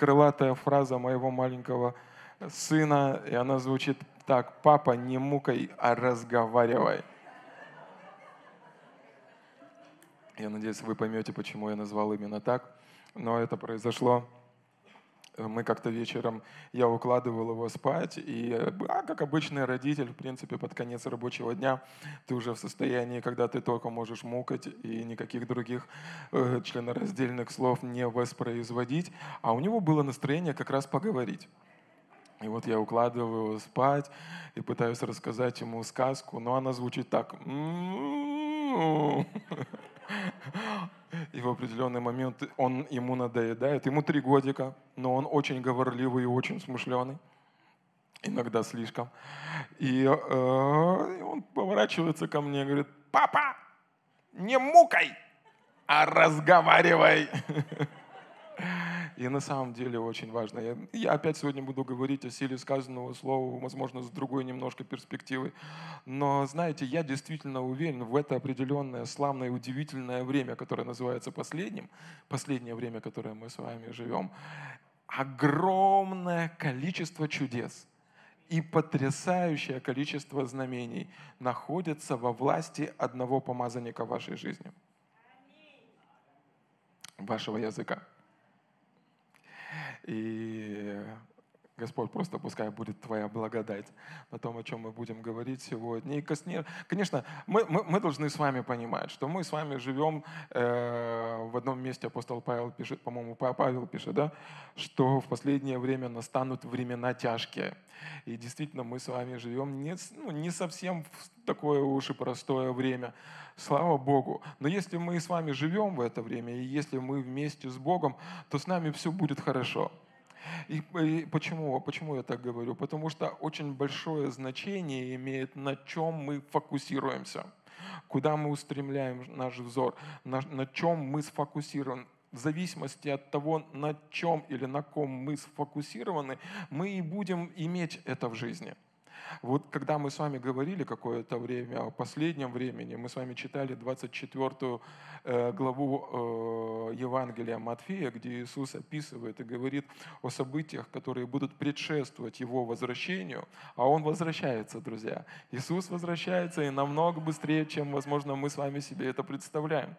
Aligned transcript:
крылатая 0.00 0.54
фраза 0.54 0.96
моего 0.96 1.30
маленького 1.30 1.94
сына, 2.48 3.20
и 3.30 3.34
она 3.34 3.58
звучит 3.58 3.98
так, 4.24 4.62
папа, 4.62 4.92
не 4.92 5.18
мукай, 5.18 5.70
а 5.76 5.94
разговаривай. 5.94 7.04
Я 10.38 10.48
надеюсь, 10.48 10.80
вы 10.80 10.94
поймете, 10.94 11.34
почему 11.34 11.68
я 11.68 11.76
назвал 11.76 12.14
именно 12.14 12.40
так. 12.40 12.74
Но 13.14 13.40
это 13.40 13.58
произошло 13.58 14.24
мы 15.48 15.64
как-то 15.64 15.90
вечером, 15.90 16.42
я 16.72 16.88
укладывал 16.88 17.50
его 17.50 17.68
спать, 17.68 18.18
и 18.18 18.52
а, 18.52 19.02
как 19.02 19.22
обычный 19.22 19.64
родитель, 19.64 20.10
в 20.10 20.14
принципе, 20.14 20.58
под 20.58 20.74
конец 20.74 21.06
рабочего 21.06 21.54
дня 21.54 21.82
ты 22.26 22.34
уже 22.34 22.54
в 22.54 22.58
состоянии, 22.58 23.20
когда 23.20 23.48
ты 23.48 23.60
только 23.60 23.90
можешь 23.90 24.22
мукать 24.22 24.68
и 24.82 25.04
никаких 25.04 25.46
других 25.46 25.86
э, 26.32 26.60
членораздельных 26.64 27.50
слов 27.50 27.82
не 27.82 28.06
воспроизводить, 28.06 29.12
а 29.42 29.52
у 29.52 29.60
него 29.60 29.80
было 29.80 30.02
настроение 30.02 30.54
как 30.54 30.70
раз 30.70 30.86
поговорить. 30.86 31.48
И 32.42 32.48
вот 32.48 32.66
я 32.66 32.80
укладываю 32.80 33.48
его 33.48 33.58
спать 33.58 34.10
и 34.54 34.62
пытаюсь 34.62 35.02
рассказать 35.02 35.60
ему 35.60 35.82
сказку, 35.82 36.40
но 36.40 36.54
она 36.54 36.72
звучит 36.72 37.10
так. 37.10 37.34
И 41.32 41.40
в 41.40 41.48
определенный 41.48 42.00
момент 42.00 42.42
он 42.56 42.86
ему 42.90 43.14
надоедает. 43.14 43.86
Ему 43.86 44.02
три 44.02 44.20
годика, 44.20 44.74
но 44.96 45.14
он 45.14 45.26
очень 45.30 45.60
говорливый 45.60 46.24
и 46.24 46.26
очень 46.26 46.60
смышленый. 46.60 47.18
Иногда 48.22 48.62
слишком. 48.62 49.08
И 49.78 50.04
э, 50.04 51.22
он 51.22 51.42
поворачивается 51.54 52.28
ко 52.28 52.40
мне 52.40 52.62
и 52.62 52.64
говорит, 52.64 52.86
папа, 53.10 53.56
не 54.32 54.58
мукай, 54.58 55.16
а 55.86 56.06
разговаривай. 56.06 57.28
И 59.20 59.28
на 59.28 59.40
самом 59.40 59.74
деле 59.74 59.98
очень 59.98 60.30
важно. 60.30 60.60
Я, 60.60 60.76
я 60.94 61.12
опять 61.12 61.36
сегодня 61.36 61.62
буду 61.62 61.84
говорить 61.84 62.24
о 62.24 62.30
силе 62.30 62.56
сказанного 62.56 63.12
слова, 63.12 63.60
возможно, 63.60 64.00
с 64.02 64.08
другой 64.08 64.44
немножко 64.44 64.82
перспективы. 64.82 65.52
Но, 66.06 66.46
знаете, 66.46 66.86
я 66.86 67.02
действительно 67.02 67.60
уверен 67.60 68.04
в 68.04 68.16
это 68.16 68.36
определенное 68.36 69.04
славное 69.04 69.48
и 69.48 69.50
удивительное 69.50 70.24
время, 70.24 70.56
которое 70.56 70.84
называется 70.84 71.30
последним, 71.32 71.90
последнее 72.28 72.74
время, 72.74 73.02
которое 73.02 73.34
мы 73.34 73.50
с 73.50 73.58
вами 73.58 73.90
живем, 73.90 74.30
огромное 75.06 76.48
количество 76.58 77.28
чудес 77.28 77.86
и 78.48 78.62
потрясающее 78.62 79.80
количество 79.80 80.46
знамений 80.46 81.10
находится 81.40 82.16
во 82.16 82.32
власти 82.32 82.94
одного 82.96 83.42
помазанника 83.42 84.06
вашей 84.06 84.38
жизни, 84.38 84.72
вашего 87.18 87.58
языка. 87.58 88.02
И 90.10 91.29
Господь, 91.80 92.10
просто 92.10 92.38
пускай 92.38 92.70
будет 92.70 93.00
Твоя 93.00 93.26
благодать 93.28 93.86
на 94.30 94.38
том, 94.38 94.58
о 94.58 94.62
чем 94.62 94.80
мы 94.80 94.92
будем 94.92 95.22
говорить 95.22 95.62
сегодня. 95.62 96.18
И, 96.18 96.22
конечно, 96.22 97.24
мы, 97.46 97.64
мы, 97.64 97.82
мы 97.84 98.00
должны 98.00 98.28
с 98.28 98.38
вами 98.38 98.60
понимать, 98.60 99.10
что 99.10 99.28
мы 99.28 99.42
с 99.42 99.50
вами 99.50 99.76
живем 99.76 100.22
э, 100.50 101.48
в 101.50 101.56
одном 101.56 101.82
месте, 101.82 102.06
апостол 102.06 102.42
Павел 102.42 102.70
пишет, 102.70 103.00
по-моему, 103.00 103.34
Павел 103.34 103.86
пишет, 103.86 104.14
да, 104.14 104.32
что 104.76 105.20
в 105.20 105.26
последнее 105.26 105.78
время 105.78 106.08
настанут 106.08 106.64
времена 106.64 107.14
тяжкие. 107.14 107.74
И 108.26 108.36
действительно, 108.36 108.82
мы 108.82 108.98
с 108.98 109.08
вами 109.08 109.36
живем 109.36 109.82
не, 109.82 109.96
ну, 110.16 110.30
не 110.30 110.50
совсем 110.50 111.04
в 111.04 111.46
такое 111.46 111.80
уж 111.80 112.10
и 112.10 112.14
простое 112.14 112.72
время. 112.72 113.14
Слава 113.56 113.96
Богу. 113.96 114.42
Но 114.58 114.68
если 114.68 114.98
мы 114.98 115.18
с 115.18 115.28
вами 115.28 115.52
живем 115.52 115.96
в 115.96 116.00
это 116.00 116.20
время, 116.22 116.54
и 116.54 116.62
если 116.62 116.98
мы 116.98 117.22
вместе 117.22 117.68
с 117.68 117.76
Богом, 117.76 118.16
то 118.50 118.58
с 118.58 118.66
нами 118.66 118.90
все 118.90 119.10
будет 119.10 119.40
хорошо. 119.40 119.90
И, 120.68 120.82
и 121.00 121.26
почему, 121.26 121.80
почему 121.80 122.16
я 122.16 122.22
так 122.22 122.40
говорю? 122.40 122.74
Потому 122.74 123.10
что 123.10 123.28
очень 123.28 123.74
большое 123.74 124.30
значение 124.30 125.14
имеет, 125.16 125.56
на 125.56 125.76
чем 125.76 126.14
мы 126.14 126.40
фокусируемся, 126.50 127.46
куда 128.08 128.36
мы 128.36 128.50
устремляем 128.50 129.24
наш 129.36 129.58
взор, 129.58 129.94
на, 130.24 130.40
на 130.50 130.66
чем 130.66 130.98
мы 130.98 131.22
сфокусированы. 131.22 132.06
В 132.32 132.38
зависимости 132.38 133.08
от 133.08 133.30
того, 133.30 133.66
на 133.72 133.96
чем 134.10 134.44
или 134.48 134.64
на 134.64 134.82
ком 134.82 135.10
мы 135.10 135.36
сфокусированы, 135.36 136.38
мы 136.70 136.90
и 136.90 137.02
будем 137.02 137.52
иметь 137.56 138.00
это 138.04 138.28
в 138.28 138.34
жизни. 138.34 138.76
Вот 139.42 139.64
когда 139.70 139.98
мы 139.98 140.10
с 140.10 140.18
вами 140.18 140.38
говорили 140.38 140.84
какое-то 140.84 141.38
время 141.38 141.86
о 141.86 141.90
последнем 141.90 142.52
времени, 142.52 142.96
мы 142.96 143.08
с 143.08 143.16
вами 143.16 143.34
читали 143.34 143.74
24 143.74 144.80
э, 145.24 145.52
главу 145.52 146.90
э, 146.92 146.94
Евангелия 146.96 147.58
Матфея, 147.58 148.10
где 148.10 148.40
Иисус 148.40 148.74
описывает 148.74 149.40
и 149.40 149.44
говорит 149.44 149.86
о 150.22 150.30
событиях, 150.30 150.90
которые 150.90 151.26
будут 151.26 151.54
предшествовать 151.54 152.40
Его 152.40 152.64
возвращению, 152.64 153.46
а 153.76 153.88
Он 153.88 154.02
возвращается, 154.02 154.80
друзья. 154.80 155.24
Иисус 155.52 155.90
возвращается 155.90 156.62
и 156.62 156.70
намного 156.70 157.20
быстрее, 157.20 157.66
чем, 157.66 157.92
возможно, 157.92 158.36
мы 158.36 158.50
с 158.50 158.56
вами 158.56 158.80
себе 158.80 159.08
это 159.08 159.22
представляем. 159.22 159.96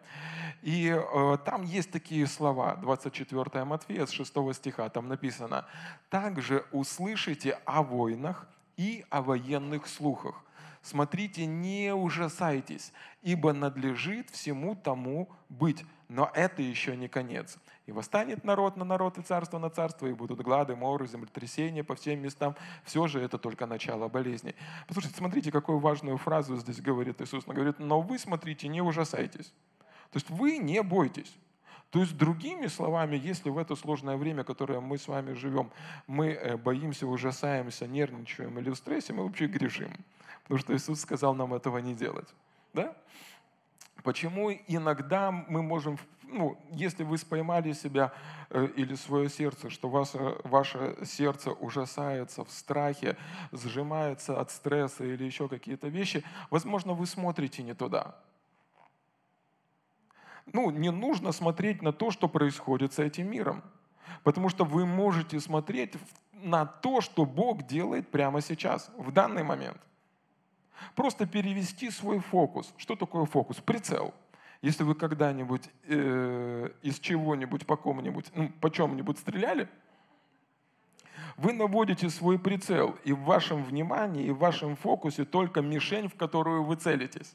И 0.62 0.88
э, 0.88 1.38
там 1.44 1.62
есть 1.62 1.90
такие 1.90 2.26
слова, 2.26 2.76
24 2.76 3.64
Матфея 3.64 4.06
с 4.06 4.10
6 4.10 4.54
стиха, 4.54 4.88
там 4.88 5.08
написано, 5.08 5.66
«Также 6.10 6.64
услышите 6.72 7.58
о 7.64 7.82
войнах 7.82 8.46
и 8.76 9.04
о 9.10 9.22
военных 9.22 9.86
слухах. 9.86 10.42
Смотрите, 10.82 11.46
не 11.46 11.94
ужасайтесь, 11.94 12.92
ибо 13.22 13.52
надлежит 13.52 14.30
всему 14.30 14.74
тому 14.74 15.30
быть. 15.48 15.84
Но 16.08 16.30
это 16.34 16.60
еще 16.60 16.96
не 16.96 17.08
конец. 17.08 17.56
И 17.86 17.92
восстанет 17.92 18.44
народ 18.44 18.76
на 18.76 18.84
народ 18.84 19.16
и 19.16 19.22
царство 19.22 19.58
на 19.58 19.70
царство, 19.70 20.06
и 20.06 20.12
будут 20.12 20.40
глады, 20.40 20.76
моры, 20.76 21.06
землетрясения 21.06 21.84
по 21.84 21.94
всем 21.94 22.20
местам. 22.20 22.56
Все 22.84 23.06
же 23.06 23.20
это 23.20 23.38
только 23.38 23.66
начало 23.66 24.08
болезней. 24.08 24.54
Послушайте, 24.88 25.16
смотрите, 25.16 25.50
какую 25.50 25.78
важную 25.78 26.18
фразу 26.18 26.56
здесь 26.56 26.80
говорит 26.80 27.20
Иисус. 27.22 27.44
Он 27.46 27.54
говорит, 27.54 27.78
но 27.78 28.00
вы, 28.00 28.18
смотрите, 28.18 28.68
не 28.68 28.82
ужасайтесь. 28.82 29.54
То 30.10 30.16
есть 30.16 30.28
вы 30.30 30.58
не 30.58 30.82
бойтесь. 30.82 31.34
То 31.92 32.00
есть, 32.00 32.16
другими 32.16 32.68
словами, 32.68 33.20
если 33.22 33.50
в 33.50 33.58
это 33.58 33.76
сложное 33.76 34.16
время, 34.16 34.44
которое 34.44 34.80
мы 34.80 34.96
с 34.96 35.08
вами 35.08 35.34
живем, 35.34 35.70
мы 36.06 36.28
э, 36.28 36.56
боимся, 36.56 37.06
ужасаемся, 37.06 37.86
нервничаем 37.86 38.58
или 38.58 38.70
в 38.70 38.76
стрессе, 38.76 39.12
мы 39.12 39.24
вообще 39.24 39.46
грешим. 39.46 39.92
Потому 40.42 40.58
что 40.58 40.74
Иисус 40.74 41.02
сказал 41.02 41.34
нам 41.34 41.52
этого 41.52 41.76
не 41.78 41.94
делать. 41.94 42.28
Да? 42.72 42.96
Почему 44.02 44.50
иногда 44.68 45.30
мы 45.30 45.62
можем, 45.62 45.98
ну, 46.22 46.58
если 46.70 47.04
вы 47.04 47.18
споймали 47.18 47.74
себя 47.74 48.14
э, 48.48 48.68
или 48.74 48.94
свое 48.94 49.28
сердце, 49.28 49.68
что 49.68 49.90
ваше, 49.90 50.36
ваше 50.44 50.96
сердце 51.04 51.52
ужасается 51.52 52.42
в 52.42 52.50
страхе, 52.50 53.18
сжимается 53.52 54.40
от 54.40 54.50
стресса 54.50 55.04
или 55.04 55.24
еще 55.24 55.46
какие-то 55.46 55.88
вещи, 55.88 56.24
возможно, 56.48 56.94
вы 56.94 57.04
смотрите 57.04 57.62
не 57.62 57.74
туда 57.74 58.16
ну, 60.52 60.70
не 60.70 60.90
нужно 60.90 61.32
смотреть 61.32 61.82
на 61.82 61.92
то, 61.92 62.10
что 62.10 62.28
происходит 62.28 62.92
с 62.92 62.98
этим 62.98 63.30
миром. 63.30 63.62
Потому 64.22 64.48
что 64.48 64.64
вы 64.64 64.86
можете 64.86 65.40
смотреть 65.40 65.94
на 66.32 66.66
то, 66.66 67.00
что 67.00 67.24
Бог 67.24 67.66
делает 67.66 68.08
прямо 68.08 68.40
сейчас, 68.40 68.90
в 68.96 69.12
данный 69.12 69.42
момент. 69.42 69.80
Просто 70.94 71.26
перевести 71.26 71.90
свой 71.90 72.18
фокус. 72.18 72.74
Что 72.76 72.96
такое 72.96 73.24
фокус? 73.24 73.58
Прицел. 73.58 74.12
Если 74.60 74.84
вы 74.84 74.94
когда-нибудь 74.94 75.68
э, 75.84 76.70
из 76.82 76.98
чего-нибудь 77.00 77.66
по 77.66 77.76
кому-нибудь, 77.76 78.26
ну, 78.34 78.48
по 78.60 78.70
чем-нибудь 78.70 79.18
стреляли, 79.18 79.68
вы 81.36 81.52
наводите 81.52 82.10
свой 82.10 82.38
прицел, 82.38 82.96
и 83.04 83.12
в 83.12 83.20
вашем 83.20 83.64
внимании, 83.64 84.26
и 84.26 84.30
в 84.30 84.38
вашем 84.38 84.76
фокусе 84.76 85.24
только 85.24 85.62
мишень, 85.62 86.08
в 86.08 86.14
которую 86.14 86.62
вы 86.64 86.76
целитесь. 86.76 87.34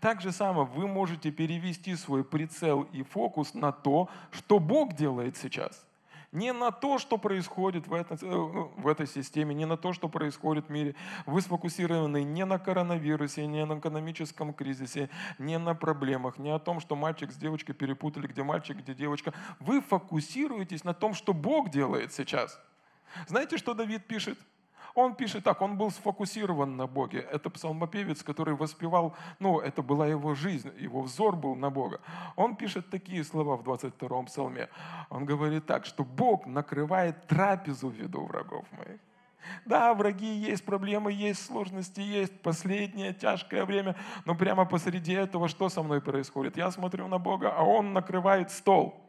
Так 0.00 0.20
же 0.20 0.32
самое 0.32 0.66
вы 0.66 0.86
можете 0.86 1.30
перевести 1.30 1.96
свой 1.96 2.24
прицел 2.24 2.82
и 2.92 3.02
фокус 3.02 3.54
на 3.54 3.72
то, 3.72 4.08
что 4.30 4.58
Бог 4.58 4.94
делает 4.94 5.36
сейчас. 5.36 5.84
Не 6.30 6.52
на 6.52 6.70
то, 6.70 6.98
что 6.98 7.16
происходит 7.16 7.86
в, 7.86 7.94
это, 7.94 8.14
э, 8.20 8.26
в 8.26 8.86
этой 8.86 9.06
системе, 9.06 9.54
не 9.54 9.64
на 9.64 9.78
то, 9.78 9.94
что 9.94 10.10
происходит 10.10 10.66
в 10.66 10.70
мире. 10.70 10.94
Вы 11.24 11.40
сфокусированы 11.40 12.22
не 12.22 12.44
на 12.44 12.58
коронавирусе, 12.58 13.46
не 13.46 13.64
на 13.64 13.78
экономическом 13.78 14.52
кризисе, 14.52 15.08
не 15.38 15.58
на 15.58 15.74
проблемах, 15.74 16.38
не 16.38 16.50
о 16.50 16.58
том, 16.58 16.80
что 16.80 16.96
мальчик 16.96 17.32
с 17.32 17.36
девочкой 17.36 17.74
перепутали, 17.74 18.26
где 18.26 18.42
мальчик, 18.42 18.76
где 18.76 18.94
девочка. 18.94 19.32
Вы 19.58 19.80
фокусируетесь 19.80 20.84
на 20.84 20.92
том, 20.92 21.14
что 21.14 21.32
Бог 21.32 21.70
делает 21.70 22.12
сейчас. 22.12 22.60
Знаете, 23.26 23.56
что 23.56 23.72
Давид 23.72 24.06
пишет? 24.06 24.38
Он 24.98 25.14
пишет 25.14 25.44
так, 25.44 25.62
он 25.62 25.76
был 25.76 25.92
сфокусирован 25.92 26.76
на 26.76 26.88
Боге. 26.88 27.20
Это 27.20 27.50
псалмопевец, 27.50 28.24
который 28.24 28.54
воспевал, 28.54 29.14
ну, 29.38 29.60
это 29.60 29.80
была 29.80 30.08
его 30.08 30.34
жизнь, 30.34 30.72
его 30.76 31.02
взор 31.02 31.36
был 31.36 31.54
на 31.54 31.70
Бога. 31.70 32.00
Он 32.34 32.56
пишет 32.56 32.90
такие 32.90 33.22
слова 33.22 33.56
в 33.56 33.62
22-м 33.62 34.26
псалме. 34.26 34.68
Он 35.08 35.24
говорит 35.24 35.66
так, 35.66 35.86
что 35.86 36.02
Бог 36.02 36.46
накрывает 36.46 37.28
трапезу 37.28 37.90
в 37.90 37.92
виду 37.92 38.24
врагов 38.24 38.64
моих. 38.72 38.98
Да, 39.64 39.94
враги 39.94 40.34
есть, 40.34 40.64
проблемы 40.64 41.12
есть, 41.12 41.46
сложности 41.46 42.00
есть, 42.00 42.42
последнее 42.42 43.14
тяжкое 43.14 43.64
время, 43.64 43.94
но 44.24 44.34
прямо 44.34 44.64
посреди 44.64 45.12
этого 45.12 45.46
что 45.46 45.68
со 45.68 45.84
мной 45.84 46.00
происходит? 46.00 46.56
Я 46.56 46.72
смотрю 46.72 47.06
на 47.06 47.18
Бога, 47.18 47.54
а 47.56 47.62
Он 47.62 47.92
накрывает 47.92 48.50
стол. 48.50 49.07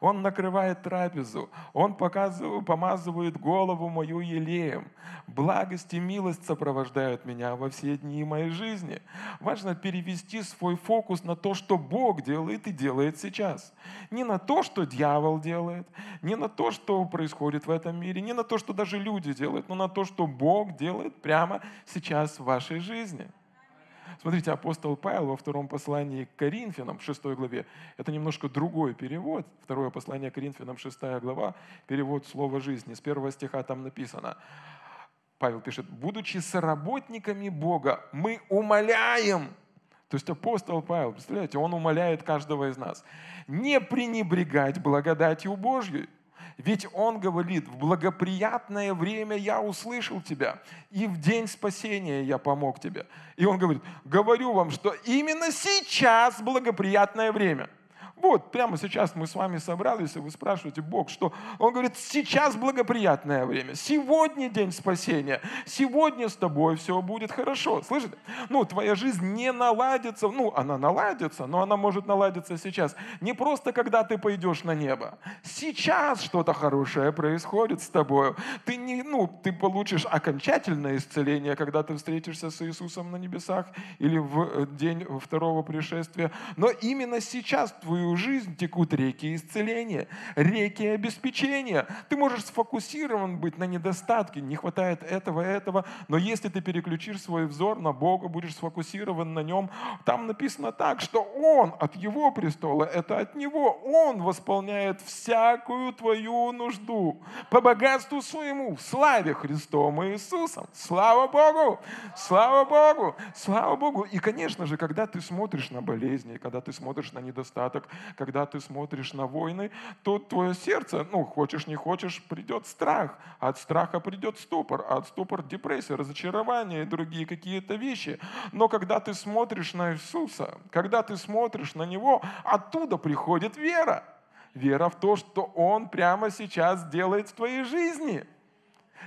Он 0.00 0.22
накрывает 0.22 0.82
трапезу. 0.82 1.48
Он 1.72 1.94
показывает, 1.94 2.66
помазывает 2.66 3.38
голову 3.38 3.88
мою 3.88 4.20
елеем. 4.20 4.88
Благость 5.26 5.94
и 5.94 5.98
милость 5.98 6.44
сопровождают 6.46 7.24
меня 7.24 7.56
во 7.56 7.70
все 7.70 7.96
дни 7.96 8.24
моей 8.24 8.50
жизни. 8.50 9.02
Важно 9.40 9.74
перевести 9.74 10.42
свой 10.42 10.76
фокус 10.76 11.24
на 11.24 11.36
то, 11.36 11.54
что 11.54 11.78
Бог 11.78 12.22
делает 12.22 12.66
и 12.66 12.72
делает 12.72 13.18
сейчас. 13.18 13.72
Не 14.10 14.24
на 14.24 14.38
то, 14.38 14.62
что 14.62 14.84
дьявол 14.84 15.40
делает, 15.40 15.88
не 16.22 16.36
на 16.36 16.48
то, 16.48 16.70
что 16.70 17.04
происходит 17.06 17.66
в 17.66 17.70
этом 17.70 17.98
мире, 17.98 18.20
не 18.20 18.32
на 18.32 18.44
то, 18.44 18.58
что 18.58 18.72
даже 18.72 18.98
люди 18.98 19.32
делают, 19.32 19.68
но 19.68 19.74
на 19.74 19.88
то, 19.88 20.04
что 20.04 20.26
Бог 20.26 20.76
делает 20.76 21.20
прямо 21.22 21.60
сейчас 21.86 22.38
в 22.38 22.44
вашей 22.44 22.78
жизни. 22.78 23.28
Смотрите, 24.20 24.50
апостол 24.50 24.96
Павел 24.96 25.26
во 25.26 25.36
втором 25.36 25.68
послании 25.68 26.24
к 26.24 26.36
Коринфянам, 26.36 26.98
в 26.98 27.02
6 27.02 27.22
главе, 27.24 27.66
это 27.96 28.12
немножко 28.12 28.48
другой 28.48 28.94
перевод. 28.94 29.46
Второе 29.62 29.90
послание 29.90 30.30
к 30.30 30.34
Коринфянам, 30.34 30.78
6 30.78 30.98
глава, 31.20 31.54
перевод 31.86 32.26
слова 32.26 32.60
жизни. 32.60 32.94
С 32.94 33.00
первого 33.00 33.30
стиха 33.30 33.62
там 33.62 33.82
написано. 33.82 34.36
Павел 35.38 35.60
пишет, 35.60 35.88
будучи 35.90 36.38
соработниками 36.38 37.50
Бога, 37.50 38.00
мы 38.12 38.40
умоляем, 38.48 39.48
то 40.08 40.14
есть 40.14 40.30
апостол 40.30 40.80
Павел, 40.80 41.12
представляете, 41.12 41.58
он 41.58 41.74
умоляет 41.74 42.22
каждого 42.22 42.70
из 42.70 42.78
нас, 42.78 43.04
не 43.46 43.80
пренебрегать 43.80 44.80
благодатью 44.80 45.56
Божьей, 45.56 46.08
ведь 46.58 46.86
Он 46.92 47.20
говорит, 47.20 47.68
в 47.68 47.76
благоприятное 47.76 48.94
время 48.94 49.36
я 49.36 49.60
услышал 49.60 50.20
тебя, 50.20 50.58
и 50.90 51.06
в 51.06 51.20
день 51.20 51.46
спасения 51.46 52.22
я 52.22 52.38
помог 52.38 52.80
тебе. 52.80 53.06
И 53.36 53.44
Он 53.44 53.58
говорит, 53.58 53.82
говорю 54.04 54.52
вам, 54.52 54.70
что 54.70 54.94
именно 55.04 55.50
сейчас 55.52 56.40
благоприятное 56.40 57.32
время– 57.32 57.68
вот, 58.16 58.50
прямо 58.50 58.78
сейчас 58.78 59.14
мы 59.14 59.26
с 59.26 59.34
вами 59.34 59.58
собрались, 59.58 60.16
и 60.16 60.18
вы 60.18 60.30
спрашиваете, 60.30 60.80
Бог, 60.80 61.10
что? 61.10 61.32
Он 61.58 61.72
говорит, 61.72 61.96
сейчас 61.96 62.56
благоприятное 62.56 63.44
время, 63.44 63.74
сегодня 63.74 64.48
день 64.48 64.72
спасения, 64.72 65.40
сегодня 65.66 66.28
с 66.28 66.34
тобой 66.34 66.76
все 66.76 67.00
будет 67.02 67.30
хорошо. 67.30 67.82
Слышите? 67.82 68.16
Ну, 68.48 68.64
твоя 68.64 68.94
жизнь 68.94 69.24
не 69.34 69.52
наладится, 69.52 70.28
ну, 70.28 70.52
она 70.56 70.78
наладится, 70.78 71.46
но 71.46 71.62
она 71.62 71.76
может 71.76 72.06
наладиться 72.06 72.56
сейчас. 72.56 72.96
Не 73.20 73.34
просто, 73.34 73.72
когда 73.72 74.02
ты 74.02 74.16
пойдешь 74.18 74.64
на 74.64 74.74
небо. 74.74 75.18
Сейчас 75.42 76.22
что-то 76.22 76.54
хорошее 76.54 77.12
происходит 77.12 77.82
с 77.82 77.88
тобой. 77.88 78.34
Ты, 78.64 78.76
не, 78.76 79.02
ну, 79.02 79.28
ты 79.42 79.52
получишь 79.52 80.06
окончательное 80.06 80.96
исцеление, 80.96 81.54
когда 81.54 81.82
ты 81.82 81.94
встретишься 81.96 82.50
с 82.50 82.62
Иисусом 82.62 83.10
на 83.10 83.16
небесах 83.16 83.66
или 83.98 84.18
в 84.18 84.40
э, 84.40 84.66
день 84.70 85.06
второго 85.20 85.62
пришествия. 85.62 86.32
Но 86.56 86.70
именно 86.70 87.20
сейчас 87.20 87.72
твою 87.72 88.05
твою 88.06 88.16
жизнь 88.16 88.56
текут 88.56 88.92
реки 88.94 89.34
исцеления, 89.34 90.06
реки 90.36 90.86
обеспечения. 90.86 91.86
Ты 92.08 92.16
можешь 92.16 92.44
сфокусирован 92.44 93.38
быть 93.38 93.58
на 93.58 93.64
недостатке, 93.64 94.40
не 94.40 94.54
хватает 94.54 95.02
этого, 95.02 95.40
этого, 95.40 95.84
но 96.08 96.16
если 96.16 96.48
ты 96.48 96.60
переключишь 96.60 97.22
свой 97.22 97.46
взор 97.46 97.80
на 97.80 97.92
Бога, 97.92 98.28
будешь 98.28 98.54
сфокусирован 98.54 99.34
на 99.34 99.40
Нем, 99.40 99.70
там 100.04 100.26
написано 100.26 100.70
так, 100.70 101.00
что 101.00 101.22
Он 101.22 101.74
от 101.80 101.96
Его 101.96 102.30
престола, 102.30 102.84
это 102.84 103.18
от 103.18 103.34
Него, 103.34 103.72
Он 103.84 104.22
восполняет 104.22 105.00
всякую 105.00 105.92
твою 105.92 106.52
нужду 106.52 107.20
по 107.50 107.60
богатству 107.60 108.22
своему, 108.22 108.76
в 108.76 108.82
славе 108.82 109.34
Христом 109.34 110.04
Иисусом. 110.04 110.66
Слава 110.72 111.26
Богу! 111.26 111.80
Слава 112.16 112.64
Богу! 112.64 113.16
Слава 113.34 113.76
Богу! 113.76 114.02
И, 114.02 114.18
конечно 114.18 114.66
же, 114.66 114.76
когда 114.76 115.06
ты 115.06 115.20
смотришь 115.20 115.70
на 115.70 115.82
болезни, 115.82 116.36
когда 116.36 116.60
ты 116.60 116.72
смотришь 116.72 117.12
на 117.12 117.20
недостаток, 117.20 117.88
когда 118.16 118.46
ты 118.46 118.60
смотришь 118.60 119.12
на 119.12 119.26
войны, 119.26 119.70
то 120.02 120.18
твое 120.18 120.54
сердце, 120.54 121.06
ну, 121.10 121.24
хочешь 121.24 121.66
не 121.66 121.76
хочешь, 121.76 122.22
придет 122.22 122.66
страх. 122.66 123.18
От 123.38 123.58
страха 123.58 124.00
придет 124.00 124.38
ступор, 124.38 124.84
а 124.88 124.98
от 124.98 125.08
ступор 125.08 125.42
депрессия, 125.42 125.94
разочарование 125.94 126.82
и 126.82 126.86
другие 126.86 127.26
какие-то 127.26 127.74
вещи. 127.74 128.18
Но 128.52 128.68
когда 128.68 129.00
ты 129.00 129.14
смотришь 129.14 129.74
на 129.74 129.94
Иисуса, 129.94 130.58
когда 130.70 131.02
ты 131.02 131.16
смотришь 131.16 131.74
на 131.74 131.84
Него, 131.84 132.22
оттуда 132.44 132.96
приходит 132.96 133.56
вера. 133.56 134.04
Вера 134.54 134.88
в 134.88 134.96
то, 134.96 135.16
что 135.16 135.42
Он 135.54 135.88
прямо 135.88 136.30
сейчас 136.30 136.88
делает 136.88 137.28
в 137.28 137.34
твоей 137.34 137.64
жизни. 137.64 138.26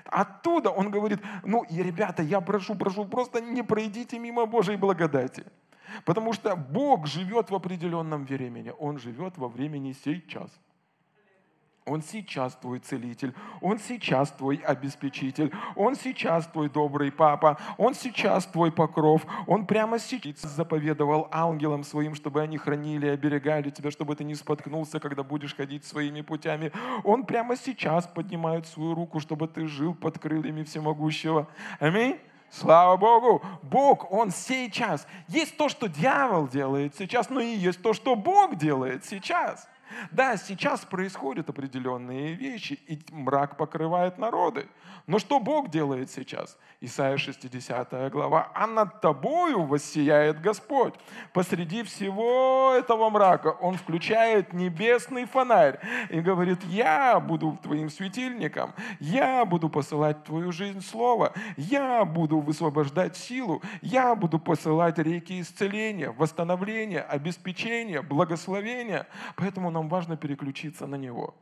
Оттуда 0.06 0.70
он 0.70 0.92
говорит, 0.92 1.20
ну, 1.44 1.64
и, 1.64 1.82
ребята, 1.84 2.24
я 2.24 2.42
прошу, 2.42 2.76
прошу, 2.76 3.06
просто 3.06 3.42
не 3.42 3.64
пройдите 3.64 4.20
мимо 4.20 4.46
Божьей 4.46 4.78
благодати. 4.78 5.46
Потому 6.06 6.34
что 6.34 6.56
Бог 6.56 7.08
живет 7.08 7.50
в 7.50 7.56
определенном 7.56 8.26
времени. 8.26 8.74
Он 8.80 9.00
живет 9.00 9.38
во 9.38 9.48
времени 9.48 9.94
сейчас. 10.04 10.52
Он 11.90 12.02
сейчас 12.04 12.56
твой 12.56 12.80
целитель, 12.80 13.34
Он 13.62 13.80
сейчас 13.80 14.32
твой 14.32 14.58
обеспечитель, 14.58 15.52
Он 15.76 15.96
сейчас 15.96 16.46
твой 16.48 16.70
добрый 16.70 17.12
папа, 17.12 17.58
Он 17.78 17.96
сейчас 17.96 18.46
твой 18.46 18.72
покров, 18.72 19.26
Он 19.48 19.66
прямо 19.66 19.98
сейчас 19.98 20.42
заповедовал 20.42 21.28
ангелам 21.32 21.84
своим, 21.84 22.14
чтобы 22.14 22.42
они 22.42 22.58
хранили 22.58 23.08
и 23.08 23.10
оберегали 23.10 23.72
тебя, 23.72 23.90
чтобы 23.90 24.16
ты 24.16 24.24
не 24.24 24.36
споткнулся, 24.36 25.00
когда 25.00 25.24
будешь 25.24 25.56
ходить 25.56 25.84
своими 25.84 26.22
путями. 26.22 26.72
Он 27.04 27.26
прямо 27.26 27.56
сейчас 27.56 28.06
поднимает 28.06 28.68
свою 28.68 28.94
руку, 28.94 29.20
чтобы 29.20 29.48
ты 29.48 29.68
жил 29.68 29.96
под 29.96 30.20
крыльями 30.20 30.64
всемогущего. 30.64 31.48
Аминь. 31.80 32.20
Слава 32.52 32.98
Богу! 32.98 33.42
Бог, 33.62 34.12
Он 34.12 34.32
сейчас. 34.32 35.06
Есть 35.28 35.58
то, 35.58 35.70
что 35.70 35.88
дьявол 35.88 36.48
делает 36.48 36.96
сейчас, 36.98 37.30
но 37.30 37.40
и 37.40 37.54
есть 37.56 37.82
то, 37.82 37.94
что 37.94 38.16
Бог 38.16 38.56
делает 38.56 39.06
сейчас. 39.06 39.68
Да, 40.12 40.38
сейчас 40.38 40.86
происходят 40.86 41.50
определенные 41.50 42.34
вещи, 42.34 42.80
и 42.88 43.00
мрак 43.12 43.58
покрывает 43.58 44.18
народы. 44.18 44.68
Но 45.08 45.20
что 45.20 45.40
Бог 45.40 45.70
делает 45.70 46.12
сейчас? 46.12 46.58
Исайя 46.82 47.18
60 47.18 48.12
глава. 48.12 48.52
«А 48.54 48.68
над 48.68 49.02
тобою 49.02 49.64
воссияет 49.64 50.40
Господь». 50.40 50.94
Посреди 51.34 51.84
всего 51.84 52.74
этого 52.78 53.10
мрака 53.10 53.48
Он 53.48 53.76
включает 53.76 54.54
небесный 54.54 55.26
фонарь 55.26 55.80
и 56.10 56.22
говорит, 56.22 56.64
«Я 56.66 57.20
буду 57.20 57.58
твоим 57.62 57.90
светильником, 57.90 58.74
я 59.00 59.46
буду 59.46 59.68
посылать 59.68 60.20
в 60.20 60.24
твою 60.24 60.52
жизнь 60.52 60.82
слово, 60.82 61.34
я 61.58 62.06
буду 62.06 62.40
высвобождать 62.40 63.18
силу, 63.18 63.62
я 63.82 64.16
буду 64.16 64.40
посылать 64.40 65.00
реки 65.00 65.42
исцеления, 65.42 66.12
восстановления, 66.12 67.02
обеспечения, 67.02 68.02
благословения». 68.02 69.08
Поэтому 69.36 69.70
нам 69.80 69.90
важно 69.90 70.18
переключиться 70.18 70.88
на 70.88 70.96
Него. 70.96 71.36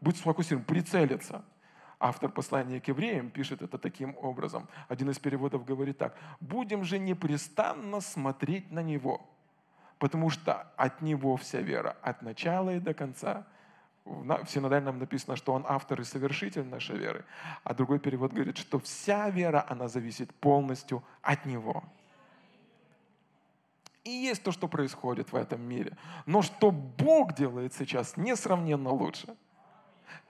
Будь 0.00 0.16
сфокусирован, 0.16 0.64
прицелиться– 0.64 1.44
Автор 2.02 2.30
послания 2.30 2.80
к 2.80 2.88
евреям 2.88 3.28
пишет 3.28 3.60
это 3.60 3.76
таким 3.76 4.16
образом. 4.22 4.68
Один 4.88 5.10
из 5.10 5.18
переводов 5.18 5.66
говорит 5.66 5.98
так. 5.98 6.16
«Будем 6.40 6.82
же 6.82 6.98
непрестанно 6.98 8.00
смотреть 8.00 8.70
на 8.70 8.82
Него, 8.82 9.20
потому 9.98 10.30
что 10.30 10.72
от 10.78 11.02
Него 11.02 11.36
вся 11.36 11.60
вера, 11.60 11.98
от 12.00 12.22
начала 12.22 12.70
и 12.70 12.80
до 12.80 12.94
конца». 12.94 13.46
В 14.06 14.46
синодальном 14.48 14.98
написано, 14.98 15.36
что 15.36 15.52
Он 15.52 15.66
автор 15.68 16.00
и 16.00 16.04
совершитель 16.04 16.64
нашей 16.64 16.96
веры. 16.96 17.26
А 17.64 17.74
другой 17.74 18.00
перевод 18.00 18.32
говорит, 18.32 18.56
что 18.56 18.78
вся 18.78 19.28
вера, 19.28 19.66
она 19.68 19.86
зависит 19.86 20.34
полностью 20.34 21.04
от 21.20 21.44
Него. 21.44 21.84
И 24.04 24.10
есть 24.10 24.42
то, 24.42 24.52
что 24.52 24.68
происходит 24.68 25.32
в 25.32 25.36
этом 25.36 25.60
мире. 25.62 25.96
Но 26.26 26.42
что 26.42 26.70
Бог 26.70 27.34
делает 27.34 27.74
сейчас, 27.74 28.16
несравненно 28.16 28.90
лучше– 28.90 29.36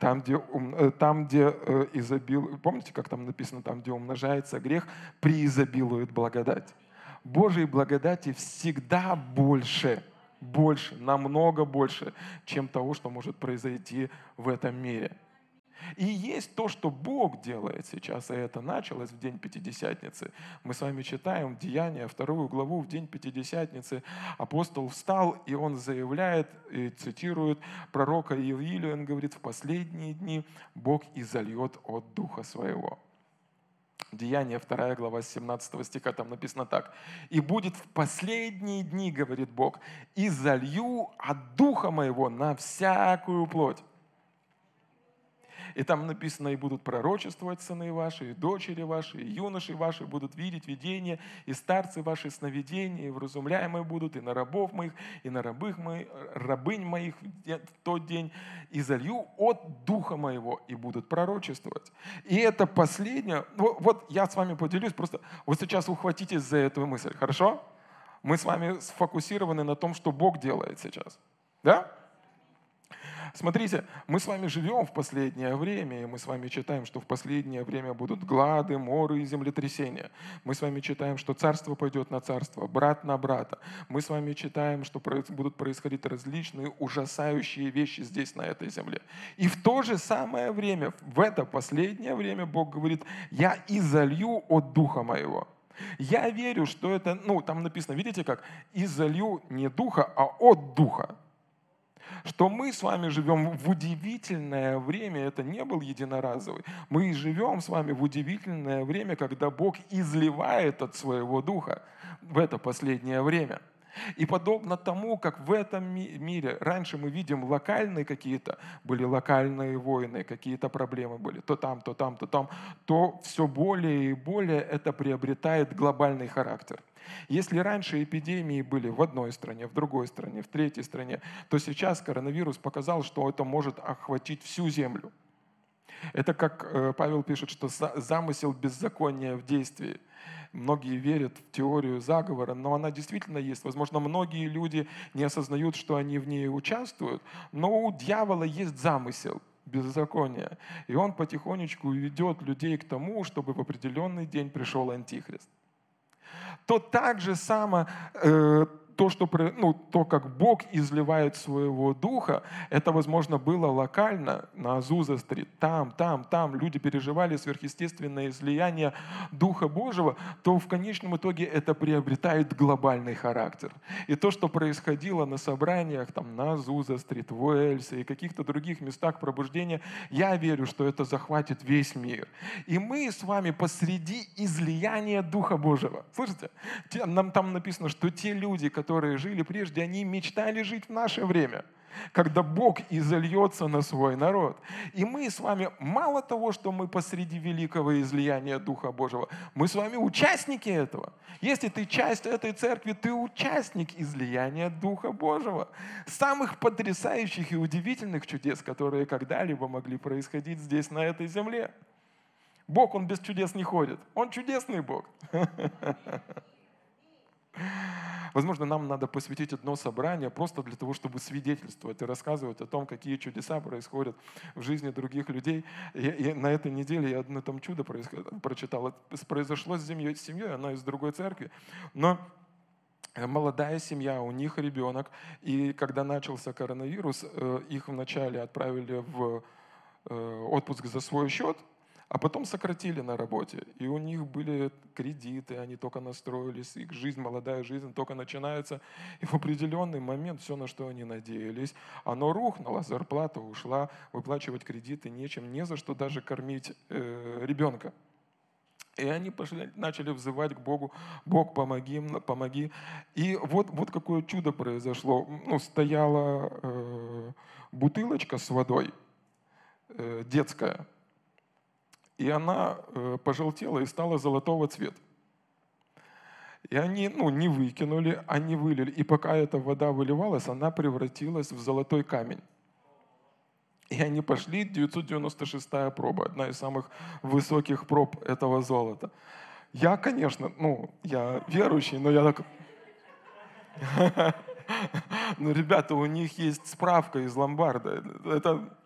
там, 0.00 0.20
где, 0.20 0.40
э, 0.52 0.90
там, 0.98 1.26
где 1.26 1.54
э, 1.54 1.86
изобил... 1.92 2.58
Помните, 2.62 2.92
как 2.92 3.08
там 3.08 3.26
написано, 3.26 3.62
там, 3.62 3.82
где 3.82 3.92
умножается 3.92 4.58
грех, 4.58 4.88
преизобилует 5.20 6.10
благодать. 6.10 6.74
Божьей 7.22 7.66
благодати 7.66 8.32
всегда 8.32 9.14
больше, 9.14 10.02
больше, 10.40 10.96
намного 10.96 11.66
больше, 11.66 12.14
чем 12.46 12.66
того, 12.66 12.94
что 12.94 13.10
может 13.10 13.36
произойти 13.36 14.08
в 14.38 14.48
этом 14.48 14.74
мире. 14.76 15.16
И 15.96 16.04
есть 16.04 16.54
то, 16.54 16.68
что 16.68 16.90
Бог 16.90 17.40
делает 17.42 17.86
сейчас, 17.86 18.30
и 18.30 18.34
это 18.34 18.60
началось 18.60 19.10
в 19.10 19.18
день 19.18 19.38
Пятидесятницы. 19.38 20.32
Мы 20.64 20.74
с 20.74 20.80
вами 20.80 21.02
читаем 21.02 21.56
Деяния, 21.56 22.06
вторую 22.06 22.48
главу 22.48 22.80
в 22.80 22.88
день 22.88 23.06
Пятидесятницы. 23.06 24.02
Апостол 24.38 24.88
встал, 24.88 25.36
и 25.46 25.54
он 25.54 25.76
заявляет, 25.76 26.48
и 26.70 26.90
цитирует 26.90 27.58
пророка 27.92 28.34
Илью, 28.34 28.92
он 28.92 29.04
говорит, 29.04 29.34
в 29.34 29.40
последние 29.40 30.14
дни 30.14 30.44
Бог 30.74 31.02
изольет 31.14 31.78
от 31.84 32.14
Духа 32.14 32.42
Своего. 32.42 32.98
Деяние, 34.12 34.58
2 34.58 34.94
глава, 34.96 35.22
17 35.22 35.86
стиха, 35.86 36.12
там 36.12 36.30
написано 36.30 36.66
так. 36.66 36.92
«И 37.28 37.40
будет 37.40 37.76
в 37.76 37.88
последние 37.90 38.82
дни, 38.82 39.12
говорит 39.12 39.50
Бог, 39.50 39.78
и 40.16 40.28
залью 40.28 41.10
от 41.18 41.54
Духа 41.54 41.90
Моего 41.90 42.28
на 42.28 42.56
всякую 42.56 43.46
плоть. 43.46 43.82
И 45.74 45.82
там 45.82 46.06
написано, 46.06 46.48
и 46.48 46.56
будут 46.56 46.82
пророчествовать 46.82 47.60
сыны 47.60 47.92
ваши, 47.92 48.30
и 48.30 48.34
дочери 48.34 48.82
ваши, 48.82 49.20
и 49.20 49.26
юноши 49.26 49.74
ваши 49.76 50.04
будут 50.06 50.34
видеть 50.34 50.66
видение, 50.66 51.18
и 51.46 51.52
старцы 51.52 52.02
ваши 52.02 52.30
сновидения, 52.30 53.08
и 53.08 53.10
вразумляемые 53.10 53.84
будут, 53.84 54.16
и 54.16 54.20
на 54.20 54.34
рабов 54.34 54.72
моих, 54.72 54.92
и 55.22 55.30
на 55.30 55.42
рабых 55.42 55.78
моих, 55.78 56.08
рабынь 56.34 56.84
моих 56.84 57.14
в 57.44 57.82
тот 57.82 58.06
день, 58.06 58.32
и 58.70 58.80
залью 58.80 59.26
от 59.36 59.84
духа 59.84 60.16
моего, 60.16 60.60
и 60.68 60.74
будут 60.74 61.08
пророчествовать. 61.08 61.92
И 62.24 62.36
это 62.36 62.66
последнее, 62.66 63.44
вот 63.56 64.06
я 64.10 64.26
с 64.26 64.36
вами 64.36 64.54
поделюсь, 64.54 64.92
просто 64.92 65.20
вот 65.46 65.58
сейчас 65.60 65.88
ухватитесь 65.88 66.42
за 66.42 66.58
эту 66.58 66.86
мысль, 66.86 67.14
хорошо? 67.14 67.62
Мы 68.22 68.36
с 68.36 68.44
вами 68.44 68.78
сфокусированы 68.80 69.64
на 69.64 69.76
том, 69.76 69.94
что 69.94 70.12
Бог 70.12 70.38
делает 70.38 70.78
сейчас. 70.78 71.18
Да? 71.62 71.90
Смотрите, 73.34 73.84
мы 74.06 74.18
с 74.20 74.26
вами 74.26 74.46
живем 74.46 74.86
в 74.86 74.92
последнее 74.92 75.56
время, 75.56 76.02
и 76.02 76.06
мы 76.06 76.18
с 76.18 76.26
вами 76.26 76.48
читаем, 76.48 76.86
что 76.86 77.00
в 77.00 77.06
последнее 77.06 77.64
время 77.64 77.94
будут 77.94 78.24
глады, 78.24 78.78
моры 78.78 79.22
и 79.22 79.24
землетрясения. 79.24 80.10
Мы 80.44 80.54
с 80.54 80.62
вами 80.62 80.80
читаем, 80.80 81.18
что 81.18 81.34
царство 81.34 81.74
пойдет 81.74 82.10
на 82.10 82.20
царство, 82.20 82.66
брат 82.66 83.04
на 83.04 83.16
брата. 83.18 83.58
Мы 83.88 84.00
с 84.00 84.08
вами 84.08 84.32
читаем, 84.32 84.84
что 84.84 85.00
будут 85.28 85.56
происходить 85.56 86.06
различные 86.06 86.72
ужасающие 86.78 87.70
вещи 87.70 88.02
здесь, 88.02 88.34
на 88.34 88.42
этой 88.42 88.70
земле. 88.70 89.00
И 89.36 89.48
в 89.48 89.62
то 89.62 89.82
же 89.82 89.98
самое 89.98 90.52
время, 90.52 90.92
в 91.02 91.20
это 91.20 91.44
последнее 91.44 92.14
время 92.14 92.46
Бог 92.46 92.70
говорит, 92.70 93.04
я 93.30 93.56
изолью 93.68 94.44
от 94.48 94.72
Духа 94.72 95.02
Моего. 95.02 95.48
Я 95.98 96.28
верю, 96.30 96.66
что 96.66 96.90
это, 96.90 97.18
ну, 97.24 97.40
там 97.40 97.62
написано, 97.62 97.94
видите 97.94 98.24
как, 98.24 98.42
изолью 98.72 99.42
не 99.48 99.68
Духа, 99.68 100.10
а 100.16 100.24
от 100.38 100.74
Духа 100.74 101.16
что 102.24 102.48
мы 102.48 102.72
с 102.72 102.82
вами 102.82 103.08
живем 103.08 103.56
в 103.56 103.68
удивительное 103.68 104.78
время, 104.78 105.20
это 105.22 105.42
не 105.42 105.64
был 105.64 105.80
единоразовый. 105.80 106.64
Мы 106.88 107.12
живем 107.14 107.60
с 107.60 107.68
вами 107.68 107.92
в 107.92 108.02
удивительное 108.02 108.84
время, 108.84 109.16
когда 109.16 109.50
Бог 109.50 109.76
изливает 109.90 110.82
от 110.82 110.96
своего 110.96 111.42
духа 111.42 111.82
в 112.22 112.38
это 112.38 112.58
последнее 112.58 113.22
время. 113.22 113.60
И 114.16 114.26
подобно 114.26 114.76
тому, 114.76 115.18
как 115.18 115.40
в 115.40 115.52
этом 115.52 115.84
мире 115.84 116.56
раньше 116.60 116.96
мы 116.96 117.10
видим 117.10 117.44
локальные 117.44 118.04
какие-то, 118.04 118.58
были 118.84 119.04
локальные 119.04 119.78
войны, 119.78 120.24
какие-то 120.24 120.68
проблемы 120.68 121.18
были, 121.18 121.40
то 121.40 121.56
там, 121.56 121.80
то 121.80 121.94
там, 121.94 122.16
то 122.16 122.26
там, 122.26 122.48
то 122.84 123.20
все 123.22 123.46
более 123.46 124.10
и 124.10 124.14
более 124.14 124.60
это 124.60 124.92
приобретает 124.92 125.74
глобальный 125.74 126.28
характер. 126.28 126.80
Если 127.28 127.58
раньше 127.58 128.02
эпидемии 128.02 128.62
были 128.62 128.88
в 128.88 129.00
одной 129.02 129.32
стране, 129.32 129.66
в 129.66 129.72
другой 129.72 130.06
стране, 130.06 130.42
в 130.42 130.48
третьей 130.48 130.82
стране, 130.82 131.20
то 131.48 131.58
сейчас 131.58 132.00
коронавирус 132.00 132.58
показал, 132.58 133.02
что 133.02 133.28
это 133.28 133.44
может 133.44 133.78
охватить 133.78 134.42
всю 134.42 134.68
Землю. 134.68 135.12
Это 136.12 136.34
как 136.34 136.64
э, 136.72 136.92
Павел 136.96 137.22
пишет, 137.22 137.50
что 137.50 137.68
замысел 137.96 138.52
беззакония 138.52 139.36
в 139.36 139.44
действии. 139.44 140.00
Многие 140.52 140.96
верят 140.96 141.36
в 141.38 141.52
теорию 141.52 142.00
заговора, 142.00 142.54
но 142.54 142.74
она 142.74 142.90
действительно 142.90 143.38
есть. 143.38 143.64
Возможно, 143.64 144.00
многие 144.00 144.48
люди 144.48 144.88
не 145.14 145.22
осознают, 145.22 145.76
что 145.76 145.96
они 145.96 146.18
в 146.18 146.26
ней 146.26 146.48
участвуют, 146.48 147.22
но 147.52 147.70
у 147.70 147.92
дьявола 147.92 148.44
есть 148.44 148.78
замысел 148.78 149.40
беззакония. 149.66 150.58
И 150.88 150.94
он 150.94 151.12
потихонечку 151.12 151.92
ведет 151.92 152.42
людей 152.42 152.76
к 152.78 152.84
тому, 152.84 153.22
чтобы 153.24 153.52
в 153.52 153.60
определенный 153.60 154.26
день 154.26 154.50
пришел 154.50 154.90
Антихрист 154.90 155.48
то 156.66 156.78
так 156.78 157.20
же 157.20 157.36
само 157.36 157.86
э, 158.14 158.66
то, 159.00 159.08
что, 159.08 159.26
ну, 159.56 159.72
то, 159.72 160.04
как 160.04 160.36
Бог 160.36 160.60
изливает 160.72 161.34
своего 161.34 161.94
духа, 161.94 162.42
это, 162.68 162.92
возможно, 162.92 163.38
было 163.38 163.66
локально 163.66 164.50
на 164.52 164.76
Азуза-стрит. 164.76 165.48
Там, 165.58 165.90
там, 165.90 166.24
там 166.24 166.54
люди 166.54 166.78
переживали 166.78 167.38
сверхъестественное 167.38 168.28
излияние 168.28 168.92
Духа 169.32 169.68
Божьего, 169.68 170.16
то 170.42 170.58
в 170.58 170.68
конечном 170.68 171.16
итоге 171.16 171.44
это 171.44 171.72
приобретает 171.72 172.54
глобальный 172.54 173.14
характер. 173.14 173.72
И 174.06 174.16
то, 174.16 174.30
что 174.30 174.48
происходило 174.48 175.24
на 175.24 175.38
собраниях 175.38 176.12
там, 176.12 176.36
на 176.36 176.52
Азуза-стрит, 176.52 177.30
в 177.30 177.42
Уэльсе 177.42 178.02
и 178.02 178.04
каких-то 178.04 178.44
других 178.44 178.82
местах 178.82 179.18
пробуждения, 179.18 179.80
я 180.10 180.36
верю, 180.36 180.66
что 180.66 180.84
это 180.84 181.04
захватит 181.04 181.64
весь 181.64 181.94
мир. 181.94 182.28
И 182.66 182.78
мы 182.78 183.10
с 183.10 183.22
вами 183.22 183.50
посреди 183.50 184.28
излияния 184.36 185.22
Духа 185.22 185.56
Божьего. 185.56 186.04
Слышите? 186.14 186.50
Нам 187.06 187.30
там 187.30 187.54
написано, 187.54 187.88
что 187.88 188.10
те 188.10 188.34
люди, 188.34 188.68
которые 188.68 188.89
которые 188.90 189.18
жили 189.18 189.42
прежде, 189.42 189.82
они 189.82 190.02
мечтали 190.02 190.62
жить 190.62 190.88
в 190.88 190.92
наше 190.92 191.24
время, 191.24 191.64
когда 192.10 192.42
Бог 192.42 192.80
изольется 192.90 193.68
на 193.68 193.82
свой 193.82 194.16
народ. 194.16 194.58
И 194.94 195.04
мы 195.04 195.30
с 195.30 195.38
вами, 195.38 195.70
мало 195.78 196.22
того, 196.22 196.50
что 196.50 196.72
мы 196.72 196.88
посреди 196.88 197.38
великого 197.38 198.00
излияния 198.00 198.58
Духа 198.58 198.90
Божьего, 198.90 199.28
мы 199.54 199.68
с 199.68 199.76
вами 199.76 199.94
участники 199.94 200.68
этого. 200.68 201.12
Если 201.40 201.68
ты 201.68 201.86
часть 201.86 202.26
этой 202.26 202.52
церкви, 202.52 202.94
ты 202.94 203.12
участник 203.12 203.96
излияния 203.96 204.70
Духа 204.70 205.12
Божьего. 205.12 205.68
Самых 206.08 206.58
потрясающих 206.58 207.52
и 207.52 207.56
удивительных 207.56 208.26
чудес, 208.26 208.60
которые 208.60 209.06
когда-либо 209.06 209.68
могли 209.68 209.98
происходить 209.98 210.58
здесь, 210.58 210.90
на 210.90 210.98
этой 210.98 211.28
земле. 211.28 211.70
Бог, 212.66 212.96
Он 212.96 213.06
без 213.06 213.20
чудес 213.20 213.54
не 213.54 213.62
ходит. 213.62 214.00
Он 214.14 214.30
чудесный 214.30 214.80
Бог. 214.80 215.04
Возможно, 218.34 218.64
нам 218.64 218.88
надо 218.88 219.06
посвятить 219.06 219.52
одно 219.52 219.76
собрание 219.76 220.30
просто 220.30 220.62
для 220.62 220.76
того, 220.76 220.94
чтобы 220.94 221.18
свидетельствовать 221.18 222.02
и 222.02 222.04
рассказывать 222.04 222.60
о 222.60 222.66
том, 222.66 222.86
какие 222.86 223.16
чудеса 223.16 223.60
происходят 223.60 224.16
в 224.54 224.62
жизни 224.62 224.90
других 224.90 225.28
людей. 225.28 225.64
И, 225.94 226.08
и 226.08 226.32
на 226.32 226.48
этой 226.48 226.70
неделе 226.70 227.10
я 227.10 227.20
одно 227.20 227.40
там 227.40 227.60
чудо 227.60 227.84
прочитал. 227.84 228.88
Это 228.88 229.26
произошло 229.26 229.76
с 229.76 229.86
семьей, 229.86 230.14
с 230.14 230.22
семьей, 230.22 230.54
она 230.54 230.72
из 230.72 230.82
другой 230.82 231.12
церкви. 231.12 231.50
Но 231.94 232.18
молодая 233.16 233.78
семья, 233.78 234.20
у 234.22 234.30
них 234.30 234.58
ребенок. 234.58 235.10
И 235.42 235.72
когда 235.72 236.04
начался 236.04 236.52
коронавирус, 236.52 237.24
э, 237.24 237.60
их 237.68 237.88
вначале 237.88 238.40
отправили 238.42 239.04
в 239.06 239.42
э, 240.06 240.46
отпуск 240.50 240.86
за 240.86 241.00
свой 241.00 241.28
счет, 241.28 241.56
а 242.10 242.18
потом 242.18 242.44
сократили 242.44 243.00
на 243.02 243.16
работе, 243.16 243.62
и 243.78 243.86
у 243.86 243.96
них 243.96 244.26
были 244.26 244.72
кредиты, 244.94 245.56
они 245.58 245.76
только 245.76 246.00
настроились, 246.00 246.76
их 246.76 246.92
жизнь, 246.92 247.20
молодая 247.20 247.62
жизнь 247.62 247.94
только 247.94 248.16
начинается. 248.16 248.80
И 249.20 249.26
в 249.26 249.34
определенный 249.34 250.00
момент 250.00 250.40
все, 250.40 250.56
на 250.56 250.66
что 250.66 250.88
они 250.88 251.04
надеялись, 251.04 251.72
оно 252.04 252.32
рухнуло, 252.32 252.82
зарплата 252.82 253.40
ушла, 253.40 253.90
выплачивать 254.12 254.64
кредиты 254.64 255.08
нечем, 255.08 255.52
не 255.52 255.64
за 255.64 255.76
что 255.76 255.94
даже 255.94 256.20
кормить 256.20 256.72
э, 256.88 257.44
ребенка. 257.46 257.92
И 258.96 259.08
они 259.08 259.30
пошли, 259.30 259.70
начали 259.76 260.10
взывать 260.10 260.56
к 260.56 260.58
Богу, 260.58 260.90
Бог, 261.24 261.54
помоги, 261.54 262.02
помоги. 262.26 262.72
И 263.14 263.36
вот, 263.36 263.70
вот 263.70 263.92
какое 263.92 264.22
чудо 264.22 264.50
произошло. 264.50 265.28
Ну, 265.46 265.60
стояла 265.60 266.50
э, 266.60 267.32
бутылочка 267.70 268.36
с 268.36 268.50
водой, 268.50 268.92
э, 269.90 270.24
детская, 270.26 270.88
и 272.20 272.28
она 272.28 272.76
э, 272.94 273.16
пожелтела 273.24 273.78
и 273.78 273.86
стала 273.86 274.18
золотого 274.18 274.68
цвета. 274.68 275.00
И 276.68 276.76
они 276.76 277.08
ну, 277.08 277.30
не 277.30 277.48
выкинули, 277.48 278.22
они 278.26 278.56
вылили. 278.56 278.90
И 278.90 279.02
пока 279.02 279.34
эта 279.34 279.56
вода 279.56 279.90
выливалась, 279.90 280.46
она 280.46 280.70
превратилась 280.70 281.50
в 281.50 281.58
золотой 281.58 282.04
камень. 282.04 282.42
И 283.88 284.02
они 284.02 284.20
пошли, 284.20 284.64
996 284.64 285.94
проба, 285.96 286.26
одна 286.26 286.48
из 286.48 286.58
самых 286.58 286.90
высоких 287.22 287.86
проб 287.86 288.22
этого 288.22 288.60
золота. 288.60 289.10
Я, 289.72 289.96
конечно, 289.96 290.52
ну, 290.58 290.90
я 291.02 291.42
верующий, 291.48 291.98
но 291.98 292.10
я 292.10 292.32
так... 292.32 292.42
Ну, 295.38 295.52
ребята, 295.52 295.96
у 295.96 296.06
них 296.06 296.38
есть 296.38 296.66
справка 296.66 297.18
из 297.18 297.34
ломбарда. 297.34 298.04
Это 298.24 298.78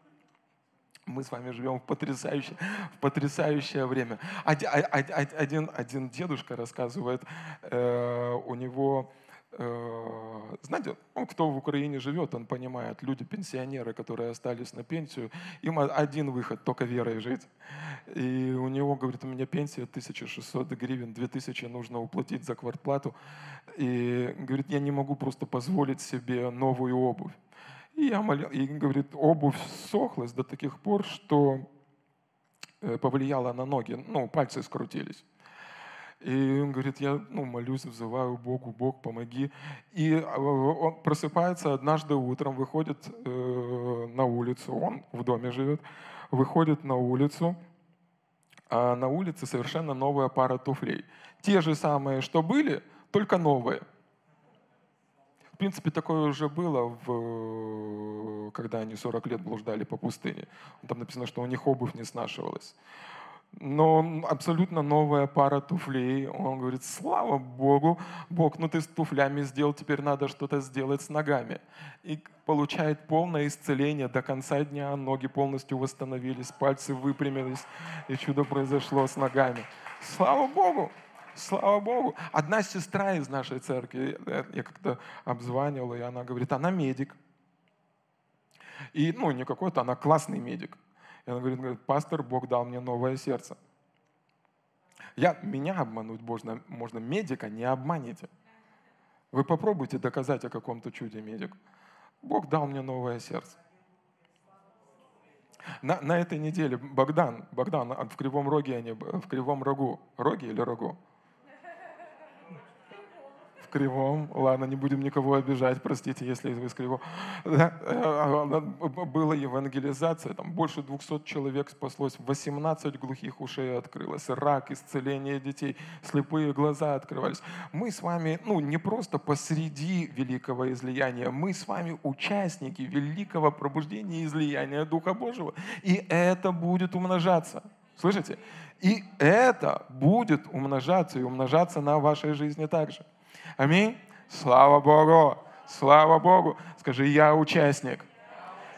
мы 1.07 1.23
с 1.23 1.31
вами 1.31 1.51
живем 1.51 1.79
в 1.79 1.83
потрясающее, 1.83 2.57
в 2.97 2.99
потрясающее 3.01 3.87
время. 3.87 4.19
Один, 4.45 5.71
один, 5.75 6.09
дедушка 6.09 6.57
рассказывает, 6.57 7.23
э, 7.63 8.33
у 8.47 8.55
него, 8.55 9.13
э, 9.53 10.57
знаете, 10.63 10.97
ну, 11.15 11.27
кто 11.27 11.51
в 11.51 11.57
Украине 11.57 12.01
живет, 12.01 12.35
он 12.35 12.47
понимает, 12.47 13.03
люди, 13.03 13.25
пенсионеры, 13.25 13.93
которые 13.93 14.31
остались 14.31 14.73
на 14.73 14.83
пенсию, 14.83 15.31
им 15.63 15.79
один 15.79 16.31
выход, 16.31 16.65
только 16.65 16.85
верой 16.85 17.21
жить. 17.21 17.43
И 18.15 18.53
у 18.53 18.69
него, 18.69 18.97
говорит, 18.97 19.25
у 19.25 19.29
меня 19.29 19.47
пенсия 19.47 19.83
1600 19.83 20.69
гривен, 20.73 21.13
2000 21.13 21.67
нужно 21.67 22.01
уплатить 22.01 22.45
за 22.45 22.55
квартплату. 22.55 23.15
И, 23.77 24.35
говорит, 24.39 24.67
я 24.69 24.81
не 24.81 24.91
могу 24.91 25.17
просто 25.17 25.47
позволить 25.47 26.01
себе 26.01 26.51
новую 26.51 26.97
обувь. 26.97 27.33
И 27.95 28.07
я 28.07 28.23
молил, 28.23 28.49
и 28.49 28.67
говорит, 28.67 29.15
обувь 29.15 29.59
сохлась 29.91 30.33
до 30.33 30.43
таких 30.43 30.81
пор, 30.81 31.05
что 31.05 31.61
э, 32.81 32.99
повлияла 32.99 33.53
на 33.53 33.65
ноги, 33.65 34.05
ну, 34.09 34.29
пальцы 34.29 34.63
скрутились. 34.63 35.25
И 36.21 36.61
он 36.61 36.73
говорит, 36.73 37.01
я 37.01 37.21
ну, 37.31 37.45
молюсь, 37.45 37.85
взываю 37.85 38.39
Богу, 38.39 38.73
Бог, 38.73 39.03
помоги. 39.03 39.53
И 39.93 40.11
э, 40.13 40.37
он 40.37 41.03
просыпается 41.03 41.75
однажды 41.75 42.15
утром, 42.15 42.57
выходит 42.57 42.99
э, 43.09 44.07
на 44.09 44.25
улицу, 44.25 44.75
он 44.75 45.05
в 45.13 45.23
доме 45.23 45.53
живет, 45.53 45.81
выходит 46.31 46.83
на 46.83 46.97
улицу, 46.97 47.55
а 48.71 48.97
на 48.97 49.07
улице 49.07 49.47
совершенно 49.47 49.95
новая 49.95 50.29
пара 50.29 50.59
туфлей. 50.59 51.05
Те 51.43 51.61
же 51.61 51.75
самые, 51.75 52.23
что 52.23 52.43
были, 52.43 52.83
только 53.13 53.39
новые. 53.39 53.83
В 55.55 55.57
принципе, 55.57 55.91
такое 55.91 56.29
уже 56.29 56.49
было, 56.49 56.99
в, 57.07 58.51
когда 58.51 58.81
они 58.81 58.97
40 58.97 59.27
лет 59.29 59.41
блуждали 59.41 59.85
по 59.85 59.97
пустыне. 59.97 60.49
Там 60.89 60.99
написано, 60.99 61.27
что 61.27 61.43
у 61.43 61.47
них 61.47 61.67
обувь 61.67 61.95
не 61.95 62.05
снашивалась 62.05 62.75
но 63.61 64.23
абсолютно 64.29 64.83
новая 64.83 65.27
пара 65.27 65.61
туфлей. 65.61 66.27
Он 66.29 66.59
говорит, 66.59 66.85
слава 66.85 67.39
Богу, 67.39 67.99
Бог, 68.31 68.59
ну 68.59 68.69
ты 68.69 68.81
с 68.81 68.87
туфлями 68.87 69.43
сделал, 69.43 69.73
теперь 69.73 70.03
надо 70.03 70.29
что-то 70.29 70.61
сделать 70.61 71.03
с 71.03 71.09
ногами. 71.09 71.61
И 72.03 72.19
получает 72.47 73.07
полное 73.07 73.47
исцеление 73.47 74.09
до 74.09 74.23
конца 74.23 74.65
дня, 74.65 74.97
ноги 74.97 75.27
полностью 75.27 75.79
восстановились, 75.79 76.53
пальцы 76.53 76.95
выпрямились, 76.95 77.65
и 78.09 78.17
чудо 78.17 78.45
произошло 78.45 79.07
с 79.07 79.17
ногами. 79.17 79.65
Слава 80.01 80.47
Богу! 80.47 80.91
Слава 81.35 81.81
Богу. 81.81 82.15
Одна 82.33 82.63
сестра 82.63 83.15
из 83.15 83.29
нашей 83.29 83.59
церкви, 83.59 84.19
я 84.27 84.63
как-то 84.63 84.99
обзванивал, 85.25 85.95
и 85.95 86.01
она 86.01 86.25
говорит, 86.25 86.53
она 86.53 86.71
медик. 86.71 87.17
И, 88.93 89.13
ну, 89.13 89.31
не 89.33 89.45
какой-то, 89.45 89.81
она 89.81 89.97
классный 89.97 90.39
медик. 90.39 90.77
И 91.27 91.31
он 91.31 91.41
говорит, 91.41 91.59
говорит, 91.59 91.81
пастор, 91.87 92.23
Бог 92.23 92.49
дал 92.49 92.65
мне 92.65 92.81
новое 92.81 93.17
сердце. 93.17 93.57
Я, 95.17 95.39
меня 95.43 95.79
обмануть 95.81 96.21
можно, 96.21 96.61
можно, 96.69 96.99
медика 96.99 97.49
не 97.49 97.65
обманете. 97.65 98.29
Вы 99.33 99.45
попробуйте 99.45 99.99
доказать 99.99 100.45
о 100.45 100.51
каком-то 100.51 100.91
чуде 100.93 101.21
медик. 101.21 101.57
Бог 102.23 102.49
дал 102.49 102.67
мне 102.67 102.83
новое 102.83 103.19
сердце. 103.19 103.57
На, 105.83 106.01
на 106.01 106.19
этой 106.19 106.39
неделе 106.39 106.77
Богдан, 106.77 107.47
Богдан 107.53 108.09
в 108.09 108.17
Кривом 108.17 108.49
Роге, 108.49 108.77
они, 108.77 108.93
в 108.93 109.27
Кривом 109.29 109.63
Рогу, 109.63 110.01
Роге 110.17 110.49
или 110.49 110.61
Рогу? 110.61 110.97
Кривом. 113.75 114.31
Ладно, 114.33 114.67
не 114.67 114.77
будем 114.77 115.03
никого 115.03 115.35
обижать, 115.35 115.83
простите, 115.83 116.25
если 116.25 116.55
вы 116.55 116.69
с 116.69 116.75
Кривого. 116.75 117.01
Э, 117.45 118.61
была 118.61 119.35
евангелизация, 119.35 120.33
там 120.33 120.53
больше 120.53 120.81
200 120.81 121.25
человек 121.25 121.71
спаслось, 121.71 122.17
18 122.19 123.01
глухих 123.01 123.41
ушей 123.41 123.77
открылось, 123.77 124.29
рак, 124.29 124.71
исцеление 124.71 125.41
детей, 125.41 125.77
слепые 126.03 126.53
глаза 126.53 126.95
открывались. 126.95 127.43
Мы 127.73 127.91
с 127.91 128.01
вами, 128.01 128.39
ну, 128.47 128.61
не 128.61 128.79
просто 128.79 129.19
посреди 129.19 130.07
великого 130.07 130.73
излияния, 130.73 131.31
мы 131.31 131.53
с 131.53 131.67
вами 131.67 131.99
участники 132.05 132.83
великого 132.83 133.51
пробуждения 133.51 134.23
и 134.23 134.27
излияния 134.27 134.85
Духа 134.85 135.15
Божьего. 135.15 135.53
И 135.83 136.07
это 136.09 136.53
будет 136.53 136.95
умножаться. 136.95 137.65
Слышите? 137.97 138.39
И 138.81 139.03
это 139.19 139.85
будет 139.89 140.47
умножаться 140.53 141.19
и 141.19 141.23
умножаться 141.23 141.81
на 141.81 141.99
вашей 141.99 142.35
жизни 142.35 142.67
также. 142.67 143.05
Аминь. 143.57 143.99
Слава 144.29 144.81
Богу. 144.81 145.39
Слава 145.67 146.19
Богу. 146.19 146.57
Скажи, 146.79 147.07
я 147.07 147.35
участник 147.35 148.05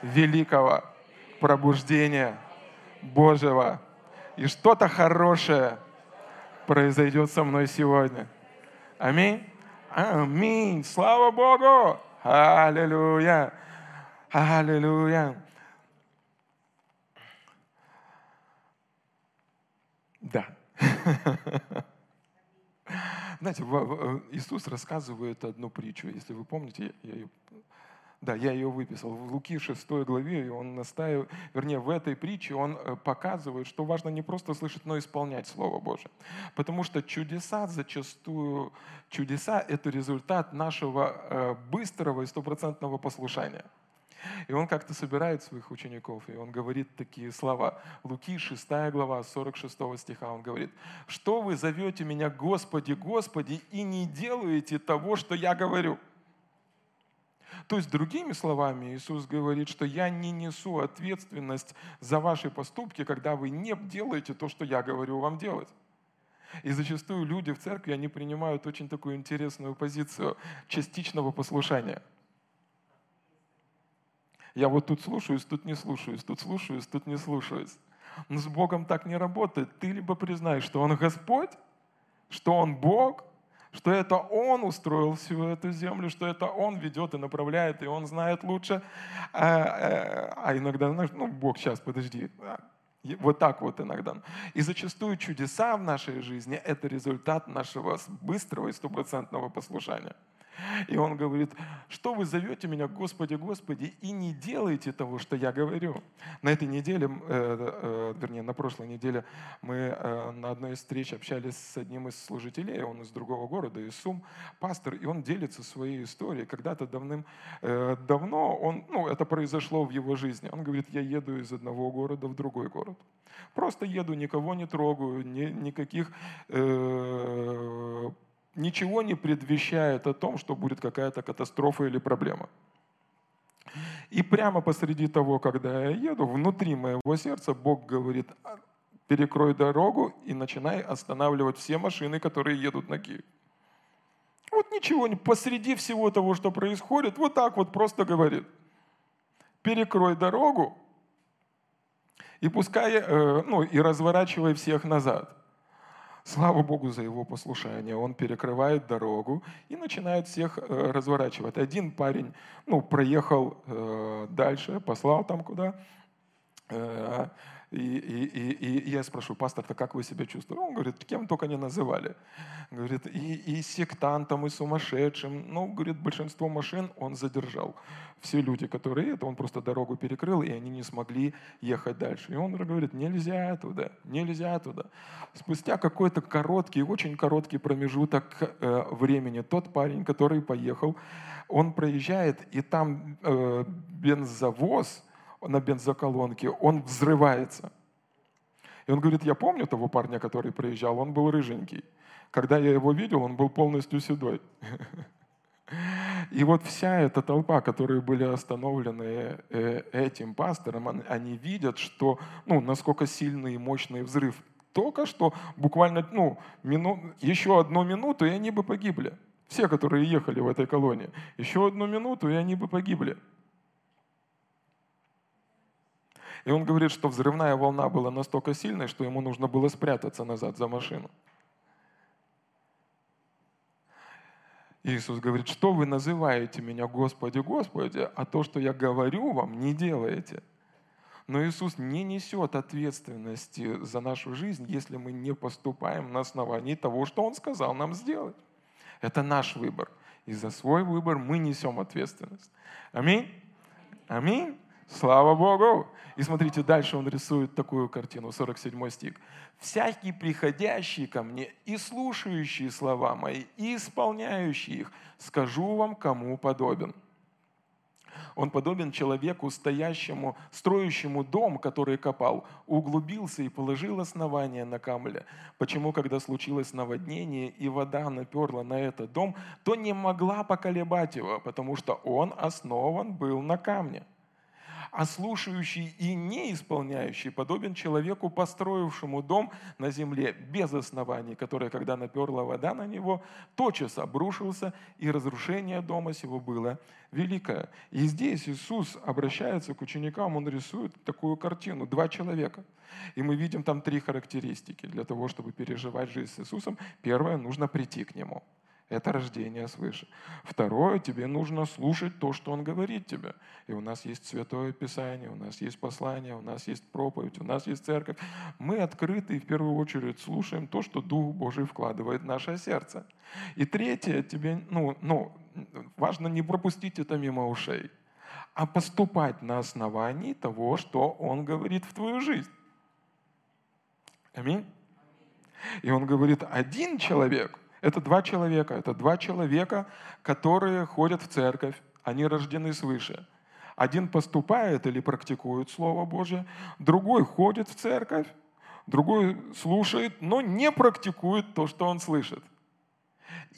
великого 0.02 0.84
пробуждения 1.40 2.38
Божьего. 3.02 3.80
И 4.36 4.46
что-то 4.46 4.88
хорошее 4.88 5.78
произойдет 6.66 7.30
со 7.30 7.42
мной 7.42 7.66
сегодня. 7.66 8.26
Аминь. 8.98 9.48
Аминь. 9.90 10.84
Слава 10.84 11.30
Богу. 11.30 11.98
Аллилуйя. 12.22 13.52
Аллилуйя. 14.30 15.42
Да. 20.20 20.46
Знаете, 23.46 23.62
э, 23.62 24.20
Иисус 24.32 24.66
рассказывает 24.66 25.44
одну 25.44 25.70
притчу, 25.70 26.08
если 26.08 26.32
вы 26.32 26.44
помните, 26.44 26.92
я 27.04 27.14
ее, 27.14 27.28
да, 28.20 28.34
я 28.34 28.50
ее 28.50 28.68
выписал. 28.68 29.10
В 29.10 29.32
Луки 29.32 29.56
6 29.56 29.88
главе 30.04 30.50
он 30.50 30.74
настаивает, 30.74 31.30
вернее, 31.54 31.78
в 31.78 31.88
этой 31.90 32.16
притче 32.16 32.56
он 32.56 32.76
э, 32.76 32.96
показывает, 32.96 33.68
что 33.68 33.84
важно 33.84 34.08
не 34.08 34.22
просто 34.22 34.52
слышать, 34.52 34.84
но 34.84 34.98
исполнять 34.98 35.46
Слово 35.46 35.78
Божие. 35.78 36.10
Потому 36.56 36.82
что 36.82 37.04
чудеса 37.04 37.68
зачастую, 37.68 38.72
чудеса– 39.10 39.64
это 39.68 39.90
результат 39.90 40.52
нашего 40.52 41.14
э, 41.30 41.54
быстрого 41.70 42.22
и 42.22 42.26
стопроцентного 42.26 42.98
послушания– 42.98 43.64
и 44.48 44.52
он 44.52 44.66
как-то 44.66 44.94
собирает 44.94 45.42
своих 45.42 45.70
учеников, 45.70 46.28
и 46.28 46.36
он 46.36 46.50
говорит 46.50 46.94
такие 46.96 47.32
слова. 47.32 47.80
Луки, 48.02 48.38
6 48.38 48.68
глава, 48.90 49.22
46 49.22 49.98
стиха, 49.98 50.32
он 50.32 50.42
говорит, 50.42 50.70
«Что 51.06 51.40
вы 51.42 51.56
зовете 51.56 52.04
меня 52.04 52.30
Господи, 52.30 52.92
Господи, 52.92 53.60
и 53.70 53.82
не 53.82 54.06
делаете 54.06 54.78
того, 54.78 55.16
что 55.16 55.34
я 55.34 55.54
говорю?» 55.54 55.98
То 57.68 57.76
есть, 57.76 57.90
другими 57.90 58.32
словами, 58.32 58.94
Иисус 58.94 59.26
говорит, 59.26 59.68
что 59.68 59.84
я 59.84 60.08
не 60.10 60.30
несу 60.30 60.78
ответственность 60.78 61.74
за 62.00 62.20
ваши 62.20 62.50
поступки, 62.50 63.04
когда 63.04 63.34
вы 63.34 63.50
не 63.50 63.74
делаете 63.74 64.34
то, 64.34 64.48
что 64.48 64.64
я 64.64 64.82
говорю 64.82 65.20
вам 65.20 65.38
делать. 65.38 65.68
И 66.62 66.70
зачастую 66.70 67.24
люди 67.24 67.52
в 67.52 67.58
церкви, 67.58 67.92
они 67.92 68.08
принимают 68.08 68.66
очень 68.66 68.88
такую 68.88 69.16
интересную 69.16 69.74
позицию 69.74 70.36
частичного 70.68 71.32
послушания– 71.32 72.02
я 74.56 74.68
вот 74.68 74.86
тут 74.86 75.02
слушаюсь, 75.02 75.44
тут 75.44 75.66
не 75.66 75.74
слушаюсь, 75.74 76.24
тут 76.24 76.40
слушаюсь, 76.40 76.86
тут 76.86 77.06
не 77.06 77.18
слушаюсь. 77.18 77.78
Но 78.30 78.38
с 78.38 78.46
Богом 78.46 78.86
так 78.86 79.04
не 79.04 79.18
работает. 79.18 79.68
Ты 79.78 79.92
либо 79.92 80.14
признаешь, 80.14 80.64
что 80.64 80.80
Он 80.80 80.96
Господь, 80.96 81.50
что 82.30 82.54
Он 82.56 82.74
Бог, 82.74 83.22
что 83.72 83.90
это 83.90 84.16
Он 84.16 84.64
устроил 84.64 85.12
всю 85.12 85.44
эту 85.44 85.72
землю, 85.72 86.08
что 86.08 86.26
это 86.26 86.46
Он 86.46 86.78
ведет 86.78 87.12
и 87.12 87.18
направляет, 87.18 87.82
и 87.82 87.86
Он 87.86 88.06
знает 88.06 88.44
лучше. 88.44 88.82
А, 89.34 89.44
а, 89.44 90.42
а 90.42 90.56
иногда, 90.56 90.90
ну, 90.90 91.26
Бог, 91.26 91.58
сейчас, 91.58 91.78
подожди, 91.78 92.30
вот 93.20 93.38
так 93.38 93.60
вот 93.60 93.78
иногда. 93.78 94.16
И 94.54 94.62
зачастую 94.62 95.18
чудеса 95.18 95.76
в 95.76 95.82
нашей 95.82 96.22
жизни– 96.22 96.56
это 96.64 96.88
результат 96.88 97.46
нашего 97.46 97.98
быстрого 98.22 98.68
и 98.68 98.72
стопроцентного 98.72 99.50
послушания. 99.50 100.16
И 100.88 100.96
он 100.96 101.16
говорит, 101.16 101.50
что 101.88 102.14
вы 102.14 102.24
зовете 102.24 102.68
меня, 102.68 102.88
Господи, 102.88 103.34
Господи, 103.34 103.94
и 104.00 104.10
не 104.10 104.32
делаете 104.32 104.92
того, 104.92 105.18
что 105.18 105.36
я 105.36 105.52
говорю. 105.52 106.02
На 106.42 106.50
этой 106.50 106.68
неделе, 106.68 107.06
э, 107.06 107.12
э, 107.28 108.14
вернее, 108.20 108.42
на 108.42 108.54
прошлой 108.54 108.88
неделе 108.88 109.24
мы 109.62 109.74
э, 109.74 110.30
на 110.32 110.50
одной 110.50 110.72
из 110.72 110.78
встреч 110.78 111.12
общались 111.12 111.56
с 111.56 111.76
одним 111.76 112.08
из 112.08 112.22
служителей, 112.22 112.82
он 112.82 113.02
из 113.02 113.10
другого 113.10 113.46
города, 113.46 113.80
из 113.80 113.94
Сум, 113.96 114.22
пастор, 114.60 114.94
и 114.94 115.06
он 115.06 115.22
делится 115.22 115.62
своей 115.62 116.02
историей. 116.02 116.46
Когда-то 116.46 116.86
давным-давно, 116.86 118.56
он, 118.56 118.84
ну, 118.88 119.08
это 119.08 119.24
произошло 119.24 119.84
в 119.84 119.90
его 119.90 120.16
жизни. 120.16 120.48
Он 120.52 120.62
говорит, 120.62 120.86
я 120.90 121.00
еду 121.00 121.38
из 121.38 121.52
одного 121.52 121.90
города 121.90 122.26
в 122.26 122.34
другой 122.34 122.68
город. 122.68 122.98
Просто 123.54 123.84
еду, 123.84 124.14
никого 124.14 124.54
не 124.54 124.66
трогаю, 124.66 125.26
ни, 125.26 125.44
никаких 125.44 126.10
э, 126.48 128.10
ничего 128.56 129.02
не 129.02 129.14
предвещает 129.14 130.06
о 130.06 130.14
том, 130.14 130.38
что 130.38 130.56
будет 130.56 130.80
какая-то 130.80 131.22
катастрофа 131.22 131.84
или 131.84 131.98
проблема. 131.98 132.48
И 134.10 134.22
прямо 134.22 134.60
посреди 134.60 135.08
того, 135.08 135.38
когда 135.38 135.84
я 135.84 135.90
еду, 135.90 136.26
внутри 136.26 136.74
моего 136.74 137.16
сердца 137.16 137.54
Бог 137.54 137.86
говорит, 137.86 138.28
«А, 138.44 138.56
перекрой 139.06 139.54
дорогу 139.54 140.14
и 140.24 140.34
начинай 140.34 140.80
останавливать 140.80 141.56
все 141.58 141.78
машины, 141.78 142.18
которые 142.20 142.60
едут 142.60 142.88
на 142.88 142.98
Киев. 142.98 143.22
Вот 144.50 144.70
ничего, 144.70 145.08
посреди 145.16 145.74
всего 145.74 146.10
того, 146.10 146.34
что 146.34 146.50
происходит, 146.50 147.18
вот 147.18 147.34
так 147.34 147.56
вот 147.56 147.72
просто 147.72 148.04
говорит. 148.04 148.46
Перекрой 149.62 150.16
дорогу 150.16 150.78
и 152.40 152.48
пускай, 152.48 152.94
э, 152.94 153.42
ну, 153.42 153.62
и 153.62 153.78
разворачивай 153.80 154.54
всех 154.54 154.84
назад. 154.84 155.36
Слава 156.26 156.64
Богу 156.64 156.90
за 156.90 157.02
его 157.02 157.24
послушание. 157.24 157.94
Он 157.94 158.12
перекрывает 158.12 158.88
дорогу 158.88 159.44
и 159.68 159.76
начинает 159.76 160.26
всех 160.26 160.58
э, 160.58 160.90
разворачивать. 160.90 161.56
Один 161.56 161.92
парень 161.92 162.34
ну, 162.66 162.82
проехал 162.82 163.56
э, 163.66 164.26
дальше, 164.30 164.80
послал 164.80 165.24
там 165.24 165.44
куда. 165.44 165.76
Э, 166.68 167.28
и, 167.70 167.78
и, 167.78 168.24
и, 168.24 168.78
и 168.78 168.90
я 168.90 169.04
спрашиваю, 169.04 169.36
пастор, 169.36 169.64
то 169.64 169.74
как 169.74 169.94
вы 169.94 170.02
себя 170.02 170.26
чувствуете? 170.26 170.64
Он 170.64 170.74
говорит, 170.74 171.04
кем 171.04 171.28
только 171.28 171.46
не 171.46 171.56
называли. 171.56 172.16
Говорит, 172.70 173.06
и, 173.06 173.34
и 173.34 173.62
сектантом, 173.62 174.46
и 174.46 174.50
сумасшедшим. 174.50 175.52
Ну, 175.52 175.66
говорит, 175.66 176.00
большинство 176.00 176.48
машин 176.48 176.90
он 176.96 177.14
задержал. 177.14 177.76
Все 178.20 178.40
люди, 178.40 178.66
которые 178.66 179.14
это, 179.14 179.26
он 179.26 179.36
просто 179.36 179.60
дорогу 179.60 179.96
перекрыл, 179.96 180.42
и 180.42 180.50
они 180.50 180.70
не 180.70 180.82
смогли 180.82 181.34
ехать 181.60 181.98
дальше. 181.98 182.32
И 182.32 182.36
он 182.36 182.56
говорит, 182.56 182.92
нельзя 182.92 183.56
туда, 183.56 183.90
нельзя 184.04 184.58
туда. 184.58 184.86
Спустя 185.34 185.76
какой-то 185.76 186.20
короткий, 186.20 186.82
очень 186.82 187.16
короткий 187.16 187.58
промежуток 187.58 188.36
э, 188.40 188.84
времени, 188.90 189.42
тот 189.42 189.72
парень, 189.72 190.04
который 190.04 190.42
поехал, 190.42 190.96
он 191.48 191.72
проезжает, 191.72 192.48
и 192.52 192.62
там 192.62 193.18
э, 193.22 193.64
бензовоз, 193.88 195.04
на 195.40 195.60
бензоколонке, 195.60 196.48
он 196.48 196.82
взрывается. 196.82 197.70
И 198.86 198.92
он 198.92 199.00
говорит, 199.00 199.24
я 199.24 199.34
помню 199.34 199.66
того 199.66 199.88
парня, 199.88 200.18
который 200.18 200.52
приезжал, 200.52 200.98
он 200.98 201.12
был 201.12 201.30
рыженький. 201.30 201.84
Когда 202.30 202.58
я 202.58 202.72
его 202.72 202.92
видел, 202.92 203.22
он 203.22 203.36
был 203.36 203.48
полностью 203.48 204.00
седой. 204.00 204.40
И 206.30 206.44
вот 206.44 206.62
вся 206.62 207.00
эта 207.00 207.22
толпа, 207.22 207.60
которые 207.60 208.00
были 208.00 208.24
остановлены 208.24 209.38
э, 209.50 209.82
этим 209.92 210.34
пастором, 210.34 211.02
они 211.08 211.36
видят, 211.36 211.78
что, 211.78 212.18
ну, 212.46 212.60
насколько 212.60 213.06
сильный 213.06 213.54
и 213.54 213.58
мощный 213.58 214.02
взрыв. 214.02 214.36
Только 214.72 215.06
что 215.06 215.32
буквально, 215.56 216.06
ну, 216.12 216.38
мину, 216.62 217.14
еще 217.20 217.58
одну 217.58 217.84
минуту, 217.84 218.26
и 218.26 218.30
они 218.30 218.50
бы 218.50 218.62
погибли. 218.62 219.16
Все, 219.48 219.68
которые 219.68 220.04
ехали 220.04 220.40
в 220.40 220.48
этой 220.48 220.66
колонии. 220.66 221.10
Еще 221.38 221.66
одну 221.66 221.86
минуту, 221.86 222.28
и 222.28 222.34
они 222.34 222.54
бы 222.56 222.68
погибли. 222.68 223.16
И 226.44 226.50
он 226.50 226.64
говорит, 226.64 226.92
что 226.92 227.08
взрывная 227.08 227.56
волна 227.56 227.88
была 227.88 228.10
настолько 228.10 228.54
сильной, 228.54 228.86
что 228.86 229.04
ему 229.04 229.20
нужно 229.20 229.48
было 229.48 229.68
спрятаться 229.68 230.24
назад 230.24 230.56
за 230.56 230.68
машину. 230.68 231.10
Иисус 234.86 235.18
говорит, 235.18 235.48
что 235.48 235.72
вы 235.72 235.84
называете 235.84 236.62
меня 236.62 236.86
Господи, 236.86 237.40
Господи, 237.40 238.08
а 238.14 238.24
то, 238.24 238.44
что 238.44 238.60
я 238.60 238.72
говорю 238.72 239.32
вам, 239.32 239.58
не 239.58 239.74
делаете. 239.74 240.44
Но 241.26 241.44
Иисус 241.44 241.76
не 241.76 242.04
несет 242.04 242.54
ответственности 242.54 243.84
за 243.84 243.98
нашу 243.98 244.36
жизнь, 244.36 244.64
если 244.68 244.96
мы 244.96 245.10
не 245.10 245.34
поступаем 245.34 246.12
на 246.12 246.20
основании 246.20 246.76
того, 246.76 247.04
что 247.04 247.24
Он 247.24 247.34
сказал 247.34 247.74
нам 247.74 247.94
сделать. 247.94 248.36
Это 249.00 249.24
наш 249.24 249.56
выбор. 249.56 249.90
И 250.24 250.32
за 250.32 250.50
свой 250.50 250.84
выбор 250.84 251.18
мы 251.18 251.38
несем 251.38 251.80
ответственность. 251.80 252.52
Аминь. 252.92 253.28
Аминь. 254.06 254.56
Слава 254.88 255.34
Богу! 255.34 255.86
И 256.16 256.22
смотрите, 256.22 256.62
дальше 256.62 256.96
он 256.96 257.08
рисует 257.08 257.54
такую 257.54 257.88
картину, 257.88 258.32
47 258.32 258.90
стих. 258.90 259.14
«Всякий 259.58 260.12
приходящий 260.12 261.06
ко 261.06 261.22
мне 261.22 261.52
и 261.64 261.76
слушающий 261.76 262.70
слова 262.70 263.14
мои, 263.14 263.44
и 263.56 263.76
исполняющий 263.76 264.80
их, 264.80 264.92
скажу 265.18 265.76
вам, 265.76 265.94
кому 265.94 266.38
подобен». 266.38 266.94
Он 268.34 268.50
подобен 268.50 268.92
человеку, 268.92 269.50
стоящему, 269.50 270.36
строящему 270.50 271.24
дом, 271.24 271.58
который 271.58 271.98
копал, 271.98 272.46
углубился 272.66 273.42
и 273.42 273.48
положил 273.48 274.00
основание 274.00 274.64
на 274.64 274.78
камле. 274.78 275.26
Почему, 275.58 275.92
когда 275.92 276.20
случилось 276.20 276.72
наводнение 276.72 277.48
и 277.48 277.68
вода 277.68 278.08
наперла 278.08 278.62
на 278.62 278.78
этот 278.80 279.12
дом, 279.12 279.34
то 279.64 279.74
не 279.74 279.92
могла 279.92 280.44
поколебать 280.44 281.16
его, 281.16 281.40
потому 281.40 281.76
что 281.76 281.94
он 282.04 282.32
основан 282.36 283.12
был 283.12 283.42
на 283.42 283.58
камне 283.58 284.04
а 284.96 285.04
слушающий 285.04 285.94
и 285.98 286.14
не 286.14 286.54
исполняющий 286.54 287.28
подобен 287.28 287.74
человеку, 287.74 288.30
построившему 288.30 289.22
дом 289.22 289.52
на 289.76 289.90
земле 289.90 290.32
без 290.32 290.72
оснований, 290.72 291.34
который, 291.34 291.68
когда 291.68 291.98
наперла 291.98 292.44
вода 292.44 292.72
на 292.72 292.86
него, 292.86 293.22
тотчас 293.56 293.98
обрушился, 293.98 294.72
и 294.96 295.10
разрушение 295.10 295.82
дома 295.82 296.14
сего 296.14 296.40
было 296.40 296.80
великое. 297.12 297.68
И 297.90 298.06
здесь 298.06 298.48
Иисус 298.48 298.96
обращается 299.04 299.74
к 299.74 299.82
ученикам, 299.82 300.34
он 300.34 300.48
рисует 300.48 300.94
такую 301.04 301.36
картину, 301.36 301.86
два 301.86 302.08
человека. 302.08 302.64
И 303.16 303.22
мы 303.22 303.36
видим 303.36 303.62
там 303.62 303.82
три 303.82 304.00
характеристики 304.00 304.86
для 304.86 305.04
того, 305.04 305.28
чтобы 305.28 305.52
переживать 305.52 306.10
жизнь 306.10 306.32
с 306.32 306.40
Иисусом. 306.40 306.78
Первое, 307.02 307.36
нужно 307.36 307.68
прийти 307.68 308.04
к 308.04 308.14
Нему– 308.14 308.42
это 308.88 309.10
рождение 309.10 309.66
свыше. 309.66 310.06
Второе, 310.44 311.00
тебе 311.00 311.26
нужно 311.26 311.66
слушать 311.66 312.18
то, 312.20 312.32
что 312.32 312.52
Он 312.52 312.62
говорит 312.62 313.06
тебе. 313.06 313.34
И 313.66 313.72
у 313.72 313.80
нас 313.80 314.04
есть 314.04 314.24
Святое 314.26 314.72
Писание, 314.72 315.28
у 315.28 315.34
нас 315.34 315.60
есть 315.60 315.80
послание, 315.80 316.36
у 316.36 316.40
нас 316.40 316.68
есть 316.68 316.84
проповедь, 316.92 317.40
у 317.40 317.44
нас 317.44 317.66
есть 317.66 317.84
церковь. 317.84 318.16
Мы 318.60 318.78
открыты 318.78 319.36
и 319.36 319.40
в 319.40 319.46
первую 319.46 319.74
очередь 319.74 320.20
слушаем 320.20 320.68
то, 320.68 320.82
что 320.82 321.02
Дух 321.02 321.34
Божий 321.34 321.64
вкладывает 321.64 322.22
в 322.22 322.26
наше 322.26 322.56
сердце. 322.58 323.04
И 323.56 323.64
третье, 323.64 324.22
тебе, 324.22 324.64
ну, 324.70 324.96
ну, 325.00 325.36
важно 325.96 326.28
не 326.28 326.42
пропустить 326.42 327.00
это 327.00 327.18
мимо 327.18 327.48
ушей, 327.48 327.90
а 328.54 328.66
поступать 328.66 329.42
на 329.42 329.58
основании 329.58 330.32
того, 330.32 330.76
что 330.76 331.10
Он 331.10 331.44
говорит 331.44 331.84
в 331.84 331.92
твою 331.92 332.20
жизнь. 332.20 332.50
Аминь. 334.32 334.64
И 335.82 335.90
он 335.90 336.06
говорит, 336.06 336.44
один 336.48 336.98
человек– 336.98 337.58
это 337.80 338.00
два 338.00 338.22
человека. 338.22 338.74
Это 338.74 338.94
два 338.94 339.16
человека, 339.16 339.86
которые 340.22 340.86
ходят 340.86 341.22
в 341.22 341.28
церковь. 341.28 341.80
Они 342.02 342.26
рождены 342.26 342.72
свыше. 342.72 343.26
Один 343.74 344.08
поступает 344.08 344.86
или 344.86 345.00
практикует 345.00 345.70
Слово 345.70 346.06
Божье, 346.06 346.46
другой 346.78 347.24
ходит 347.24 347.68
в 347.68 347.74
церковь, 347.74 348.26
другой 348.86 349.36
слушает, 349.54 350.22
но 350.22 350.40
не 350.40 350.72
практикует 350.72 351.52
то, 351.52 351.66
что 351.66 351.86
он 351.86 352.00
слышит. 352.00 352.42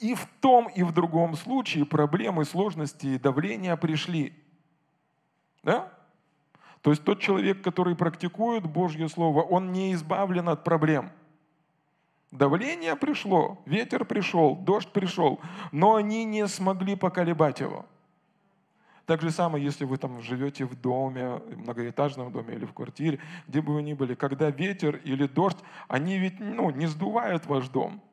И 0.01 0.15
в 0.15 0.27
том, 0.41 0.67
и 0.67 0.83
в 0.83 0.91
другом 0.91 1.35
случае 1.35 1.85
проблемы, 1.85 2.43
сложности 2.43 3.07
и 3.07 3.19
давления 3.19 3.77
пришли. 3.77 4.33
Да? 5.63 5.89
То 6.81 6.89
есть 6.89 7.05
тот 7.05 7.21
человек, 7.21 7.61
который 7.61 7.95
практикует 7.95 8.65
Божье 8.65 9.07
Слово, 9.07 9.41
он 9.41 9.71
не 9.71 9.93
избавлен 9.93 10.49
от 10.49 10.65
проблем– 10.65 11.11
Давление 12.31 12.95
пришло, 12.95 13.59
ветер 13.65 14.05
пришел, 14.05 14.55
дождь 14.55 14.91
пришел, 14.91 15.39
но 15.71 15.95
они 15.95 16.25
не 16.25 16.47
смогли 16.47 16.95
поколебать 16.95 17.59
его. 17.59 17.85
Так 19.07 19.21
же 19.21 19.31
самое, 19.31 19.65
если 19.65 19.85
вы 19.85 19.97
там 19.97 20.21
живете 20.21 20.65
в 20.65 20.79
доме, 20.79 21.41
многоэтажном 21.47 22.31
доме 22.31 22.53
или 22.53 22.65
в 22.65 22.73
квартире, 22.73 23.19
где 23.47 23.59
бы 23.59 23.73
вы 23.73 23.81
ни 23.81 23.93
были, 23.93 24.13
когда 24.13 24.51
ветер 24.51 24.97
или 24.97 25.25
дождь, 25.25 25.57
они 25.87 26.19
ведь 26.19 26.39
ну, 26.39 26.69
не 26.69 26.85
сдувают 26.85 27.47
ваш 27.47 27.67
дом. 27.69 28.03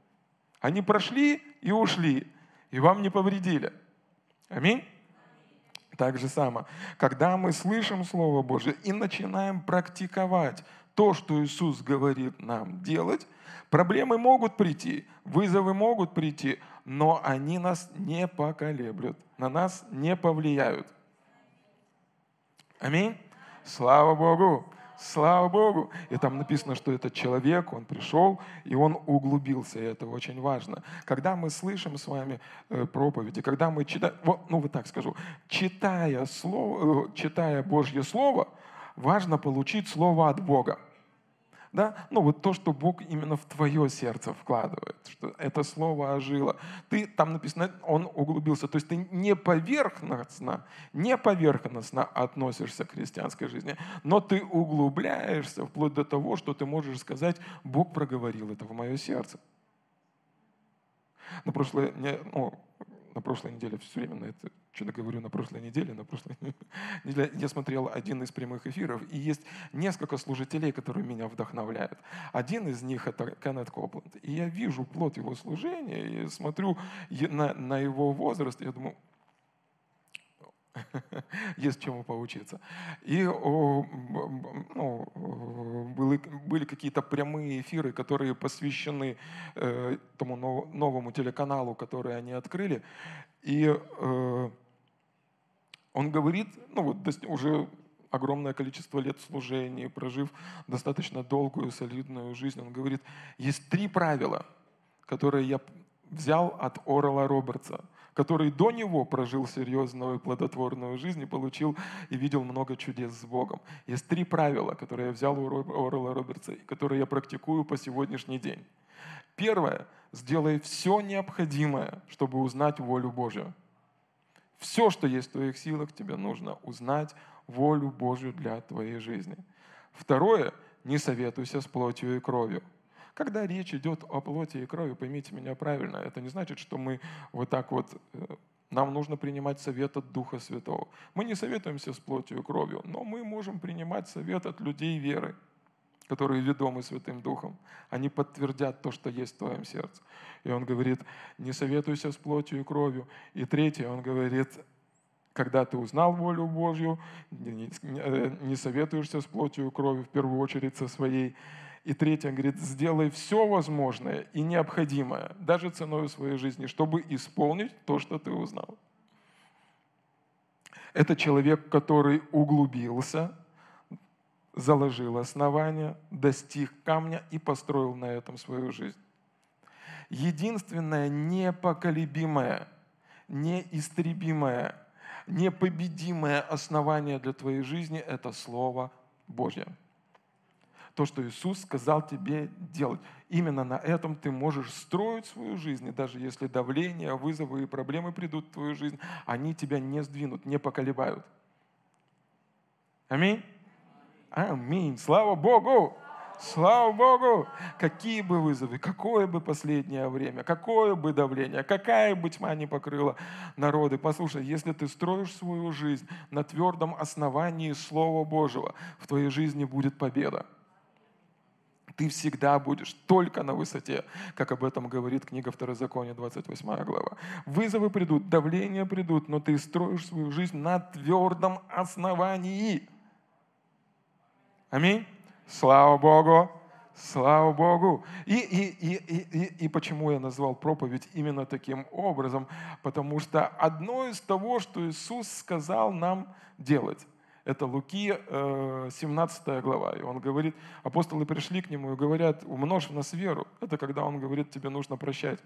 Они 0.61 0.81
прошли 0.81 1.43
и 1.61 1.71
ушли, 1.71 2.27
и 2.71 2.81
вам 2.81 3.03
не 3.03 3.11
повредили. 3.11 3.75
Аминь. 4.49 4.83
Так 5.99 6.19
же 6.19 6.29
самое, 6.29 6.67
когда 6.97 7.37
мы 7.37 7.53
слышим 7.53 8.03
Слово 8.03 8.43
Божье 8.43 8.75
и 8.83 8.93
начинаем 8.93 9.61
практиковать 9.61 10.65
то, 10.97 11.15
что 11.15 11.45
Иисус 11.45 11.83
говорит 11.83 12.43
нам 12.43 12.83
делать, 12.83 13.29
Проблемы 13.71 14.17
могут 14.17 14.57
прийти, 14.57 15.07
вызовы 15.25 15.75
могут 15.75 16.15
прийти, 16.15 16.59
но 16.85 17.21
они 17.25 17.59
нас 17.59 17.91
не 17.97 18.29
поколеблют, 18.29 19.17
на 19.39 19.49
нас 19.49 19.85
не 19.91 20.15
повлияют. 20.15 20.87
Аминь. 22.79 23.17
Слава 23.65 24.15
Богу. 24.15 24.65
Слава 24.99 25.49
Богу. 25.49 25.91
И 26.09 26.17
там 26.17 26.39
написано, 26.39 26.75
что 26.75 26.93
этот 26.93 27.13
человек, 27.13 27.73
он 27.73 27.85
пришел, 27.85 28.41
и 28.65 28.75
он 28.75 28.99
углубился, 29.07 29.79
и 29.79 29.83
это 29.83 30.07
очень 30.07 30.41
важно. 30.41 30.83
Когда 31.05 31.37
мы 31.37 31.51
слышим 31.51 31.99
с 31.99 32.07
вами 32.07 32.41
э, 32.71 32.87
проповеди, 32.87 33.43
когда 33.43 33.71
мы 33.71 33.85
читаем, 33.85 34.15
ну 34.49 34.61
вот 34.61 34.73
так 34.73 34.87
скажу, 34.87 35.15
читая, 35.49 36.25
слово, 36.25 37.09
э, 37.09 37.09
читая 37.15 37.63
Божье 37.63 38.03
Слово, 38.03 38.49
важно 38.95 39.37
получить 39.37 39.89
Слово 39.89 40.31
от 40.31 40.41
Бога 40.41 40.79
да, 41.77 41.95
ну 42.11 42.23
вот 42.23 42.41
то, 42.41 42.55
что 42.55 42.73
Бог 42.73 43.03
именно 43.03 43.37
в 43.37 43.45
твое 43.45 43.91
сердце 43.91 44.33
вкладывает, 44.33 44.97
что 45.07 45.35
это 45.37 45.63
слово 45.63 46.15
ожило. 46.15 46.57
Ты, 46.89 47.07
там 47.07 47.35
написано, 47.35 47.71
он 47.83 48.09
углубился, 48.15 48.67
то 48.67 48.77
есть 48.77 48.89
ты 48.89 48.97
не 48.97 49.37
поверхностно, 49.37 50.65
не 50.95 51.19
поверхностно 51.19 52.05
относишься 52.05 52.87
к 52.87 52.93
христианской 52.93 53.49
жизни, 53.49 53.77
но 54.05 54.21
ты 54.21 54.43
углубляешься 54.43 55.67
вплоть 55.67 55.93
до 55.93 56.05
того, 56.05 56.37
что 56.37 56.55
ты 56.55 56.65
можешь 56.65 57.01
сказать, 57.01 57.37
Бог 57.63 57.93
проговорил 57.93 58.51
это 58.51 58.65
в 58.65 58.73
мое 58.73 58.97
сердце. 58.97 59.39
На 61.45 61.53
прошлой, 61.53 61.93
ну, 62.33 62.55
на 63.17 63.23
прошлой 63.23 63.53
неделе 63.53 63.79
все 63.79 64.01
время 64.01 64.15
на 64.15 64.25
это 64.27 64.53
что-то 64.73 64.93
говорю 64.93 65.21
на 65.21 65.31
прошлой 65.31 65.63
неделе, 65.63 65.95
на 65.95 66.05
прошлой 66.05 66.37
неделе 67.05 67.33
я 67.35 67.49
смотрел 67.49 67.91
один 67.93 68.23
из 68.23 68.31
прямых 68.31 68.67
эфиров, 68.67 69.03
и 69.11 69.17
есть 69.17 69.41
несколько 69.73 70.19
служителей, 70.19 70.71
которые 70.71 71.05
меня 71.05 71.27
вдохновляют. 71.27 71.99
Один 72.33 72.69
из 72.69 72.83
них 72.83 73.09
это 73.09 73.31
Кеннет 73.43 73.71
Копленд. 73.71 74.17
И 74.23 74.33
я 74.33 74.49
вижу 74.49 74.85
плод 74.85 75.17
его 75.17 75.35
служения, 75.35 76.25
и 76.25 76.29
смотрю 76.29 76.77
на, 77.09 77.55
на 77.55 77.79
его 77.79 78.13
возраст, 78.13 78.61
и 78.61 78.65
я 78.67 78.73
думаю, 78.73 78.95
есть 81.57 81.81
чему 81.81 82.05
поучиться. 82.05 82.61
И 83.03 83.23
ну, 83.25 83.85
были, 85.97 86.21
были 86.47 86.65
какие-то 86.65 87.03
прямые 87.03 87.61
эфиры, 87.61 87.93
которые 87.93 88.35
посвящены 88.35 89.17
э, 89.55 89.99
тому 90.17 90.37
новому 90.37 91.13
телеканалу, 91.13 91.75
который 91.75 92.17
они 92.17 92.33
открыли. 92.33 92.83
И 93.43 93.67
э, 93.67 94.51
он 95.93 96.11
говорит, 96.11 96.49
ну 96.75 96.83
вот 96.83 96.97
уже 97.27 97.69
огромное 98.11 98.53
количество 98.53 98.99
лет 98.99 99.21
служения, 99.21 99.89
прожив 99.89 100.31
достаточно 100.67 101.23
долгую, 101.23 101.71
солидную 101.71 102.35
жизнь, 102.35 102.61
он 102.61 102.73
говорит, 102.73 103.03
есть 103.39 103.69
три 103.69 103.89
правила, 103.89 104.47
которые 105.07 105.49
я 105.49 105.61
взял 106.11 106.57
от 106.61 106.79
Орла 106.87 107.27
Робертса. 107.27 107.85
Который 108.17 108.51
до 108.51 108.71
него 108.71 109.05
прожил 109.05 109.47
серьезную 109.47 110.19
плодотворную 110.19 110.97
жизнь 110.97 111.21
и 111.21 111.27
получил 111.27 111.77
и 112.09 112.17
видел 112.17 112.45
много 112.45 112.75
чудес 112.75 113.13
с 113.13 113.27
Богом. 113.27 113.61
Есть 113.87 114.09
три 114.09 114.25
правила, 114.25 114.73
которые 114.73 115.09
я 115.09 115.13
взял 115.13 115.39
у 115.39 115.87
Орла 115.87 116.15
Робертса, 116.15 116.53
и 116.53 116.57
которые 116.57 117.01
я 117.01 117.07
практикую 117.07 117.65
по 117.67 117.77
сегодняшний 117.77 118.39
день. 118.39 118.65
Первое. 119.37 119.87
Сделай 120.13 120.59
все 120.61 121.03
необходимое, 121.03 122.03
чтобы 122.09 122.41
узнать 122.41 122.81
волю 122.81 123.11
Божию. 123.11 123.53
Все, 124.57 124.89
что 124.89 125.07
есть 125.07 125.29
в 125.29 125.33
твоих 125.33 125.59
силах, 125.59 125.93
тебе 125.93 126.17
нужно 126.17 126.57
узнать 126.63 127.15
волю 127.47 127.91
Божью 127.91 128.33
для 128.33 128.63
твоей 128.63 128.99
жизни. 128.99 129.37
Второе. 129.93 130.55
Не 130.85 130.97
советуйся 130.97 131.61
с 131.61 131.67
плотью 131.67 132.17
и 132.17 132.21
кровью. 132.21 132.63
Когда 133.17 133.47
речь 133.47 133.73
идет 133.73 134.05
о 134.11 134.21
плоти 134.21 134.59
и 134.59 134.67
крови, 134.67 134.93
поймите 134.93 135.35
меня 135.35 135.55
правильно, 135.55 135.97
это 135.97 136.21
не 136.21 136.29
значит, 136.29 136.59
что 136.59 136.77
мы 136.77 137.01
вот 137.33 137.49
так 137.49 137.73
вот, 137.73 137.87
э, 138.13 138.37
нам 138.71 138.93
нужно 138.93 139.17
принимать 139.17 139.59
совет 139.59 139.97
от 139.97 140.13
Духа 140.13 140.39
Святого. 140.39 140.87
Мы 141.15 141.25
не 141.25 141.35
советуемся 141.35 141.95
с 141.95 141.99
плотью 141.99 142.41
и 142.41 142.43
кровью, 142.43 142.83
но 142.85 143.05
мы 143.05 143.25
можем 143.25 143.59
принимать 143.59 144.07
совет 144.07 144.45
от 144.45 144.61
людей 144.61 144.99
веры, 144.99 145.35
которые 146.09 146.43
ведомы 146.43 146.83
Святым 146.83 147.23
Духом. 147.23 147.57
Они 147.89 148.11
подтвердят 148.11 148.83
то, 148.83 148.91
что 148.91 149.09
есть 149.09 149.37
в 149.37 149.39
твоем 149.39 149.65
сердце. 149.65 150.03
И 150.45 150.51
он 150.51 150.67
говорит, 150.67 151.01
не 151.39 151.53
советуйся 151.53 152.13
с 152.13 152.17
плотью 152.17 152.61
и 152.61 152.65
кровью. 152.65 153.09
И 153.33 153.47
третье, 153.47 153.89
он 153.89 154.03
говорит, 154.03 154.51
когда 155.33 155.65
ты 155.65 155.79
узнал 155.79 156.13
волю 156.13 156.47
Божью, 156.47 156.99
не, 157.31 157.71
не 158.43 158.57
советуешься 158.57 159.23
с 159.23 159.25
плотью 159.25 159.69
и 159.69 159.71
кровью, 159.71 160.05
в 160.05 160.11
первую 160.11 160.39
очередь 160.39 160.77
со 160.77 160.87
своей 160.87 161.35
и 161.87 161.95
третье, 161.95 162.33
говорит, 162.33 162.59
сделай 162.59 163.11
все 163.11 163.47
возможное 163.47 164.27
и 164.33 164.43
необходимое, 164.43 165.37
даже 165.39 165.71
ценой 165.71 166.09
своей 166.09 166.37
жизни, 166.37 166.67
чтобы 166.67 167.05
исполнить 167.11 167.71
то, 167.85 168.01
что 168.01 168.19
ты 168.19 168.33
узнал. 168.33 168.77
Это 170.95 171.15
человек, 171.15 171.69
который 171.69 172.23
углубился, 172.33 173.39
заложил 174.53 175.17
основания, 175.17 175.97
достиг 176.11 176.73
камня 176.83 177.23
и 177.31 177.39
построил 177.39 177.95
на 177.95 178.07
этом 178.07 178.37
свою 178.37 178.73
жизнь. 178.73 178.99
Единственное 180.11 181.09
непоколебимое, 181.09 182.67
неистребимое, 183.29 184.75
непобедимое 185.29 186.41
основание 186.41 187.21
для 187.21 187.33
твоей 187.33 187.63
жизни– 187.63 187.99
это 188.09 188.33
Слово 188.33 188.91
Божье 189.29 189.69
то, 190.97 191.05
что 191.05 191.23
Иисус 191.23 191.61
сказал 191.61 192.01
тебе 192.01 192.49
делать. 192.73 193.01
Именно 193.29 193.65
на 193.65 193.77
этом 193.77 194.17
ты 194.17 194.31
можешь 194.31 194.73
строить 194.73 195.27
свою 195.27 195.59
жизнь. 195.59 195.87
И 195.87 195.93
даже 195.93 196.19
если 196.19 196.47
давление, 196.47 197.15
вызовы 197.15 197.65
и 197.65 197.67
проблемы 197.67 198.13
придут 198.13 198.47
в 198.47 198.53
твою 198.53 198.75
жизнь, 198.75 198.99
они 199.27 199.55
тебя 199.55 199.79
не 199.79 200.03
сдвинут, 200.03 200.47
не 200.47 200.59
поколебают. 200.59 201.25
Аминь? 203.09 203.45
Аминь. 204.31 204.97
Слава 204.97 205.35
Богу! 205.35 205.99
Слава 206.41 206.93
Богу! 206.93 207.47
Какие 207.79 208.23
бы 208.23 208.41
вызовы, 208.41 208.79
какое 208.79 209.27
бы 209.27 209.43
последнее 209.43 210.09
время, 210.09 210.45
какое 210.45 210.95
бы 210.95 211.13
давление, 211.13 211.63
какая 211.63 212.15
бы 212.15 212.31
тьма 212.31 212.55
не 212.55 212.67
покрыла 212.67 213.17
народы. 213.59 213.99
Послушай, 213.99 214.45
если 214.45 214.73
ты 214.73 214.89
строишь 214.89 215.35
свою 215.35 215.73
жизнь 215.73 216.09
на 216.31 216.43
твердом 216.43 216.95
основании 216.99 217.73
Слова 217.73 218.25
Божьего, 218.25 218.75
в 218.99 219.07
твоей 219.07 219.29
жизни 219.29 219.65
будет 219.65 219.99
победа 219.99 220.47
ты 221.97 222.09
всегда 222.09 222.59
будешь 222.59 222.93
только 223.07 223.43
на 223.43 223.55
высоте, 223.55 224.05
как 224.35 224.53
об 224.53 224.65
этом 224.65 224.89
говорит 224.89 225.25
книга 225.25 225.51
Второзакония, 225.51 226.15
28 226.15 226.85
глава. 226.85 227.17
Вызовы 227.47 227.91
придут, 227.91 228.29
давления 228.29 228.85
придут, 228.85 229.29
но 229.29 229.41
ты 229.41 229.57
строишь 229.59 230.07
свою 230.07 230.31
жизнь 230.31 230.59
на 230.59 230.79
твердом 230.79 231.61
основании. 231.69 232.89
Аминь. 234.71 235.07
Слава 235.47 235.97
Богу. 235.97 236.51
Слава 236.95 237.53
Богу. 237.53 238.05
И, 238.25 238.39
и, 238.39 238.65
и, 238.69 238.95
и, 238.95 239.39
и, 239.39 239.65
и 239.65 239.69
почему 239.69 240.11
я 240.11 240.19
назвал 240.19 240.55
проповедь 240.55 241.09
именно 241.13 241.45
таким 241.45 241.87
образом? 241.93 242.47
Потому 242.83 243.21
что 243.21 243.47
одно 243.47 244.09
из 244.09 244.21
того, 244.21 244.61
что 244.61 244.89
Иисус 244.89 245.29
сказал 245.29 245.93
нам 245.93 246.35
делать, 246.57 247.07
это 247.47 247.65
Луки, 247.65 248.13
17 248.91 249.43
э, 249.47 249.61
глава. 249.61 249.93
И 249.93 250.03
он 250.03 250.19
говорит, 250.19 250.55
апостолы 250.83 251.25
пришли 251.25 251.63
к 251.63 251.71
нему 251.71 251.93
и 251.93 251.97
говорят, 251.97 252.43
умножь 252.45 252.91
в 252.91 252.95
нас 252.95 253.13
веру. 253.13 253.47
Это 253.61 253.79
когда 253.79 254.03
он 254.03 254.19
говорит, 254.19 254.51
тебе 254.51 254.69
нужно 254.69 254.97
прощать. 254.97 255.39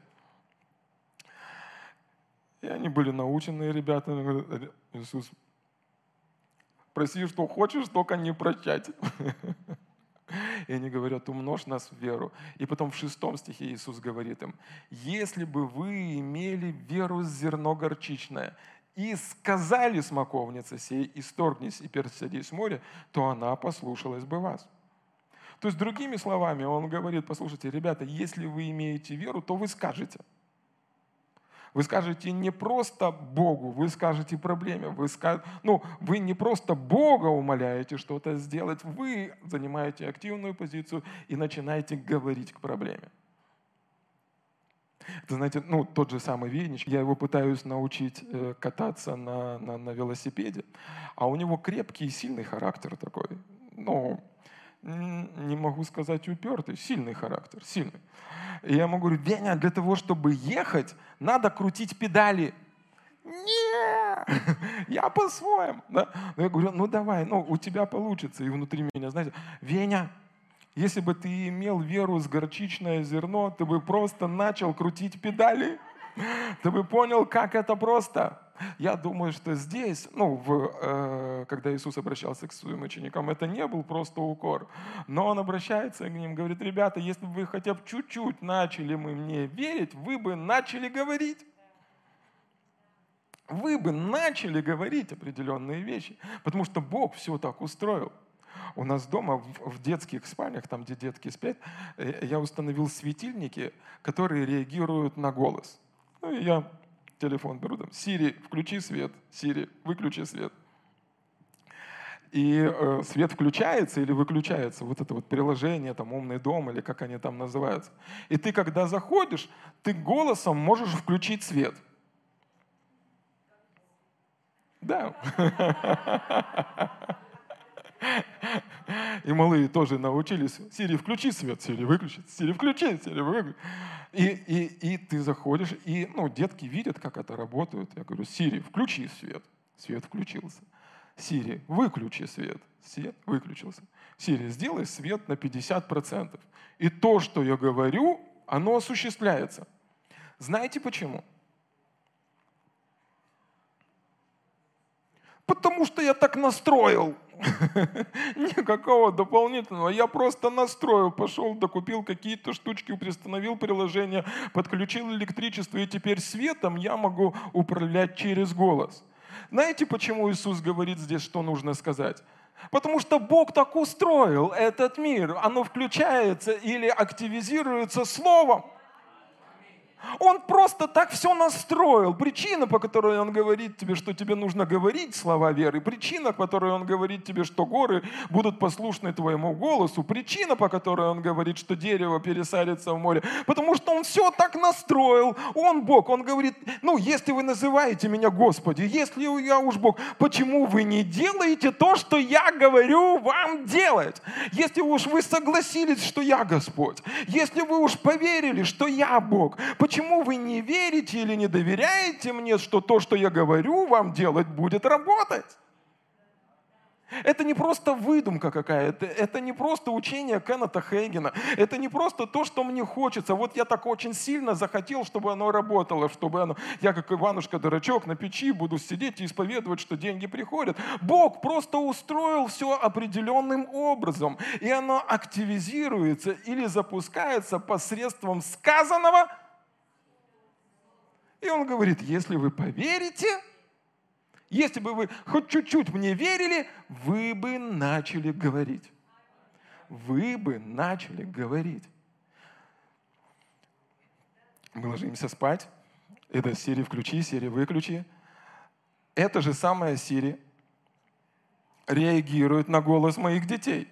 И 2.62 2.66
они 2.66 2.88
были 2.88 3.10
наученные 3.10 3.72
ребята. 3.72 4.12
Иисус, 4.94 5.30
проси, 6.94 7.26
что 7.26 7.46
хочешь, 7.46 7.88
только 7.88 8.16
не 8.16 8.32
прощать. 8.32 8.90
И 10.68 10.72
они 10.72 10.88
говорят, 10.88 11.28
умножь 11.28 11.66
нас 11.66 11.90
в 11.90 11.98
веру. 11.98 12.32
И 12.56 12.64
потом 12.64 12.90
в 12.90 12.96
шестом 12.96 13.36
стихе 13.36 13.66
Иисус 13.66 13.98
говорит 13.98 14.42
им, 14.42 14.54
если 14.90 15.44
бы 15.44 15.66
вы 15.66 16.18
имели 16.18 16.70
веру 16.88 17.22
зерно 17.24 17.74
горчичное, 17.74 18.56
и 19.00 19.16
сказали 19.16 20.02
смоковнице 20.02 20.78
сей, 20.78 21.10
исторгнись 21.14 21.80
и 21.80 21.88
пересадись 21.88 22.48
с 22.48 22.52
моря, 22.52 22.82
то 23.12 23.28
она 23.28 23.56
послушалась 23.56 24.24
бы 24.24 24.40
вас. 24.40 24.68
То 25.58 25.68
есть, 25.68 25.78
другими 25.78 26.16
словами, 26.16 26.64
он 26.64 26.88
говорит, 26.88 27.26
послушайте, 27.26 27.70
ребята, 27.70 28.04
если 28.04 28.44
вы 28.44 28.70
имеете 28.70 29.16
веру, 29.16 29.40
то 29.40 29.56
вы 29.56 29.68
скажете. 29.68 30.18
Вы 31.72 31.82
скажете 31.82 32.30
не 32.30 32.50
просто 32.50 33.10
Богу, 33.10 33.70
вы 33.70 33.88
скажете 33.88 34.36
проблеме. 34.36 34.88
Вы, 34.88 35.08
скажете, 35.08 35.48
ну, 35.62 35.82
вы 36.00 36.18
не 36.18 36.34
просто 36.34 36.74
Бога 36.74 37.26
умоляете 37.26 37.96
что-то 37.96 38.36
сделать, 38.36 38.84
вы 38.84 39.34
занимаете 39.44 40.08
активную 40.08 40.54
позицию 40.54 41.02
и 41.28 41.36
начинаете 41.36 41.96
говорить 41.96 42.52
к 42.52 42.60
проблеме. 42.60 43.08
Это, 45.24 45.34
знаете, 45.34 45.62
ну, 45.66 45.84
тот 45.84 46.10
же 46.10 46.20
самый 46.20 46.50
Винич, 46.50 46.86
я 46.86 47.00
его 47.00 47.14
пытаюсь 47.14 47.64
научить 47.64 48.24
э, 48.30 48.54
кататься 48.58 49.16
на, 49.16 49.58
на, 49.58 49.78
на 49.78 49.90
велосипеде, 49.90 50.64
а 51.16 51.26
у 51.26 51.36
него 51.36 51.56
крепкий 51.56 52.06
и 52.06 52.10
сильный 52.10 52.44
характер 52.44 52.96
такой. 52.96 53.38
Ну, 53.72 54.20
не 54.82 55.56
могу 55.56 55.84
сказать 55.84 56.28
упертый, 56.28 56.76
сильный 56.76 57.14
характер, 57.14 57.62
сильный. 57.64 58.00
И 58.62 58.74
я 58.74 58.84
ему 58.84 58.98
говорю, 58.98 59.16
Веня, 59.16 59.56
для 59.56 59.70
того, 59.70 59.96
чтобы 59.96 60.32
ехать, 60.34 60.94
надо 61.18 61.50
крутить 61.50 61.98
педали. 61.98 62.54
Не, 63.24 64.24
я 64.88 65.08
по-своему. 65.10 65.82
Да? 65.88 66.08
Я 66.36 66.48
говорю, 66.48 66.72
ну 66.72 66.86
давай, 66.86 67.24
ну 67.24 67.44
у 67.46 67.56
тебя 67.56 67.86
получится. 67.86 68.44
И 68.44 68.48
внутри 68.48 68.88
меня, 68.94 69.10
знаете, 69.10 69.32
Веня, 69.60 70.10
если 70.74 71.00
бы 71.00 71.14
ты 71.14 71.48
имел 71.48 71.80
веру 71.80 72.18
с 72.18 72.28
горчичное 72.28 73.02
зерно, 73.02 73.50
ты 73.50 73.64
бы 73.64 73.80
просто 73.80 74.26
начал 74.26 74.72
крутить 74.72 75.20
педали. 75.20 75.78
Ты 76.62 76.70
бы 76.70 76.84
понял, 76.84 77.26
как 77.26 77.54
это 77.54 77.76
просто. 77.76 78.40
Я 78.78 78.96
думаю, 78.96 79.32
что 79.32 79.54
здесь, 79.54 80.08
ну, 80.12 80.34
в, 80.34 80.72
э, 80.82 81.44
когда 81.48 81.74
Иисус 81.74 81.96
обращался 81.96 82.46
к 82.46 82.52
своим 82.52 82.82
ученикам, 82.82 83.30
это 83.30 83.46
не 83.46 83.66
был 83.66 83.82
просто 83.82 84.20
укор. 84.20 84.68
Но 85.06 85.26
Он 85.26 85.38
обращается 85.38 86.08
к 86.08 86.12
ним, 86.12 86.34
говорит, 86.34 86.60
ребята, 86.60 87.00
если 87.00 87.24
бы 87.24 87.32
вы 87.32 87.46
хотя 87.46 87.74
бы 87.74 87.80
чуть-чуть 87.86 88.42
начали 88.42 88.94
мы 88.96 89.14
мне 89.14 89.46
верить, 89.46 89.94
вы 89.94 90.18
бы 90.18 90.34
начали 90.36 90.88
говорить. 90.88 91.38
Вы 93.48 93.78
бы 93.78 93.92
начали 93.92 94.60
говорить 94.60 95.12
определенные 95.12 95.80
вещи, 95.80 96.16
потому 96.44 96.64
что 96.64 96.80
Бог 96.80 97.14
все 97.14 97.38
так 97.38 97.60
устроил. 97.62 98.12
У 98.76 98.84
нас 98.84 99.06
дома 99.06 99.36
в 99.36 99.82
детских 99.82 100.26
спальнях, 100.26 100.68
там, 100.68 100.84
где 100.84 100.94
детки 100.94 101.28
спят, 101.28 101.56
э, 101.96 102.20
я 102.22 102.38
установил 102.38 102.88
светильники, 102.88 103.72
которые 104.02 104.46
реагируют 104.46 105.16
на 105.16 105.32
голос. 105.32 105.80
Ну, 106.22 106.32
и 106.32 106.42
я 106.42 106.70
телефон 107.18 107.58
беру, 107.58 107.76
там, 107.76 107.90
Сири, 107.92 108.32
включи 108.44 108.80
свет, 108.80 109.12
Сири, 109.30 109.68
выключи 109.84 110.24
свет. 110.24 110.52
И 112.32 112.60
э, 112.60 113.02
свет 113.04 113.32
включается 113.32 114.00
или 114.00 114.12
выключается, 114.12 114.84
вот 114.84 115.00
это 115.00 115.14
вот 115.14 115.26
приложение, 115.26 115.94
там, 115.94 116.12
умный 116.12 116.38
дом 116.38 116.70
или 116.70 116.80
как 116.80 117.02
они 117.02 117.18
там 117.18 117.38
называются. 117.38 117.90
И 118.28 118.36
ты, 118.36 118.52
когда 118.52 118.86
заходишь, 118.86 119.50
ты 119.82 119.92
голосом 119.92 120.56
можешь 120.56 120.90
включить 120.90 121.42
свет. 121.42 121.74
Да. 124.80 125.14
И 129.24 129.32
малые 129.32 129.68
тоже 129.68 129.98
научились. 129.98 130.58
Сири, 130.72 130.96
включи 130.96 131.30
свет, 131.32 131.60
Сири, 131.62 131.84
выключи. 131.84 132.22
Сири, 132.28 132.52
включи, 132.52 132.98
Сири, 132.98 133.20
выключи. 133.20 133.56
И, 134.12 134.26
и, 134.26 134.92
и 134.92 134.96
ты 134.96 135.20
заходишь, 135.20 135.72
и 135.84 136.10
ну, 136.14 136.28
детки 136.28 136.64
видят, 136.64 136.98
как 136.98 137.16
это 137.16 137.36
работает. 137.36 137.90
Я 137.96 138.04
говорю, 138.04 138.24
Сири, 138.24 138.60
включи 138.60 139.08
свет. 139.20 139.44
Свет 139.76 140.04
включился. 140.04 140.60
Сири, 141.16 141.62
выключи 141.68 142.24
свет. 142.24 142.60
Свет 142.84 143.14
выключился. 143.26 143.82
Сири, 144.16 144.48
сделай 144.48 144.86
свет 144.86 145.28
на 145.28 145.34
50%. 145.34 146.40
И 146.78 146.88
то, 146.88 147.20
что 147.20 147.42
я 147.42 147.56
говорю, 147.56 148.20
оно 148.46 148.76
осуществляется. 148.76 149.66
Знаете 150.38 150.80
почему? 150.80 151.22
Потому 155.46 155.84
что 155.84 156.00
я 156.00 156.14
так 156.14 156.36
настроил. 156.36 157.16
Никакого 158.36 159.12
дополнительного. 159.12 159.88
Я 159.88 160.06
просто 160.06 160.50
настроил, 160.50 161.10
пошел, 161.10 161.54
докупил 161.54 162.02
какие-то 162.02 162.52
штучки, 162.52 162.94
приостановил 162.94 163.56
приложение, 163.56 164.24
подключил 164.52 165.10
электричество, 165.12 165.78
и 165.78 165.86
теперь 165.86 166.20
светом 166.20 166.76
я 166.76 166.96
могу 166.96 167.34
управлять 167.52 168.16
через 168.16 168.52
голос. 168.52 169.04
Знаете, 169.50 169.86
почему 169.86 170.30
Иисус 170.30 170.60
говорит 170.60 170.98
здесь, 170.98 171.22
что 171.22 171.42
нужно 171.42 171.74
сказать? 171.74 172.22
Потому 172.70 173.00
что 173.00 173.18
Бог 173.18 173.52
так 173.52 173.74
устроил 173.74 174.48
этот 174.48 174.98
мир. 174.98 175.36
Оно 175.42 175.64
включается 175.64 176.52
или 176.52 176.88
активизируется 176.88 178.04
словом. 178.04 178.64
Он 180.18 180.40
просто 180.40 180.88
так 180.88 181.10
все 181.10 181.34
настроил. 181.34 182.14
Причина, 182.14 182.66
по 182.66 182.78
которой 182.78 183.18
он 183.18 183.32
говорит 183.32 183.76
тебе, 183.76 183.94
что 183.94 184.12
тебе 184.12 184.34
нужно 184.34 184.66
говорить 184.66 185.14
слова 185.14 185.52
веры, 185.52 185.80
причина, 185.80 186.32
по 186.32 186.46
которой 186.46 186.72
он 186.72 186.84
говорит 186.84 187.24
тебе, 187.24 187.44
что 187.44 187.66
горы 187.66 188.02
будут 188.30 188.58
послушны 188.58 189.12
твоему 189.12 189.52
голосу, 189.54 190.02
причина, 190.02 190.56
по 190.56 190.68
которой 190.68 191.08
он 191.08 191.20
говорит, 191.20 191.58
что 191.58 191.76
дерево 191.76 192.20
пересадится 192.20 192.92
в 192.92 192.98
море, 192.98 193.22
потому 193.46 193.74
что 193.74 193.92
он 193.92 194.02
все 194.02 194.30
так 194.30 194.54
настроил. 194.54 195.36
Он 195.54 195.82
Бог. 195.82 196.08
Он 196.08 196.22
говорит, 196.22 196.54
ну, 196.82 196.96
если 196.96 197.32
вы 197.32 197.42
называете 197.42 198.08
меня 198.08 198.30
Господи, 198.30 198.82
если 198.82 199.24
я 199.42 199.58
уж 199.58 199.76
Бог, 199.76 199.98
почему 200.18 200.66
вы 200.66 200.82
не 200.82 201.02
делаете 201.02 201.70
то, 201.70 201.96
что 201.96 202.16
я 202.16 202.50
говорю 202.52 203.18
вам 203.18 203.66
делать? 203.66 204.22
Если 204.52 204.80
уж 204.80 205.06
вы 205.06 205.22
согласились, 205.22 206.02
что 206.02 206.20
я 206.20 206.44
Господь, 206.44 207.02
если 207.28 207.60
вы 207.60 207.78
уж 207.78 207.98
поверили, 207.98 208.62
что 208.62 208.86
я 208.86 209.20
Бог, 209.20 209.56
почему 209.78 209.89
вы 209.98 210.36
не 210.36 210.60
верите 210.60 211.22
или 211.22 211.34
не 211.34 211.48
доверяете 211.48 212.32
мне, 212.32 212.58
что 212.58 212.80
то, 212.80 213.00
что 213.00 213.16
я 213.16 213.30
говорю 213.30 213.86
вам 213.86 214.12
делать, 214.12 214.46
будет 214.46 214.86
работать? 214.86 215.46
Это 217.24 217.44
не 217.44 217.54
просто 217.54 217.94
выдумка 217.94 218.50
какая-то, 218.50 219.04
это 219.04 219.40
не 219.40 219.52
просто 219.52 219.90
учение 219.90 220.40
Кеннета 220.40 220.80
Хейгена, 220.80 221.32
это 221.56 221.76
не 221.76 221.88
просто 221.88 222.26
то, 222.26 222.44
что 222.44 222.62
мне 222.62 222.84
хочется. 222.84 223.34
Вот 223.34 223.56
я 223.56 223.64
так 223.64 223.86
очень 223.86 224.14
сильно 224.14 224.54
захотел, 224.54 225.04
чтобы 225.04 225.32
оно 225.32 225.50
работало, 225.50 226.08
чтобы 226.08 226.42
оно... 226.42 226.56
Я 226.80 226.92
как 226.92 227.10
Иванушка-дурачок 227.10 228.06
на 228.06 228.14
печи 228.14 228.52
буду 228.52 228.78
сидеть 228.78 229.20
и 229.20 229.24
исповедовать, 229.24 229.80
что 229.80 229.96
деньги 229.96 230.26
приходят. 230.26 230.76
Бог 231.00 231.40
просто 231.40 231.78
устроил 231.78 232.46
все 232.46 232.78
определенным 232.78 233.68
образом, 233.72 234.38
и 234.60 234.70
оно 234.70 235.02
активизируется 235.06 236.32
или 236.44 236.66
запускается 236.66 237.58
посредством 237.58 238.40
сказанного– 238.40 239.28
и 241.40 241.48
он 241.48 241.66
говорит, 241.66 242.02
если 242.02 242.36
вы 242.36 242.50
поверите, 242.50 243.42
если 244.50 244.80
бы 244.80 244.94
вы 244.94 245.08
хоть 245.26 245.48
чуть-чуть 245.48 245.90
мне 245.90 246.14
верили, 246.14 246.66
вы 246.88 247.34
бы 247.34 247.58
начали 247.58 248.30
говорить. 248.30 248.90
Вы 249.88 250.36
бы 250.36 250.58
начали 250.58 251.24
говорить. 251.24 251.84
Мы 254.74 254.88
ложимся 254.88 255.28
спать. 255.28 255.68
Это 256.28 256.54
Сири 256.54 256.82
включи, 256.82 257.22
Сири 257.22 257.48
выключи. 257.48 258.04
Это 259.14 259.40
же 259.40 259.54
самая 259.54 259.96
Сири 259.96 260.38
реагирует 261.86 262.68
на 262.68 262.80
голос 262.80 263.16
моих 263.16 263.46
детей. 263.46 263.88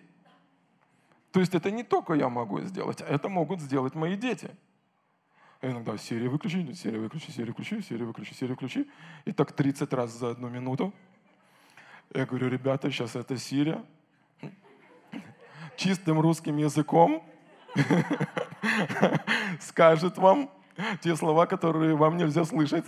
То 1.33 1.41
есть 1.41 1.55
это 1.55 1.71
не 1.71 1.83
только 1.83 2.15
я 2.15 2.29
могу 2.29 2.61
сделать, 2.61 3.01
а 3.03 3.07
это 3.07 3.29
могут 3.29 3.61
сделать 3.61 3.95
мои 3.95 4.17
дети– 4.17 4.51
а 5.61 5.67
иногда 5.67 5.97
серия 5.99 6.29
выключи, 6.29 6.73
серия 6.73 7.01
выключи, 7.01 7.31
серия 7.33 7.51
выключи, 7.51 7.83
серия 7.83 8.05
выключи, 8.05 8.33
серия 8.33 8.53
выключи. 8.53 8.87
И 9.25 9.33
так 9.33 9.53
30 9.53 9.93
раз 9.93 10.13
за 10.13 10.31
одну 10.31 10.49
минуту. 10.49 10.95
Я 12.15 12.27
говорю, 12.27 12.49
ребята, 12.49 12.91
сейчас 12.91 13.17
это 13.17 13.37
Сирия. 13.37 13.85
Чистым 15.77 16.21
русским 16.21 16.57
языком 16.57 17.25
скажет 19.61 20.17
вам 20.17 20.51
те 21.01 21.17
слова, 21.17 21.47
которые 21.47 21.97
вам 21.97 22.17
нельзя 22.17 22.45
слышать. 22.45 22.85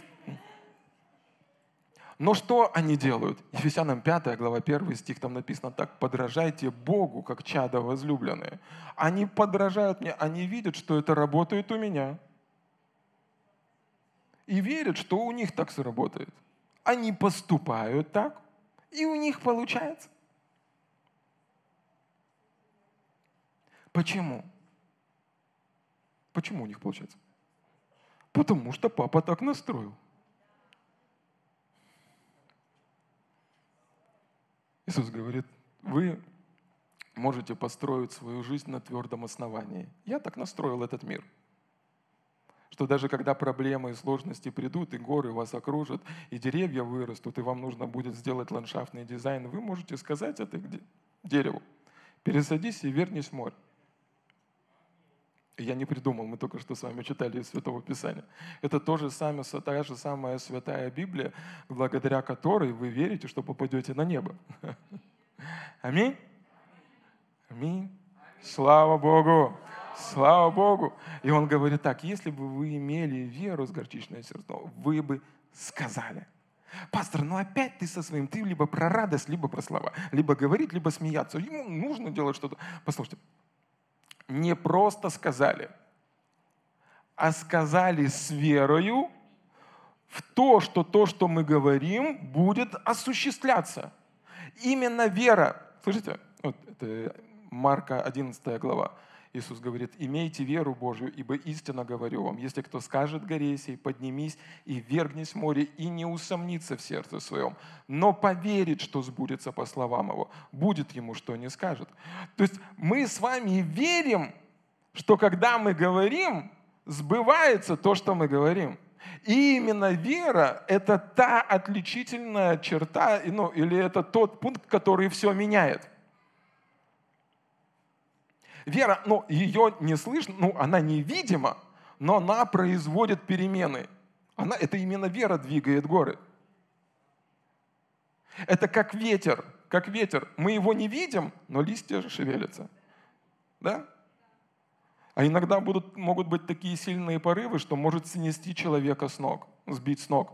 Но 2.19 2.35
что 2.35 2.71
они 2.75 2.97
делают? 2.97 3.39
Ефесянам 3.53 4.01
5 4.01 4.37
глава 4.37 4.59
1 4.59 4.95
стих, 4.95 5.19
там 5.19 5.35
написано 5.35 5.73
так, 5.73 5.99
«Подражайте 5.99 6.71
Богу, 6.71 7.23
как 7.23 7.43
чада 7.43 7.81
возлюбленные». 7.81 8.61
Они 8.95 9.27
подражают 9.27 10.01
мне, 10.01 10.13
они 10.13 10.47
видят, 10.47 10.77
что 10.77 10.99
это 10.99 11.15
работает 11.15 11.73
у 11.73 11.79
меня– 11.79 12.19
и 14.51 14.61
верят, 14.61 14.97
что 14.97 15.17
у 15.17 15.31
них 15.31 15.53
так 15.53 15.71
сработает. 15.71 16.29
Они 16.83 17.13
поступают 17.13 18.11
так, 18.11 18.43
и 18.91 19.05
у 19.05 19.15
них 19.15 19.41
получается. 19.43 20.09
Почему? 23.93 24.45
Почему 26.33 26.65
у 26.65 26.67
них 26.67 26.81
получается? 26.81 27.17
Потому 28.33 28.73
что 28.73 28.89
папа 28.89 29.23
так 29.23 29.41
настроил. 29.41 29.95
Иисус 34.87 35.11
говорит, 35.11 35.47
вы 35.83 36.21
можете 37.15 37.55
построить 37.55 38.11
свою 38.11 38.43
жизнь 38.43 38.69
на 38.69 38.81
твердом 38.81 39.25
основании. 39.25 39.89
Я 40.05 40.19
так 40.19 40.37
настроил 40.37 40.83
этот 40.83 41.05
мир– 41.05 41.25
что 42.71 42.87
даже 42.87 43.09
когда 43.09 43.35
проблемы 43.35 43.91
и 43.91 43.95
сложности 43.95 44.51
придут, 44.51 44.95
и 44.95 44.99
горы 44.99 45.33
вас 45.33 45.55
окружат, 45.55 46.01
и 46.31 46.39
деревья 46.39 46.83
вырастут, 46.83 47.39
и 47.39 47.43
вам 47.43 47.61
нужно 47.61 47.87
будет 47.87 48.15
сделать 48.15 48.51
ландшафтный 48.51 49.05
дизайн, 49.05 49.49
вы 49.49 49.61
можете 49.61 49.97
сказать 49.97 50.41
это 50.41 50.61
дереву, 51.25 51.63
пересадись 52.23 52.85
и 52.85 52.91
вернись 52.91 53.29
в 53.29 53.33
море. 53.33 53.55
Я 55.59 55.75
не 55.75 55.85
придумал, 55.85 56.27
мы 56.27 56.39
только 56.39 56.59
что 56.59 56.75
с 56.75 56.83
вами 56.83 57.03
читали 57.03 57.41
из 57.41 57.51
Святого 57.51 57.83
Писания. 57.83 58.25
Это 58.63 58.81
то 58.81 58.97
же 58.97 59.11
самое, 59.11 59.45
та 59.45 59.83
же 59.83 59.95
самая 59.95 60.39
Святая 60.39 60.91
Библия, 60.91 61.35
благодаря 61.69 62.23
которой 62.23 62.73
вы 62.73 62.89
верите, 62.89 63.29
что 63.29 63.43
попадете 63.43 63.93
на 63.93 64.05
небо. 64.05 64.35
Аминь? 65.83 66.17
Аминь. 67.51 67.91
Слава 68.43 68.97
Богу! 68.97 69.55
Слава 69.97 70.51
Богу. 70.51 70.93
И 71.23 71.31
он 71.31 71.47
говорит 71.47 71.83
так, 71.83 72.05
если 72.05 72.31
бы 72.31 72.49
вы 72.49 72.77
имели 72.77 73.17
веру 73.17 73.67
с 73.67 73.71
горчичное 73.71 74.23
зерно, 74.23 74.71
вы 74.77 75.03
бы 75.03 75.21
сказали. 75.53 76.27
Пастор, 76.91 77.23
ну 77.23 77.37
опять 77.37 77.79
ты 77.79 77.87
со 77.87 78.03
своим, 78.03 78.29
ты 78.29 78.43
либо 78.43 78.67
про 78.67 78.89
радость, 78.89 79.29
либо 79.29 79.49
про 79.49 79.63
слова. 79.63 79.93
Либо 80.13 80.35
говорить, 80.35 80.73
либо 80.73 80.91
смеяться. 80.91 81.39
Ему 81.39 81.69
нужно 81.69 82.11
делать 82.11 82.37
что-то. 82.37 82.57
Послушайте, 82.85 83.19
не 84.29 84.55
просто 84.55 85.11
сказали, 85.11 85.71
а 87.17 87.33
сказали 87.33 88.07
с 88.07 88.31
верою 88.31 89.11
в 90.07 90.23
то, 90.23 90.61
что 90.61 90.85
то, 90.85 91.07
что 91.07 91.29
мы 91.29 91.45
говорим, 91.45 92.19
будет 92.33 92.75
осуществляться. 92.85 93.93
Именно 94.63 95.09
вера. 95.09 95.61
Слышите? 95.83 96.19
Вот 96.43 96.57
это 96.69 97.17
Марка 97.51 98.01
11 98.01 98.61
глава. 98.61 98.93
Иисус 99.33 99.61
говорит, 99.61 99.93
имейте 99.99 100.43
веру 100.43 100.75
Божию, 100.75 101.13
ибо 101.15 101.37
истинно 101.37 101.85
говорю 101.85 102.25
вам, 102.25 102.37
если 102.37 102.63
кто 102.63 102.81
скажет 102.81 103.25
горе 103.25 103.57
поднимись 103.83 104.37
и 104.65 104.81
вергнись 104.81 105.33
в 105.33 105.35
море, 105.37 105.69
и 105.77 105.89
не 105.89 106.05
усомнится 106.05 106.77
в 106.77 106.81
сердце 106.81 107.21
своем, 107.21 107.57
но 107.87 108.13
поверит, 108.13 108.81
что 108.81 109.03
сбудется 109.03 109.53
по 109.53 109.67
словам 109.67 110.11
его, 110.11 110.31
будет 110.51 110.91
ему, 110.93 111.15
что 111.15 111.37
не 111.37 111.49
скажет. 111.49 111.89
То 112.37 112.43
есть 112.43 112.55
мы 112.77 113.07
с 113.07 113.21
вами 113.21 113.61
верим, 113.61 114.33
что 114.95 115.17
когда 115.17 115.59
мы 115.59 115.75
говорим, 115.75 116.51
сбывается 116.87 117.77
то, 117.77 117.95
что 117.95 118.15
мы 118.15 118.27
говорим. 118.27 118.79
И 119.25 119.57
именно 119.57 119.93
вера– 119.93 120.65
это 120.69 120.99
та 120.99 121.41
отличительная 121.41 122.59
черта, 122.59 123.21
ну, 123.25 123.49
или 123.49 123.77
это 123.77 124.03
тот 124.03 124.41
пункт, 124.41 124.67
который 124.67 125.09
все 125.09 125.33
меняет. 125.33 125.90
Вера, 128.67 129.03
ну, 129.07 129.25
ее 129.29 129.75
не 129.81 129.97
слышно, 129.97 130.35
ну, 130.39 130.57
она 130.59 130.81
невидима, 130.81 131.57
но 131.99 132.17
она 132.17 132.45
производит 132.45 133.23
перемены. 133.23 133.89
Она, 134.37 134.57
это 134.57 134.77
именно 134.77 135.07
вера 135.07 135.39
двигает 135.39 135.87
горы. 135.87 136.19
Это 138.47 138.69
как 138.69 138.95
ветер, 138.95 139.45
как 139.69 139.89
ветер. 139.89 140.29
Мы 140.37 140.53
его 140.53 140.73
не 140.73 140.89
видим, 140.89 141.33
но 141.49 141.63
листья 141.63 142.07
шевелятся. 142.09 142.69
Да? 143.61 143.87
А 145.15 145.27
иногда 145.27 145.61
будут, 145.61 145.97
могут 145.97 146.29
быть 146.29 146.47
такие 146.47 146.77
сильные 146.77 147.21
порывы, 147.21 147.59
что 147.59 147.77
может 147.77 148.07
снести 148.07 148.55
человека 148.55 149.09
с 149.09 149.19
ног, 149.19 149.47
сбить 149.67 150.01
с 150.01 150.09
ног. 150.09 150.33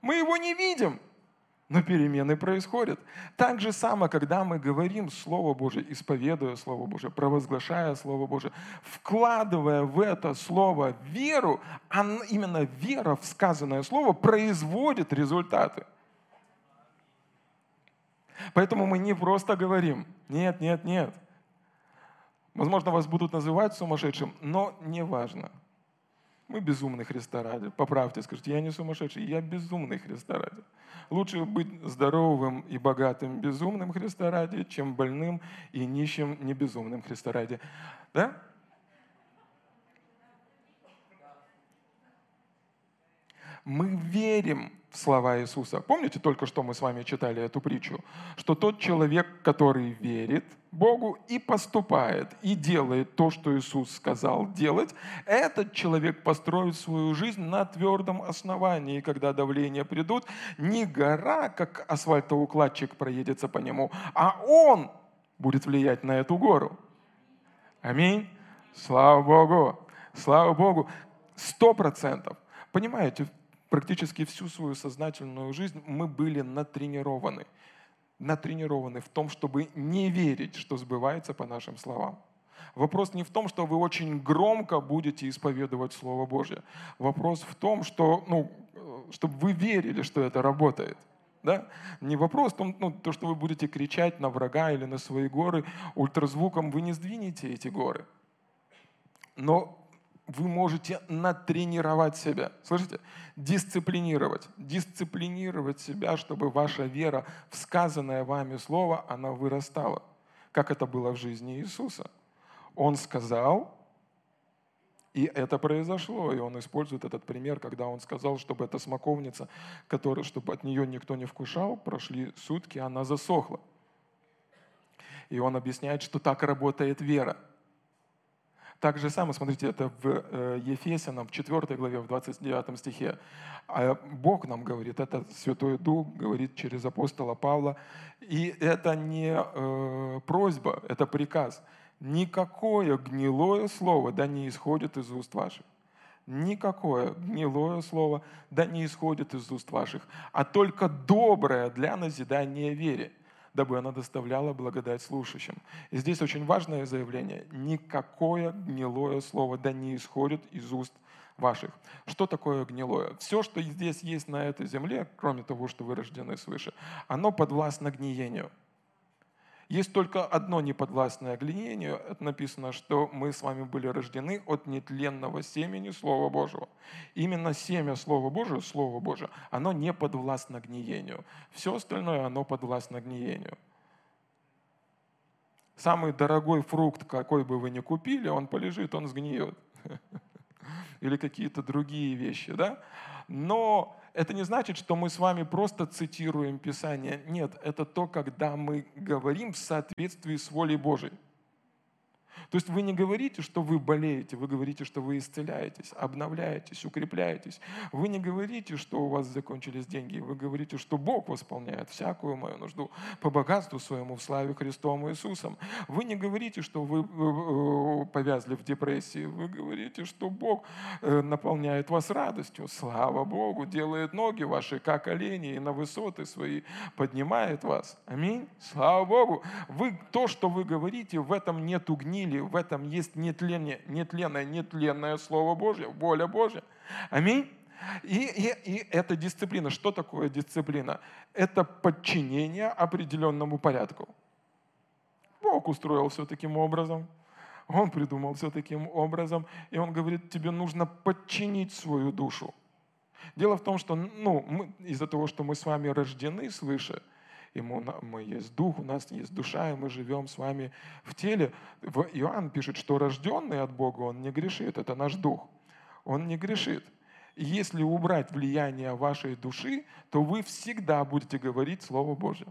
Мы 0.00 0.16
его 0.16 0.36
не 0.36 0.54
видим, 0.54 1.00
но 1.68 1.82
перемены 1.82 2.36
происходят. 2.36 2.98
Так 3.36 3.60
же 3.60 3.72
само, 3.72 4.08
когда 4.08 4.42
мы 4.42 4.58
говорим 4.58 5.10
Слово 5.10 5.52
Божие, 5.54 5.84
исповедуя 5.92 6.56
Слово 6.56 6.86
Божие, 6.86 7.10
провозглашая 7.10 7.94
Слово 7.94 8.26
Божие, 8.26 8.52
вкладывая 8.82 9.82
в 9.82 10.00
это 10.00 10.32
Слово 10.34 10.94
веру, 11.02 11.60
а 11.90 12.04
именно 12.30 12.64
вера 12.80 13.16
в 13.16 13.24
сказанное 13.24 13.82
Слово 13.82 14.12
производит 14.12 15.12
результаты. 15.12 15.84
Поэтому 18.54 18.86
мы 18.86 18.98
не 18.98 19.14
просто 19.14 19.56
говорим, 19.56 20.06
нет, 20.28 20.60
нет, 20.60 20.84
нет. 20.84 21.14
Возможно, 22.54 22.90
вас 22.90 23.06
будут 23.06 23.32
называть 23.32 23.74
сумасшедшим, 23.74 24.34
но 24.40 24.74
не 24.80 25.04
важно. 25.04 25.50
Мы 26.48 26.60
безумные 26.60 27.04
Христа 27.04 27.42
ради. 27.42 27.68
Поправьте, 27.68 28.22
скажите, 28.22 28.52
я 28.52 28.62
не 28.62 28.70
сумасшедший, 28.70 29.22
я 29.22 29.42
безумный 29.42 29.98
Христа 29.98 30.34
ради. 30.38 30.62
Лучше 31.10 31.44
быть 31.44 31.68
здоровым 31.84 32.60
и 32.62 32.78
богатым 32.78 33.40
безумным 33.40 33.92
Христа 33.92 34.30
ради, 34.30 34.64
чем 34.64 34.94
больным 34.94 35.42
и 35.72 35.84
нищим 35.84 36.38
не 36.40 36.54
безумным 36.54 37.02
Христа 37.02 37.32
ради. 37.32 37.60
Да? 38.14 38.32
Мы 43.64 43.96
верим 43.96 44.72
в 44.88 44.96
слова 44.96 45.40
Иисуса. 45.40 45.82
Помните, 45.82 46.18
только 46.18 46.46
что 46.46 46.62
мы 46.62 46.72
с 46.72 46.80
вами 46.80 47.02
читали 47.02 47.42
эту 47.42 47.60
притчу, 47.60 48.02
что 48.36 48.54
тот 48.54 48.78
человек, 48.78 49.26
который 49.42 49.90
верит 50.00 50.44
Богу 50.70 51.18
и 51.28 51.38
поступает, 51.38 52.36
и 52.42 52.54
делает 52.54 53.16
то, 53.16 53.30
что 53.30 53.56
Иисус 53.56 53.90
сказал 53.90 54.52
делать, 54.52 54.94
этот 55.24 55.72
человек 55.72 56.22
построит 56.22 56.76
свою 56.76 57.14
жизнь 57.14 57.40
на 57.40 57.64
твердом 57.64 58.22
основании. 58.22 58.98
И 58.98 59.02
когда 59.02 59.32
давления 59.32 59.84
придут, 59.84 60.24
не 60.58 60.84
гора, 60.84 61.48
как 61.48 61.84
асфальтоукладчик 61.90 62.96
проедется 62.96 63.48
по 63.48 63.58
нему, 63.58 63.90
а 64.14 64.40
он 64.46 64.90
будет 65.38 65.66
влиять 65.66 66.04
на 66.04 66.12
эту 66.12 66.36
гору. 66.36 66.78
Аминь. 67.80 68.28
Слава 68.74 69.22
Богу. 69.22 69.78
Слава 70.12 70.52
Богу. 70.52 70.88
Сто 71.36 71.72
процентов. 71.74 72.36
Понимаете, 72.72 73.26
практически 73.70 74.24
всю 74.24 74.48
свою 74.48 74.74
сознательную 74.74 75.52
жизнь 75.52 75.82
мы 75.86 76.06
были 76.06 76.42
натренированы. 76.42 77.46
Натренированы 78.18 79.00
в 79.00 79.08
том, 79.08 79.28
чтобы 79.28 79.68
не 79.74 80.10
верить, 80.10 80.56
что 80.56 80.76
сбывается 80.76 81.34
по 81.34 81.46
нашим 81.46 81.76
словам. 81.76 82.18
Вопрос 82.74 83.14
не 83.14 83.22
в 83.22 83.30
том, 83.30 83.48
что 83.48 83.66
вы 83.66 83.76
очень 83.76 84.20
громко 84.20 84.80
будете 84.80 85.28
исповедовать 85.28 85.92
Слово 85.92 86.26
Божье. 86.26 86.62
Вопрос 86.98 87.42
в 87.42 87.54
том, 87.54 87.82
что, 87.82 88.24
ну, 88.28 88.50
чтобы 89.10 89.34
вы 89.38 89.52
верили, 89.52 90.02
что 90.02 90.20
это 90.20 90.42
работает. 90.42 90.96
Да? 91.42 91.68
Не 92.00 92.16
вопрос 92.16 92.52
в 92.52 92.56
том, 92.56 92.76
ну, 92.78 92.90
то, 92.90 93.12
что 93.12 93.26
вы 93.26 93.34
будете 93.34 93.68
кричать 93.68 94.20
на 94.20 94.28
врага 94.28 94.72
или 94.72 94.84
на 94.84 94.98
свои 94.98 95.28
горы 95.28 95.64
ультразвуком, 95.94 96.70
вы 96.70 96.80
не 96.80 96.92
сдвинете 96.92 97.52
эти 97.52 97.68
горы. 97.68 98.04
Но 99.36 99.78
вы 100.28 100.46
можете 100.46 101.00
натренировать 101.08 102.16
себя. 102.16 102.52
Слышите? 102.62 103.00
Дисциплинировать. 103.36 104.48
Дисциплинировать 104.58 105.80
себя, 105.80 106.16
чтобы 106.16 106.50
ваша 106.50 106.84
вера 106.84 107.24
в 107.48 107.56
сказанное 107.56 108.24
вами 108.24 108.58
слово, 108.58 109.04
она 109.08 109.32
вырастала. 109.32 110.02
Как 110.52 110.70
это 110.70 110.86
было 110.86 111.12
в 111.12 111.16
жизни 111.16 111.58
Иисуса. 111.58 112.10
Он 112.74 112.96
сказал, 112.96 113.74
и 115.14 115.24
это 115.24 115.58
произошло. 115.58 116.32
И 116.32 116.38
он 116.38 116.58
использует 116.58 117.04
этот 117.04 117.24
пример, 117.24 117.58
когда 117.58 117.86
он 117.86 117.98
сказал, 117.98 118.36
чтобы 118.36 118.66
эта 118.66 118.78
смоковница, 118.78 119.48
которая, 119.86 120.24
чтобы 120.24 120.52
от 120.52 120.62
нее 120.62 120.86
никто 120.86 121.16
не 121.16 121.24
вкушал, 121.24 121.76
прошли 121.78 122.32
сутки, 122.36 122.78
она 122.78 123.04
засохла. 123.04 123.60
И 125.30 125.38
он 125.38 125.56
объясняет, 125.56 126.02
что 126.02 126.18
так 126.18 126.42
работает 126.42 127.00
вера– 127.00 127.38
так 128.80 128.98
же 128.98 129.10
самое, 129.10 129.34
смотрите, 129.34 129.66
это 129.68 129.90
в 130.02 130.24
э, 130.30 130.60
Ефесянам, 130.64 131.26
в 131.26 131.32
4 131.32 131.76
главе, 131.76 131.98
в 131.98 132.06
29 132.06 132.78
стихе. 132.78 133.18
А 133.66 133.94
Бог 133.94 134.46
нам 134.46 134.62
говорит, 134.62 135.00
это 135.00 135.24
Святой 135.34 135.78
Дух 135.78 136.06
говорит 136.14 136.54
через 136.54 136.84
апостола 136.84 137.34
Павла. 137.34 137.76
И 138.20 138.54
это 138.60 138.94
не 138.94 139.36
э, 139.36 140.20
просьба, 140.26 140.80
это 140.88 141.06
приказ. 141.06 141.60
Никакое 141.98 142.96
гнилое 142.98 143.66
слово 143.66 144.12
да 144.12 144.28
не 144.28 144.48
исходит 144.48 144.96
из 144.96 145.10
уст 145.10 145.34
ваших. 145.34 145.64
Никакое 146.26 147.14
гнилое 147.14 147.80
слово 147.82 148.22
да 148.50 148.64
не 148.64 148.84
исходит 148.84 149.34
из 149.34 149.50
уст 149.50 149.70
ваших, 149.72 150.06
а 150.32 150.44
только 150.44 150.88
доброе 150.88 151.70
для 151.70 151.96
назидания 151.96 152.74
вере 152.74 153.12
дабы 153.58 153.76
она 153.76 153.90
доставляла 153.90 154.52
благодать 154.52 155.02
слушающим. 155.02 155.56
И 155.90 155.96
здесь 155.96 156.22
очень 156.22 156.44
важное 156.44 156.86
заявление. 156.86 157.44
Никакое 157.50 158.52
гнилое 158.52 159.20
слово 159.20 159.58
да 159.58 159.72
не 159.72 159.96
исходит 159.96 160.40
из 160.52 160.72
уст 160.72 160.92
ваших. 161.38 161.72
Что 162.06 162.28
такое 162.28 162.64
гнилое? 162.64 163.14
Все, 163.18 163.42
что 163.42 163.60
здесь 163.60 164.04
есть 164.04 164.28
на 164.28 164.44
этой 164.44 164.66
земле, 164.66 165.08
кроме 165.16 165.42
того, 165.42 165.66
что 165.66 165.82
вы 165.82 165.96
рождены 165.96 166.36
свыше, 166.36 166.72
оно 167.08 167.32
подвластно 167.32 167.90
гниению. 167.90 168.48
Есть 169.68 169.92
только 169.92 170.24
одно 170.24 170.62
неподвластное 170.62 171.36
гниению. 171.36 171.96
Это 172.08 172.24
написано, 172.24 172.72
что 172.72 173.10
мы 173.12 173.32
с 173.34 173.42
вами 173.42 173.64
были 173.64 173.86
рождены 173.86 174.42
от 174.46 174.66
нетленного 174.66 175.42
семени 175.42 175.90
Слова 175.90 176.30
Божьего. 176.30 176.68
Именно 177.14 177.52
семя 177.52 177.94
Слова 177.94 178.30
Божьего, 178.30 178.60
Слово 178.60 178.98
Божье, 178.98 179.28
оно 179.50 179.72
не 179.72 179.92
подвластно 179.92 180.60
гниению. 180.60 181.22
Все 181.50 181.74
остальное, 181.74 182.24
оно 182.24 182.44
подвластно 182.44 183.02
гниению. 183.02 183.58
Самый 185.76 186.14
дорогой 186.14 186.62
фрукт, 186.62 187.04
какой 187.04 187.44
бы 187.44 187.60
вы 187.60 187.68
ни 187.68 187.80
купили, 187.80 188.28
он 188.28 188.46
полежит, 188.46 188.94
он 188.94 189.06
сгниет. 189.06 189.56
Или 191.00 191.16
какие-то 191.16 191.62
другие 191.62 192.14
вещи, 192.14 192.52
да? 192.52 192.80
Но 193.28 194.00
это 194.14 194.34
не 194.34 194.44
значит, 194.44 194.76
что 194.76 194.96
мы 194.96 195.10
с 195.10 195.18
вами 195.18 195.42
просто 195.42 195.86
цитируем 195.86 196.58
Писание. 196.58 197.22
Нет, 197.26 197.52
это 197.62 197.84
то, 197.84 198.06
когда 198.06 198.56
мы 198.56 198.86
говорим 198.96 199.52
в 199.52 199.58
соответствии 199.58 200.36
с 200.36 200.50
волей 200.50 200.76
Божией. 200.76 201.12
То 202.50 202.56
есть 202.56 202.68
вы 202.68 202.82
не 202.82 202.92
говорите, 202.92 203.42
что 203.42 203.62
вы 203.62 203.78
болеете, 203.78 204.36
вы 204.36 204.46
говорите, 204.46 204.84
что 204.84 205.00
вы 205.00 205.18
исцеляетесь, 205.18 205.92
обновляетесь, 205.96 206.84
укрепляетесь. 206.84 207.60
Вы 207.92 208.08
не 208.08 208.18
говорите, 208.18 208.76
что 208.76 209.00
у 209.00 209.08
вас 209.08 209.26
закончились 209.26 209.86
деньги, 209.86 210.18
вы 210.18 210.34
говорите, 210.34 210.78
что 210.78 210.98
Бог 210.98 211.28
восполняет 211.28 211.90
всякую 211.90 212.36
мою 212.36 212.58
нужду 212.58 212.90
по 213.20 213.30
богатству 213.30 213.78
своему 213.78 214.16
в 214.16 214.22
славе 214.22 214.54
Христом 214.54 215.08
Иисусом. 215.08 215.56
Вы 215.88 216.04
не 216.04 216.16
говорите, 216.16 216.62
что 216.62 216.82
вы 216.84 218.06
повязли 218.06 218.54
в 218.54 218.64
депрессии, 218.64 219.24
вы 219.24 219.48
говорите, 219.48 220.04
что 220.04 220.30
Бог 220.30 220.64
э, 221.02 221.22
наполняет 221.22 221.90
вас 221.90 222.10
радостью. 222.10 222.68
Слава 222.68 223.24
Богу, 223.24 223.66
делает 223.66 224.12
ноги 224.12 224.42
ваши, 224.42 224.78
как 224.78 225.08
олени, 225.08 225.54
и 225.54 225.58
на 225.58 225.72
высоты 225.72 226.26
свои 226.26 226.62
поднимает 226.96 227.64
вас. 227.64 227.98
Аминь. 228.06 228.48
Слава 228.58 229.04
Богу. 229.04 229.42
Вы, 229.68 229.98
то, 230.10 230.26
что 230.26 230.48
вы 230.48 230.64
говорите, 230.64 231.20
в 231.20 231.32
этом 231.32 231.64
нету 231.64 231.96
гнили, 231.96 232.27
в 232.36 232.54
этом 232.54 232.84
есть 232.84 233.16
нетленное, 233.16 233.80
нетленное, 233.86 234.44
нетленное 234.44 235.16
Слово 235.16 235.54
Божье, 235.54 235.88
воля 235.88 236.26
Божья. 236.26 236.62
Аминь. 237.10 237.50
И, 238.02 238.26
и, 238.26 238.70
и 238.70 238.88
это 238.90 239.16
дисциплина. 239.16 239.70
Что 239.70 239.90
такое 239.92 240.28
дисциплина? 240.28 241.00
Это 241.32 241.64
подчинение 241.64 242.68
определенному 242.68 243.58
порядку. 243.58 244.08
Бог 245.40 245.68
устроил 245.68 246.08
все 246.08 246.26
таким 246.26 246.56
образом. 246.56 247.06
Он 247.68 247.90
придумал 247.90 248.34
все 248.34 248.50
таким 248.50 248.88
образом. 248.88 249.46
И 249.70 249.78
он 249.78 249.92
говорит, 249.92 250.30
тебе 250.30 250.50
нужно 250.50 250.86
подчинить 250.86 251.72
свою 251.72 252.12
душу. 252.12 252.54
Дело 253.36 253.56
в 253.56 253.62
том, 253.62 253.78
что 253.78 253.94
ну, 253.94 254.70
из-за 254.80 255.06
того, 255.06 255.26
что 255.26 255.44
мы 255.44 255.54
с 255.54 255.64
вами 255.64 255.88
рождены 255.88 256.50
свыше– 256.50 257.02
ему, 257.54 257.82
мы 258.02 258.22
есть 258.22 258.54
дух, 258.54 258.78
у 258.78 258.82
нас 258.82 259.10
есть 259.10 259.34
душа, 259.34 259.70
и 259.70 259.76
мы 259.76 259.90
живем 259.90 260.28
с 260.28 260.38
вами 260.38 260.72
в 261.04 261.14
теле. 261.14 261.52
Иоанн 262.12 262.50
пишет, 262.50 262.76
что 262.76 262.98
рожденный 262.98 263.62
от 263.62 263.72
Бога, 263.72 264.02
он 264.02 264.22
не 264.22 264.30
грешит, 264.30 264.78
это 264.78 264.94
наш 264.94 265.14
дух. 265.14 265.48
Он 266.04 266.26
не 266.26 266.36
грешит. 266.36 266.84
Если 267.36 267.82
убрать 267.82 268.32
влияние 268.32 268.94
вашей 268.94 269.36
души, 269.36 269.84
то 270.10 270.22
вы 270.22 270.42
всегда 270.42 271.04
будете 271.04 271.38
говорить 271.38 271.82
Слово 271.82 272.14
Божье. 272.14 272.46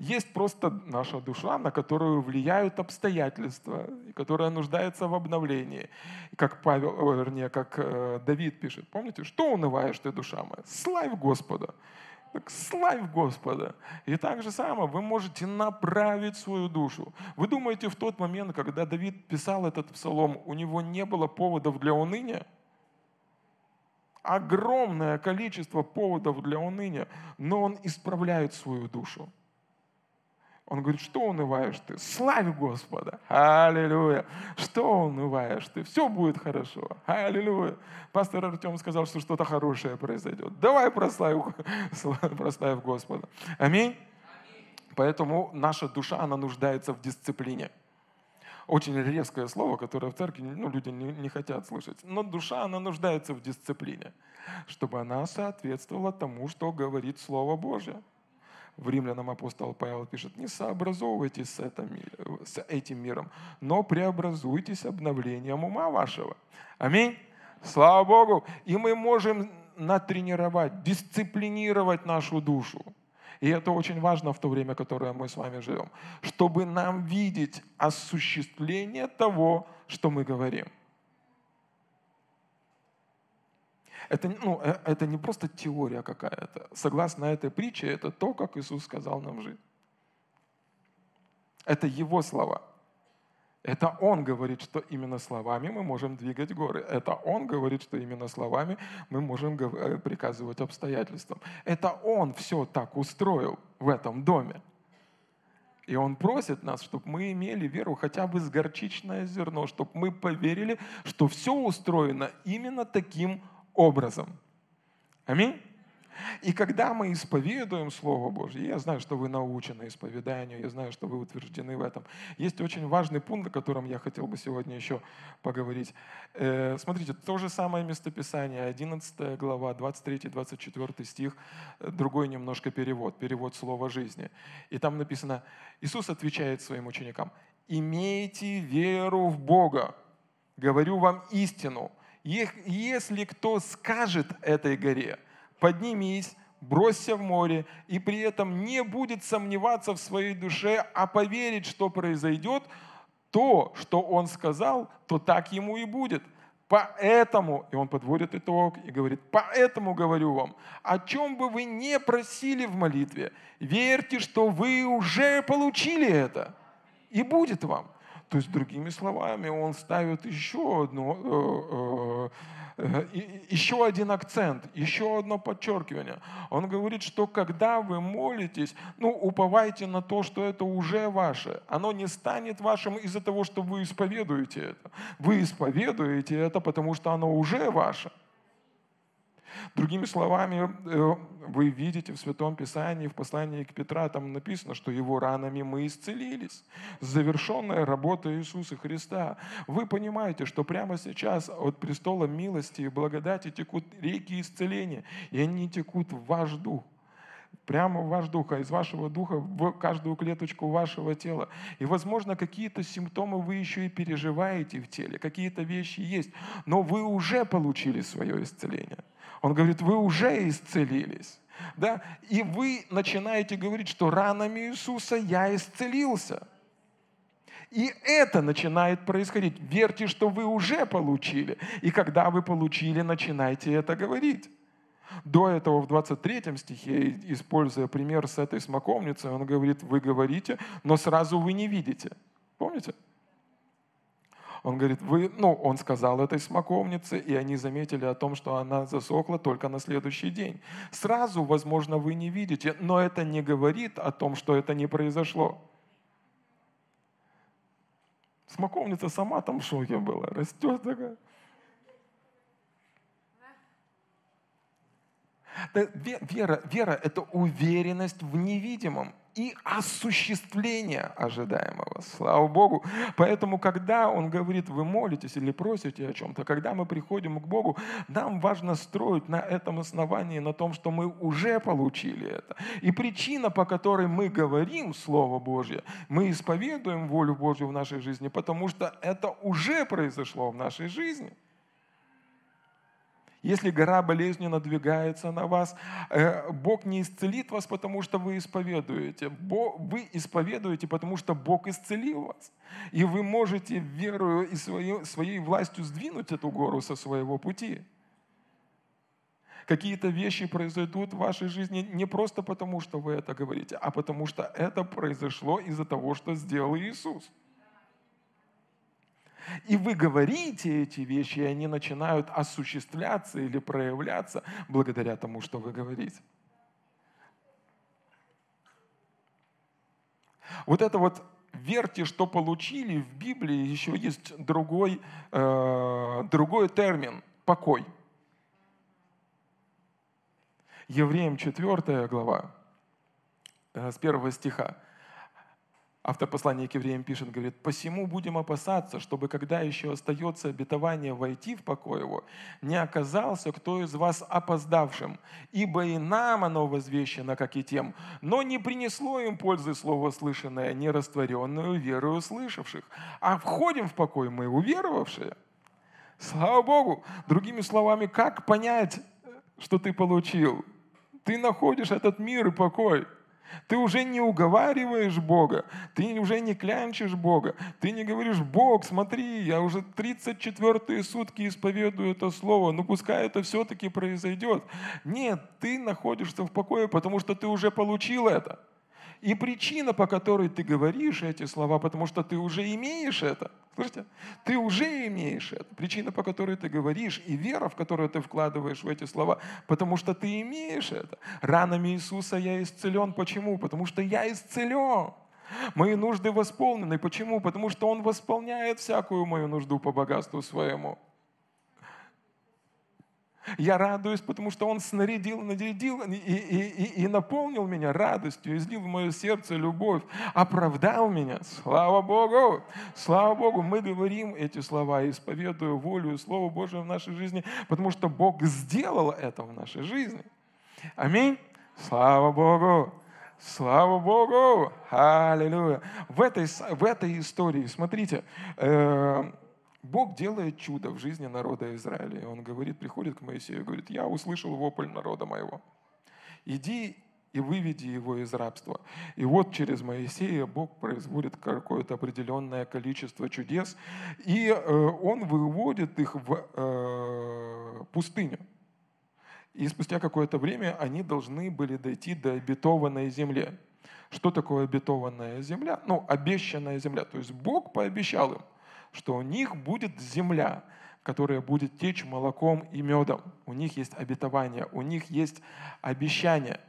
Есть 0.00 0.32
просто 0.32 0.70
наша 0.86 1.20
душа, 1.20 1.58
на 1.58 1.70
которую 1.70 2.22
влияют 2.22 2.78
обстоятельства, 2.80 3.86
которая 4.14 4.48
нуждается 4.48 5.06
в 5.06 5.14
обновлении. 5.14 5.90
Как 6.36 6.62
Павел, 6.62 7.12
вернее, 7.12 7.50
как 7.50 7.74
э, 7.76 8.18
Давид 8.24 8.60
пишет, 8.60 8.88
помните, 8.88 9.24
что 9.24 9.52
унываешь 9.52 9.98
ты, 9.98 10.10
душа 10.10 10.42
моя? 10.42 10.62
Славь 10.64 11.12
Господа. 11.18 11.74
Так 12.32 12.48
славь 12.48 13.10
Господа. 13.12 13.74
И 14.06 14.16
так 14.16 14.42
же 14.42 14.52
самое 14.52 14.88
вы 14.88 15.02
можете 15.02 15.46
направить 15.46 16.36
свою 16.36 16.68
душу. 16.68 17.12
Вы 17.36 17.48
думаете, 17.48 17.88
в 17.88 17.96
тот 17.96 18.20
момент, 18.20 18.54
когда 18.54 18.86
Давид 18.86 19.26
писал 19.26 19.66
этот 19.66 19.88
псалом, 19.88 20.40
у 20.46 20.54
него 20.54 20.80
не 20.80 21.04
было 21.04 21.26
поводов 21.26 21.80
для 21.80 21.92
уныния? 21.92 22.46
Огромное 24.22 25.18
количество 25.18 25.82
поводов 25.82 26.42
для 26.42 26.58
уныния, 26.58 27.08
но 27.38 27.62
он 27.62 27.78
исправляет 27.82 28.54
свою 28.54 28.88
душу. 28.88 29.28
Он 30.70 30.82
говорит, 30.82 31.00
что 31.00 31.20
унываешь 31.22 31.80
ты? 31.80 31.98
Славь 31.98 32.56
Господа. 32.56 33.18
Аллилуйя. 33.28 34.24
Что 34.56 35.02
унываешь 35.06 35.66
ты? 35.66 35.82
Все 35.82 36.08
будет 36.08 36.38
хорошо. 36.38 36.88
Аллилуйя. 37.06 37.74
Пастор 38.12 38.44
Артем 38.44 38.78
сказал, 38.78 39.04
что 39.04 39.18
что-то 39.18 39.44
хорошее 39.44 39.96
произойдет. 39.96 40.60
Давай 40.60 40.92
прославь, 40.92 41.42
прославь 42.38 42.84
Господа. 42.84 43.28
Аминь. 43.58 43.96
Поэтому 44.94 45.50
наша 45.52 45.88
душа, 45.88 46.20
она 46.20 46.36
нуждается 46.36 46.92
в 46.92 47.00
дисциплине. 47.00 47.72
Очень 48.68 48.96
резкое 49.02 49.48
слово, 49.48 49.76
которое 49.76 50.12
в 50.12 50.14
церкви 50.14 50.42
ну, 50.42 50.70
люди 50.70 50.90
не, 50.90 51.10
не 51.10 51.28
хотят 51.28 51.66
слышать. 51.66 51.98
Но 52.04 52.22
душа, 52.22 52.62
она 52.62 52.78
нуждается 52.78 53.34
в 53.34 53.42
дисциплине, 53.42 54.12
чтобы 54.68 55.00
она 55.00 55.26
соответствовала 55.26 56.12
тому, 56.12 56.46
что 56.46 56.70
говорит 56.70 57.18
Слово 57.18 57.56
Божье 57.56 58.00
в 58.80 58.88
Римлянам 58.88 59.30
апостол 59.30 59.74
Павел 59.74 60.06
пишет, 60.06 60.36
не 60.36 60.48
сообразовывайтесь 60.48 61.50
с, 61.50 61.60
этим, 61.60 61.88
с 62.44 62.64
этим 62.68 62.98
миром, 62.98 63.30
но 63.60 63.82
преобразуйтесь 63.82 64.84
обновлением 64.84 65.64
ума 65.64 65.90
вашего. 65.90 66.36
Аминь. 66.78 67.16
Слава 67.62 68.04
Богу. 68.04 68.44
И 68.64 68.76
мы 68.76 68.94
можем 68.94 69.50
натренировать, 69.76 70.82
дисциплинировать 70.82 72.06
нашу 72.06 72.40
душу. 72.40 72.80
И 73.40 73.48
это 73.48 73.70
очень 73.70 74.00
важно 74.00 74.32
в 74.32 74.38
то 74.38 74.48
время, 74.48 74.74
которое 74.74 75.12
мы 75.12 75.28
с 75.28 75.36
вами 75.36 75.60
живем, 75.60 75.90
чтобы 76.20 76.66
нам 76.66 77.04
видеть 77.04 77.62
осуществление 77.78 79.06
того, 79.06 79.66
что 79.86 80.10
мы 80.10 80.24
говорим. 80.24 80.66
Это, 84.10 84.28
ну, 84.28 84.60
э, 84.60 84.76
это 84.84 85.06
не 85.06 85.16
просто 85.16 85.48
теория 85.48 86.02
какая-то. 86.02 86.68
Согласно 86.74 87.26
этой 87.26 87.50
притче, 87.50 87.86
это 87.86 88.10
то, 88.10 88.34
как 88.34 88.56
Иисус 88.56 88.84
сказал 88.84 89.20
нам 89.20 89.40
жить. 89.40 89.60
Это 91.64 91.86
Его 91.86 92.20
слова. 92.22 92.60
Это 93.62 93.96
Он 94.00 94.24
говорит, 94.24 94.62
что 94.62 94.80
именно 94.90 95.18
словами 95.18 95.68
мы 95.68 95.84
можем 95.84 96.16
двигать 96.16 96.52
горы. 96.52 96.80
Это 96.80 97.14
Он 97.14 97.46
говорит, 97.46 97.82
что 97.82 97.96
именно 97.96 98.26
словами 98.26 98.78
мы 99.10 99.20
можем 99.20 99.54
э, 99.54 99.98
приказывать 99.98 100.60
обстоятельствам. 100.60 101.40
Это 101.64 101.90
Он 102.02 102.34
все 102.34 102.64
так 102.64 102.96
устроил 102.96 103.60
в 103.78 103.88
этом 103.88 104.24
доме. 104.24 104.60
И 105.86 105.94
Он 105.94 106.16
просит 106.16 106.64
нас, 106.64 106.82
чтобы 106.82 107.08
мы 107.08 107.30
имели 107.30 107.68
веру 107.68 107.94
хотя 107.94 108.26
бы 108.26 108.40
с 108.40 108.50
горчичное 108.50 109.24
зерно, 109.26 109.68
чтобы 109.68 109.90
мы 109.94 110.10
поверили, 110.10 110.78
что 111.04 111.28
все 111.28 111.52
устроено 111.52 112.32
именно 112.44 112.84
таким 112.84 113.40
образом. 113.74 114.38
Аминь. 115.26 115.60
И 116.42 116.52
когда 116.52 116.94
мы 116.94 117.12
исповедуем 117.12 117.90
Слово 117.90 118.30
Божье, 118.30 118.66
я 118.66 118.78
знаю, 118.78 119.00
что 119.00 119.16
вы 119.16 119.28
научены 119.28 119.88
исповеданию, 119.88 120.60
я 120.60 120.68
знаю, 120.68 120.92
что 120.92 121.06
вы 121.06 121.18
утверждены 121.18 121.76
в 121.76 121.82
этом. 121.82 122.04
Есть 122.38 122.60
очень 122.60 122.86
важный 122.86 123.20
пункт, 123.20 123.48
о 123.48 123.50
котором 123.50 123.86
я 123.86 123.98
хотел 123.98 124.26
бы 124.26 124.36
сегодня 124.36 124.76
еще 124.76 125.00
поговорить. 125.42 125.94
Э, 126.34 126.76
смотрите, 126.78 127.14
то 127.14 127.38
же 127.38 127.48
самое 127.48 127.84
местописание, 127.84 128.64
11 128.64 129.38
глава, 129.38 129.72
23-24 129.72 131.04
стих, 131.04 131.36
другой 131.80 132.28
немножко 132.28 132.70
перевод, 132.70 133.18
перевод 133.18 133.54
слова 133.54 133.88
жизни. 133.88 134.30
И 134.70 134.78
там 134.78 134.98
написано, 134.98 135.42
Иисус 135.80 136.10
отвечает 136.10 136.62
своим 136.62 136.86
ученикам, 136.86 137.32
«Имейте 137.68 138.60
веру 138.60 139.28
в 139.28 139.38
Бога, 139.38 139.94
говорю 140.56 140.98
вам 140.98 141.22
истину, 141.30 141.92
если 142.22 143.24
кто 143.24 143.60
скажет 143.60 144.26
этой 144.42 144.76
горе, 144.76 145.18
поднимись, 145.58 146.36
бросься 146.60 147.16
в 147.16 147.22
море, 147.22 147.66
и 147.88 147.98
при 147.98 148.20
этом 148.20 148.64
не 148.64 148.82
будет 148.82 149.24
сомневаться 149.24 149.92
в 149.92 149.98
своей 149.98 150.34
душе, 150.34 150.84
а 150.94 151.06
поверить, 151.06 151.66
что 151.66 151.88
произойдет, 151.88 152.62
то, 153.30 153.72
что 153.76 154.00
он 154.00 154.26
сказал, 154.26 154.90
то 155.06 155.18
так 155.18 155.52
ему 155.52 155.76
и 155.76 155.84
будет. 155.84 156.22
Поэтому, 156.68 157.66
и 157.72 157.76
он 157.76 157.88
подводит 157.88 158.34
итог 158.34 158.76
и 158.84 158.92
говорит, 158.92 159.20
поэтому 159.32 159.92
говорю 159.92 160.34
вам, 160.34 160.54
о 160.84 161.00
чем 161.00 161.36
бы 161.36 161.48
вы 161.48 161.64
не 161.64 161.98
просили 161.98 162.64
в 162.64 162.76
молитве, 162.76 163.32
верьте, 163.58 164.20
что 164.20 164.48
вы 164.48 164.84
уже 164.84 165.42
получили 165.42 166.08
это, 166.08 166.54
и 167.08 167.24
будет 167.24 167.64
вам. 167.64 167.90
То 168.30 168.36
есть, 168.36 168.50
другими 168.52 168.90
словами, 168.90 169.48
он 169.48 169.74
ставит 169.74 170.24
еще, 170.24 170.84
одно, 170.84 172.30
э, 172.78 172.84
э, 172.84 173.04
э, 173.12 173.40
еще 173.50 173.84
один 173.84 174.12
акцент, 174.12 174.70
еще 174.72 175.18
одно 175.18 175.36
подчеркивание. 175.36 176.20
Он 176.48 176.68
говорит, 176.68 177.02
что 177.02 177.26
когда 177.26 177.80
вы 177.80 178.00
молитесь, 178.00 178.76
ну, 178.98 179.10
уповайте 179.10 179.88
на 179.88 180.00
то, 180.00 180.22
что 180.22 180.44
это 180.44 180.64
уже 180.64 181.08
ваше. 181.08 181.60
Оно 181.66 181.90
не 181.90 182.06
станет 182.06 182.60
вашим 182.60 182.96
из-за 182.98 183.20
того, 183.20 183.42
что 183.42 183.62
вы 183.62 183.82
исповедуете 183.82 184.60
это. 184.60 184.90
Вы 185.18 185.42
исповедуете 185.42 186.38
это, 186.38 186.60
потому 186.60 186.94
что 186.94 187.10
оно 187.10 187.34
уже 187.34 187.68
ваше. 187.68 188.12
Другими 189.74 190.04
словами, 190.04 190.70
э, 190.86 191.14
вы 191.48 191.70
видите 191.70 192.12
в 192.12 192.18
Святом 192.18 192.56
Писании, 192.56 193.08
в 193.08 193.14
послании 193.14 193.64
к 193.64 193.74
Петра, 193.74 194.08
там 194.08 194.32
написано, 194.32 194.74
что 194.74 194.90
его 194.90 195.18
ранами 195.18 195.62
мы 195.62 195.86
исцелились. 195.86 196.64
Завершенная 197.00 197.84
работа 197.84 198.32
Иисуса 198.32 198.76
Христа. 198.76 199.36
Вы 199.66 199.86
понимаете, 199.86 200.46
что 200.46 200.64
прямо 200.64 200.96
сейчас 200.98 201.48
от 201.48 201.78
престола 201.78 202.26
милости 202.26 202.82
и 202.82 202.88
благодати 202.88 203.50
текут 203.50 203.84
реки 204.00 204.40
исцеления, 204.40 205.04
и 205.30 205.40
они 205.40 205.68
текут 205.68 206.12
в 206.12 206.24
ваш 206.24 206.52
дух 206.52 206.84
прямо 207.70 208.00
в 208.00 208.08
ваш 208.08 208.28
дух, 208.28 208.50
а 208.50 208.58
из 208.58 208.68
вашего 208.68 209.08
духа 209.08 209.36
в 209.36 209.70
каждую 209.70 210.16
клеточку 210.16 210.70
вашего 210.70 211.14
тела. 211.14 211.48
И, 211.78 211.84
возможно, 211.84 212.34
какие-то 212.34 212.82
симптомы 212.82 213.40
вы 213.40 213.54
еще 213.54 213.86
и 213.86 213.88
переживаете 213.88 214.80
в 214.80 214.88
теле, 214.88 215.20
какие-то 215.20 215.62
вещи 215.62 216.00
есть, 216.00 216.30
но 216.66 216.82
вы 216.82 217.04
уже 217.04 217.44
получили 217.44 218.00
свое 218.00 218.42
исцеление. 218.42 218.98
Он 219.40 219.54
говорит, 219.54 219.82
вы 219.82 219.96
уже 219.96 220.48
исцелились. 220.48 221.38
Да? 221.76 222.02
И 222.28 222.42
вы 222.42 222.86
начинаете 222.90 223.54
говорить, 223.54 223.88
что 223.88 224.10
ранами 224.10 224.70
Иисуса 224.70 225.14
я 225.14 225.54
исцелился. 225.54 226.48
И 227.70 227.88
это 228.04 228.42
начинает 228.42 229.06
происходить. 229.06 229.60
Верьте, 229.60 230.08
что 230.08 230.28
вы 230.28 230.44
уже 230.44 230.86
получили. 230.86 231.56
И 231.82 231.92
когда 231.92 232.30
вы 232.30 232.42
получили, 232.42 233.02
начинайте 233.02 233.72
это 233.72 233.94
говорить. 233.94 234.50
До 235.24 235.48
этого 235.48 235.80
в 235.80 235.86
23 235.86 236.56
стихе, 236.56 237.20
используя 237.24 237.86
пример 237.86 238.26
с 238.26 238.38
этой 238.38 238.60
смоковницей, 238.60 239.30
он 239.30 239.44
говорит, 239.44 239.82
вы 239.82 240.00
говорите, 240.00 240.58
но 240.84 240.96
сразу 240.96 241.38
вы 241.38 241.52
не 241.52 241.68
видите. 241.68 242.10
Помните? 242.58 242.94
Он 244.62 244.76
говорит, 244.76 245.00
вы, 245.00 245.32
ну, 245.38 245.54
он 245.54 245.78
сказал 245.78 246.20
этой 246.20 246.38
смоковнице, 246.38 247.18
и 247.18 247.34
они 247.34 247.56
заметили 247.56 248.04
о 248.04 248.14
том, 248.14 248.34
что 248.34 248.56
она 248.56 248.84
засохла 248.84 249.38
только 249.38 249.68
на 249.68 249.78
следующий 249.78 250.30
день. 250.30 250.60
Сразу, 250.90 251.42
возможно, 251.44 251.96
вы 251.96 252.14
не 252.14 252.28
видите, 252.28 252.76
но 252.78 253.00
это 253.00 253.24
не 253.24 253.40
говорит 253.40 253.98
о 253.98 254.12
том, 254.12 254.36
что 254.36 254.54
это 254.54 254.74
не 254.74 254.86
произошло. 254.86 255.58
Смоковница 258.48 259.08
сама 259.08 259.40
там 259.40 259.60
в 259.60 259.64
шоке 259.64 259.96
была, 259.96 260.26
растет 260.26 260.82
такая. 260.82 261.16
Вера, 265.74 266.60
вера– 266.70 266.98
это 267.02 267.22
уверенность 267.22 268.22
в 268.22 268.36
невидимом 268.36 269.14
и 269.34 269.54
осуществление 269.64 271.12
ожидаемого. 271.16 272.00
Слава 272.00 272.48
Богу. 272.48 272.84
Поэтому, 273.16 273.58
когда 273.58 274.10
Он 274.10 274.28
говорит, 274.28 274.68
вы 274.68 274.84
молитесь 274.84 275.36
или 275.36 275.52
просите 275.52 276.08
о 276.08 276.12
чем-то, 276.12 276.44
когда 276.44 276.74
мы 276.74 276.84
приходим 276.84 277.40
к 277.40 277.46
Богу, 277.46 277.76
нам 278.08 278.40
важно 278.40 278.74
строить 278.74 279.28
на 279.28 279.40
этом 279.40 279.78
основании, 279.78 280.40
на 280.40 280.52
том, 280.52 280.72
что 280.72 280.90
мы 280.90 281.06
уже 281.06 281.60
получили 281.60 282.28
это. 282.28 282.56
И 282.82 282.90
причина, 282.90 283.50
по 283.50 283.64
которой 283.64 284.08
мы 284.08 284.28
говорим 284.28 284.94
Слово 284.94 285.38
Божье, 285.38 285.84
мы 286.08 286.30
исповедуем 286.30 287.08
волю 287.08 287.36
Божью 287.36 287.68
в 287.68 287.72
нашей 287.72 288.00
жизни, 288.00 288.28
потому 288.28 288.68
что 288.68 288.92
это 289.00 289.36
уже 289.42 289.84
произошло 289.84 290.50
в 290.50 290.56
нашей 290.56 290.88
жизни– 290.88 291.32
если 293.42 293.70
гора 293.70 294.02
болезни 294.02 294.46
надвигается 294.48 295.32
на 295.32 295.46
вас, 295.46 295.74
э, 296.10 296.50
Бог 296.52 296.84
не 296.84 297.00
исцелит 297.00 297.50
вас, 297.50 297.66
потому 297.66 298.02
что 298.02 298.18
вы 298.18 298.36
исповедуете. 298.36 299.28
Вы 299.28 300.08
исповедуете, 300.12 300.86
потому 300.86 301.16
что 301.16 301.34
Бог 301.34 301.66
исцелил 301.66 302.26
вас. 302.26 302.52
И 302.92 303.04
вы 303.04 303.22
можете 303.22 303.78
верою 303.78 304.48
и 304.48 304.56
своей, 304.56 305.04
своей 305.04 305.38
властью 305.38 305.84
сдвинуть 305.84 306.32
эту 306.32 306.50
гору 306.50 306.82
со 306.82 306.96
своего 306.96 307.38
пути. 307.38 307.82
Какие-то 309.66 310.08
вещи 310.08 310.46
произойдут 310.46 311.14
в 311.14 311.18
вашей 311.18 311.48
жизни 311.48 311.88
не 311.92 312.04
просто 312.04 312.42
потому, 312.42 312.80
что 312.80 312.98
вы 312.98 313.12
это 313.12 313.34
говорите, 313.34 313.76
а 313.76 313.90
потому 313.90 314.26
что 314.26 314.42
это 314.42 314.84
произошло 314.84 315.60
из-за 315.60 315.84
того, 315.84 316.14
что 316.14 316.34
сделал 316.34 316.76
Иисус. 316.76 317.30
И 319.66 319.76
вы 319.76 319.94
говорите 319.94 320.82
эти 320.82 321.00
вещи, 321.00 321.40
и 321.40 321.44
они 321.44 321.66
начинают 321.66 322.28
осуществляться 322.30 323.40
или 323.40 323.58
проявляться 323.58 324.42
благодаря 324.68 325.16
тому, 325.16 325.40
что 325.40 325.58
вы 325.58 325.72
говорите. 325.72 326.20
Вот 330.66 330.82
это 330.82 330.98
вот 330.98 331.22
верьте, 331.52 332.04
что 332.04 332.26
получили, 332.26 333.00
в 333.00 333.14
Библии 333.16 333.66
еще 333.66 333.96
есть 333.96 334.36
другой, 334.36 335.00
э, 335.32 336.22
другой 336.30 336.68
термин– 336.68 337.22
покой. 337.44 337.84
Евреям 340.88 341.36
4 341.36 342.08
глава, 342.08 342.50
э, 343.74 343.90
с 343.90 343.98
первого 343.98 344.30
стиха. 344.30 344.76
Автор 346.02 346.26
послания 346.26 346.66
к 346.66 346.74
евреям 346.74 347.04
пишет, 347.04 347.30
говорит, 347.30 347.62
«Посему 347.62 348.06
будем 348.06 348.38
опасаться, 348.38 349.00
чтобы, 349.00 349.28
когда 349.28 349.60
еще 349.60 349.92
остается 349.92 350.48
обетование 350.48 351.12
войти 351.12 351.54
в 351.54 351.62
покой 351.62 352.00
его, 352.00 352.24
не 352.62 352.76
оказался 352.76 353.52
кто 353.52 353.82
из 353.82 353.94
вас 353.94 354.24
опоздавшим, 354.26 355.20
ибо 355.52 355.84
и 355.84 355.98
нам 355.98 356.44
оно 356.44 356.66
возвещено, 356.66 357.36
как 357.36 357.54
и 357.56 357.62
тем, 357.62 357.94
но 358.22 358.42
не 358.42 358.58
принесло 358.58 359.20
им 359.20 359.36
пользы 359.36 359.74
слово 359.74 360.10
слышанное, 360.10 360.72
не 360.72 360.90
растворенную 360.90 361.78
веру 361.78 362.14
услышавших, 362.14 362.84
а 363.20 363.36
входим 363.36 363.86
в 363.86 363.94
покой 363.94 364.30
мы, 364.30 364.48
уверовавшие». 364.48 365.36
Слава 366.18 366.62
Богу! 366.62 367.04
Другими 367.28 367.60
словами, 367.60 368.06
как 368.06 368.46
понять, 368.46 369.00
что 369.58 369.78
ты 369.78 369.92
получил? 369.92 370.64
Ты 371.24 371.36
находишь 371.36 371.90
этот 371.90 372.18
мир 372.18 372.46
и 372.46 372.50
покой– 372.50 373.06
ты 373.66 373.76
уже 373.76 374.04
не 374.04 374.20
уговариваешь 374.20 375.18
Бога, 375.18 375.64
ты 375.94 376.18
уже 376.20 376.40
не 376.40 376.54
клянчишь 376.54 377.14
Бога, 377.14 377.54
ты 377.80 377.90
не 377.90 378.04
говоришь, 378.04 378.38
Бог, 378.38 378.84
смотри, 378.84 379.42
я 379.42 379.60
уже 379.60 379.82
34 379.82 381.02
сутки 381.02 381.46
исповедую 381.48 382.12
это 382.12 382.30
слово, 382.30 382.72
ну 382.72 382.84
пускай 382.84 383.26
это 383.26 383.42
все-таки 383.42 383.88
произойдет. 383.88 384.62
Нет, 385.04 385.40
ты 385.60 385.78
находишься 385.78 386.44
в 386.44 386.50
покое, 386.50 386.88
потому 386.88 387.20
что 387.20 387.34
ты 387.34 387.46
уже 387.46 387.70
получил 387.70 388.28
это. 388.28 388.58
И 389.20 389.34
причина, 389.34 389.92
по 389.92 390.06
которой 390.06 390.48
ты 390.48 390.62
говоришь 390.62 391.22
эти 391.22 391.44
слова, 391.44 391.78
потому 391.78 392.06
что 392.06 392.22
ты 392.22 392.36
уже 392.36 392.74
имеешь 392.74 393.22
это. 393.22 393.50
Слышите? 393.74 394.06
Ты 394.44 394.56
уже 394.56 395.06
имеешь 395.08 395.52
это. 395.52 395.74
Причина, 395.74 396.10
по 396.10 396.22
которой 396.22 396.56
ты 396.56 396.70
говоришь, 396.70 397.22
и 397.26 397.36
вера, 397.36 397.68
в 397.68 397.76
которую 397.76 398.08
ты 398.08 398.22
вкладываешь 398.22 398.82
в 398.82 398.88
эти 398.88 399.04
слова, 399.04 399.38
потому 399.66 399.98
что 399.98 400.14
ты 400.14 400.40
имеешь 400.40 400.90
это. 400.90 401.18
Ранами 401.42 401.90
Иисуса 401.90 402.36
я 402.36 402.62
исцелен. 402.62 403.12
Почему? 403.12 403.58
Потому 403.58 403.84
что 403.84 404.00
я 404.00 404.30
исцелен. 404.30 405.12
Мои 405.74 405.96
нужды 405.96 406.32
восполнены. 406.32 406.98
Почему? 406.98 407.40
Потому 407.40 407.68
что 407.68 407.88
Он 407.88 408.02
восполняет 408.02 408.78
всякую 408.78 409.26
мою 409.26 409.48
нужду 409.48 409.78
по 409.78 409.92
богатству 409.92 410.40
своему. 410.40 410.98
Я 413.58 413.78
радуюсь, 413.78 414.20
потому 414.20 414.50
что 414.50 414.68
Он 414.68 414.80
снарядил, 414.80 415.40
нарядил 415.40 416.02
и, 416.02 416.14
и, 416.14 416.34
и, 416.36 417.02
и 417.02 417.08
наполнил 417.08 417.66
меня 417.66 417.92
радостью, 417.92 418.56
излил 418.56 418.80
в 418.80 418.86
мое 418.86 419.10
сердце 419.10 419.56
любовь, 419.56 420.02
оправдал 420.34 421.08
меня. 421.08 421.38
Слава 421.62 422.02
Богу! 422.02 422.62
Слава 422.94 423.34
Богу! 423.34 423.62
Мы 423.62 423.80
говорим 423.80 424.34
эти 424.34 424.60
слова, 424.60 425.08
исповедуя 425.08 425.72
волю 425.72 426.14
и 426.14 426.18
Слово 426.18 426.50
Божие 426.50 426.82
в 426.82 426.86
нашей 426.86 427.14
жизни, 427.14 427.44
потому 427.68 427.90
что 427.90 428.08
Бог 428.08 428.42
сделал 428.42 429.10
это 429.10 429.42
в 429.42 429.52
нашей 429.52 429.82
жизни. 429.82 430.22
Аминь! 430.96 431.38
Слава 431.88 432.32
Богу! 432.32 432.92
Слава 433.38 433.98
Богу! 433.98 434.72
Аллилуйя! 434.90 435.80
В 436.08 436.20
этой, 436.20 436.46
в 436.46 436.84
этой 436.84 437.18
истории, 437.18 437.66
смотрите, 437.66 438.22
э, 438.58 439.32
Бог 439.82 440.14
делает 440.14 440.58
чудо 440.58 440.90
в 440.90 440.98
жизни 440.98 441.26
народа 441.26 441.74
Израиля. 441.74 442.20
И 442.20 442.24
он 442.24 442.42
говорит, 442.42 442.78
приходит 442.78 443.18
к 443.18 443.22
Моисею 443.22 443.60
и 443.60 443.64
говорит, 443.64 443.90
я 443.90 444.06
услышал 444.06 444.54
вопль 444.54 444.86
народа 444.86 445.24
моего. 445.24 445.62
Иди 446.44 446.96
и 447.32 447.40
выведи 447.40 447.86
его 447.86 448.16
из 448.16 448.34
рабства. 448.34 448.80
И 449.16 449.24
вот 449.24 449.52
через 449.52 449.82
Моисея 449.82 450.46
Бог 450.46 450.78
производит 450.80 451.36
какое-то 451.36 451.94
определенное 451.94 452.64
количество 452.64 453.30
чудес, 453.30 453.76
и 454.24 454.48
э, 454.48 454.72
он 454.74 455.24
выводит 455.26 455.98
их 455.98 456.16
в 456.16 456.44
э, 456.54 457.84
пустыню. 457.92 458.38
И 459.54 459.68
спустя 459.68 460.00
какое-то 460.00 460.38
время 460.38 460.76
они 460.78 461.02
должны 461.02 461.50
были 461.50 461.76
дойти 461.76 462.14
до 462.14 462.32
обетованной 462.32 463.10
земли. 463.10 463.56
Что 464.10 464.32
такое 464.32 464.64
обетованная 464.64 465.40
земля? 465.40 465.80
Ну, 465.86 466.04
обещанная 466.08 466.78
земля. 466.80 467.04
То 467.04 467.18
есть 467.18 467.30
Бог 467.30 467.72
пообещал 467.72 468.32
им– 468.32 468.40
что 468.92 469.16
у 469.16 469.22
них 469.22 469.56
будет 469.56 470.00
земля, 470.00 470.64
которая 471.02 471.40
будет 471.40 471.78
течь 471.78 472.04
молоком 472.04 472.68
и 472.72 472.82
медом. 472.82 473.22
У 473.46 473.52
них 473.52 473.76
есть 473.76 473.94
обетование, 473.94 474.66
у 474.72 474.82
них 474.82 475.10
есть 475.10 475.40
обещание. 475.80 476.60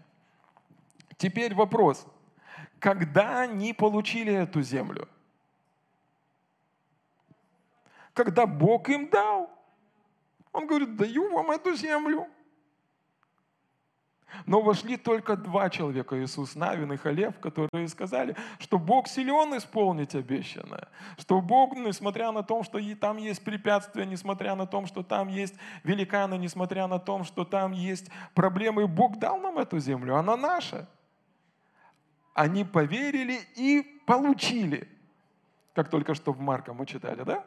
Теперь 1.17 1.53
вопрос. 1.53 2.05
Когда 2.79 3.41
они 3.41 3.73
получили 3.73 4.33
эту 4.33 4.61
землю? 4.61 5.07
Когда 8.13 8.45
Бог 8.45 8.89
им 8.89 9.09
дал. 9.09 9.49
Он 10.51 10.67
говорит, 10.67 10.95
даю 10.97 11.31
вам 11.31 11.51
эту 11.51 11.75
землю. 11.75 12.27
Но 14.45 14.61
вошли 14.61 14.97
только 14.97 15.35
два 15.35 15.69
человека, 15.69 16.21
Иисус 16.21 16.55
Навин 16.55 16.93
и 16.93 16.97
Халев, 16.97 17.39
которые 17.39 17.87
сказали, 17.87 18.35
что 18.59 18.77
Бог 18.77 19.07
силен 19.07 19.57
исполнить 19.57 20.15
обещанное, 20.15 20.87
что 21.17 21.41
Бог, 21.41 21.75
несмотря 21.75 22.31
на 22.31 22.43
то, 22.43 22.63
что 22.63 22.79
там 22.95 23.17
есть 23.17 23.43
препятствия, 23.43 24.05
несмотря 24.05 24.55
на 24.55 24.65
то, 24.65 24.85
что 24.85 25.03
там 25.03 25.27
есть 25.27 25.55
великаны, 25.83 26.37
несмотря 26.37 26.87
на 26.87 26.99
то, 26.99 27.23
что 27.23 27.45
там 27.45 27.71
есть 27.71 28.09
проблемы, 28.33 28.87
Бог 28.87 29.19
дал 29.19 29.39
нам 29.39 29.57
эту 29.59 29.79
землю, 29.79 30.15
она 30.15 30.37
наша. 30.37 30.87
Они 32.33 32.63
поверили 32.63 33.39
и 33.55 33.81
получили, 34.05 34.87
как 35.73 35.89
только 35.89 36.13
что 36.13 36.31
в 36.31 36.39
Марка 36.39 36.73
мы 36.73 36.85
читали, 36.85 37.23
да? 37.23 37.45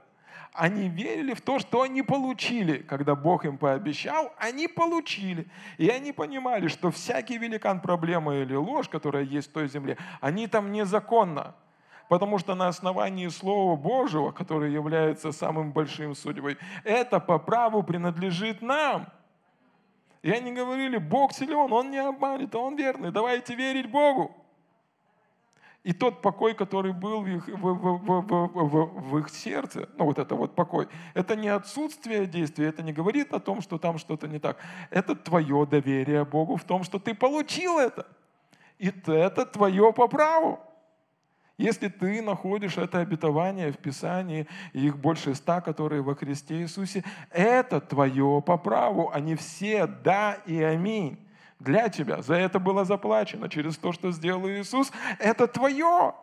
Они 0.52 0.88
верили 0.88 1.34
в 1.34 1.40
то, 1.40 1.58
что 1.58 1.82
они 1.82 2.02
получили. 2.02 2.78
Когда 2.78 3.14
Бог 3.14 3.44
им 3.44 3.58
пообещал, 3.58 4.32
они 4.38 4.68
получили. 4.68 5.46
И 5.78 5.88
они 5.88 6.12
понимали, 6.12 6.68
что 6.68 6.90
всякий 6.90 7.38
великан, 7.38 7.80
проблема 7.80 8.36
или 8.36 8.54
ложь, 8.54 8.88
которая 8.88 9.24
есть 9.24 9.50
в 9.50 9.52
той 9.52 9.68
земле, 9.68 9.96
они 10.20 10.46
там 10.46 10.70
незаконно. 10.72 11.54
Потому 12.08 12.38
что 12.38 12.54
на 12.54 12.68
основании 12.68 13.28
Слова 13.28 13.76
Божьего, 13.76 14.30
которое 14.30 14.70
является 14.70 15.32
самым 15.32 15.72
большим 15.72 16.14
судьбой, 16.14 16.58
это 16.84 17.18
по 17.18 17.38
праву 17.38 17.82
принадлежит 17.82 18.60
нам. 18.62 19.08
И 20.22 20.30
они 20.30 20.52
говорили, 20.52 20.98
Бог 20.98 21.32
силен, 21.32 21.72
Он 21.72 21.90
не 21.90 21.98
обманет, 21.98 22.54
Он 22.54 22.76
верный, 22.76 23.10
давайте 23.10 23.54
верить 23.54 23.90
Богу. 23.90 24.43
И 25.84 25.92
тот 25.92 26.22
покой, 26.22 26.54
который 26.54 26.94
был 26.94 27.20
в 27.20 27.26
их, 27.28 27.46
в, 27.46 27.52
в, 27.52 27.98
в, 27.98 28.22
в, 28.22 29.10
в 29.10 29.18
их 29.18 29.28
сердце, 29.28 29.86
ну 29.98 30.06
вот 30.06 30.18
это 30.18 30.34
вот 30.34 30.54
покой, 30.54 30.88
это 31.12 31.36
не 31.36 31.48
отсутствие 31.48 32.26
действия, 32.26 32.68
это 32.68 32.82
не 32.82 32.94
говорит 32.94 33.34
о 33.34 33.38
том, 33.38 33.60
что 33.60 33.76
там 33.76 33.98
что-то 33.98 34.26
не 34.26 34.38
так. 34.38 34.56
Это 34.88 35.14
твое 35.14 35.66
доверие 35.66 36.24
Богу 36.24 36.56
в 36.56 36.64
том, 36.64 36.84
что 36.84 36.98
ты 36.98 37.14
получил 37.14 37.78
это. 37.78 38.06
И 38.78 38.90
это 39.06 39.44
твое 39.44 39.92
по 39.92 40.08
праву. 40.08 40.58
Если 41.58 41.88
ты 41.88 42.22
находишь 42.22 42.78
это 42.78 43.00
обетование 43.00 43.70
в 43.70 43.76
Писании, 43.76 44.48
их 44.72 44.96
больше 44.96 45.34
ста, 45.34 45.60
которые 45.60 46.00
во 46.00 46.14
Христе 46.14 46.62
Иисусе, 46.62 47.04
это 47.30 47.82
твое 47.82 48.42
по 48.44 48.56
праву, 48.56 49.10
они 49.12 49.36
все 49.36 49.86
да 49.86 50.38
и 50.46 50.62
аминь 50.62 51.18
для 51.60 51.88
тебя. 51.88 52.22
За 52.22 52.34
это 52.34 52.58
было 52.58 52.84
заплачено 52.84 53.48
через 53.48 53.76
то, 53.76 53.92
что 53.92 54.12
сделал 54.12 54.48
Иисус. 54.48 54.92
Это 55.18 55.46
твое. 55.46 56.14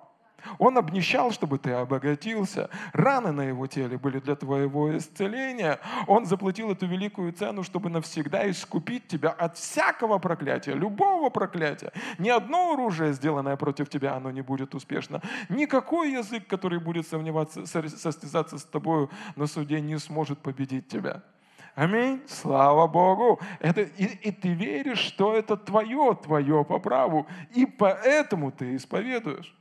Он 0.57 0.77
обнищал, 0.77 1.31
чтобы 1.31 1.57
ты 1.57 1.71
обогатился. 1.71 2.69
Раны 2.93 3.31
на 3.31 3.41
его 3.41 3.67
теле 3.67 3.97
были 3.97 4.19
для 4.19 4.35
твоего 4.35 4.95
исцеления. 4.97 5.79
Он 6.07 6.25
заплатил 6.25 6.71
эту 6.71 6.87
великую 6.87 7.31
цену, 7.33 7.63
чтобы 7.63 7.89
навсегда 7.89 8.49
искупить 8.49 9.07
тебя 9.07 9.29
от 9.29 9.57
всякого 9.57 10.17
проклятия, 10.19 10.73
любого 10.73 11.29
проклятия. 11.29 11.91
Ни 12.17 12.29
одно 12.29 12.73
оружие, 12.73 13.13
сделанное 13.13 13.55
против 13.55 13.89
тебя, 13.89 14.15
оно 14.15 14.31
не 14.31 14.41
будет 14.41 14.75
успешно. 14.75 15.21
Никакой 15.49 16.11
язык, 16.11 16.47
который 16.47 16.79
будет 16.79 17.07
сомневаться, 17.07 17.65
состязаться 17.65 18.57
с 18.57 18.63
тобой 18.63 19.09
на 19.35 19.47
суде, 19.47 19.79
не 19.81 19.97
сможет 19.99 20.39
победить 20.39 20.87
тебя. 20.87 21.23
Аминь. 21.75 22.21
Слава 22.27 22.87
Богу. 22.87 23.39
Это, 23.59 23.81
и, 23.81 24.05
и 24.05 24.31
ты 24.31 24.53
веришь, 24.53 24.99
что 24.99 25.33
это 25.33 25.55
твое, 25.55 26.17
твое 26.21 26.65
по 26.65 26.79
праву. 26.79 27.27
И 27.51 27.65
поэтому 27.65 28.51
ты 28.51 28.75
исповедуешь. 28.75 29.55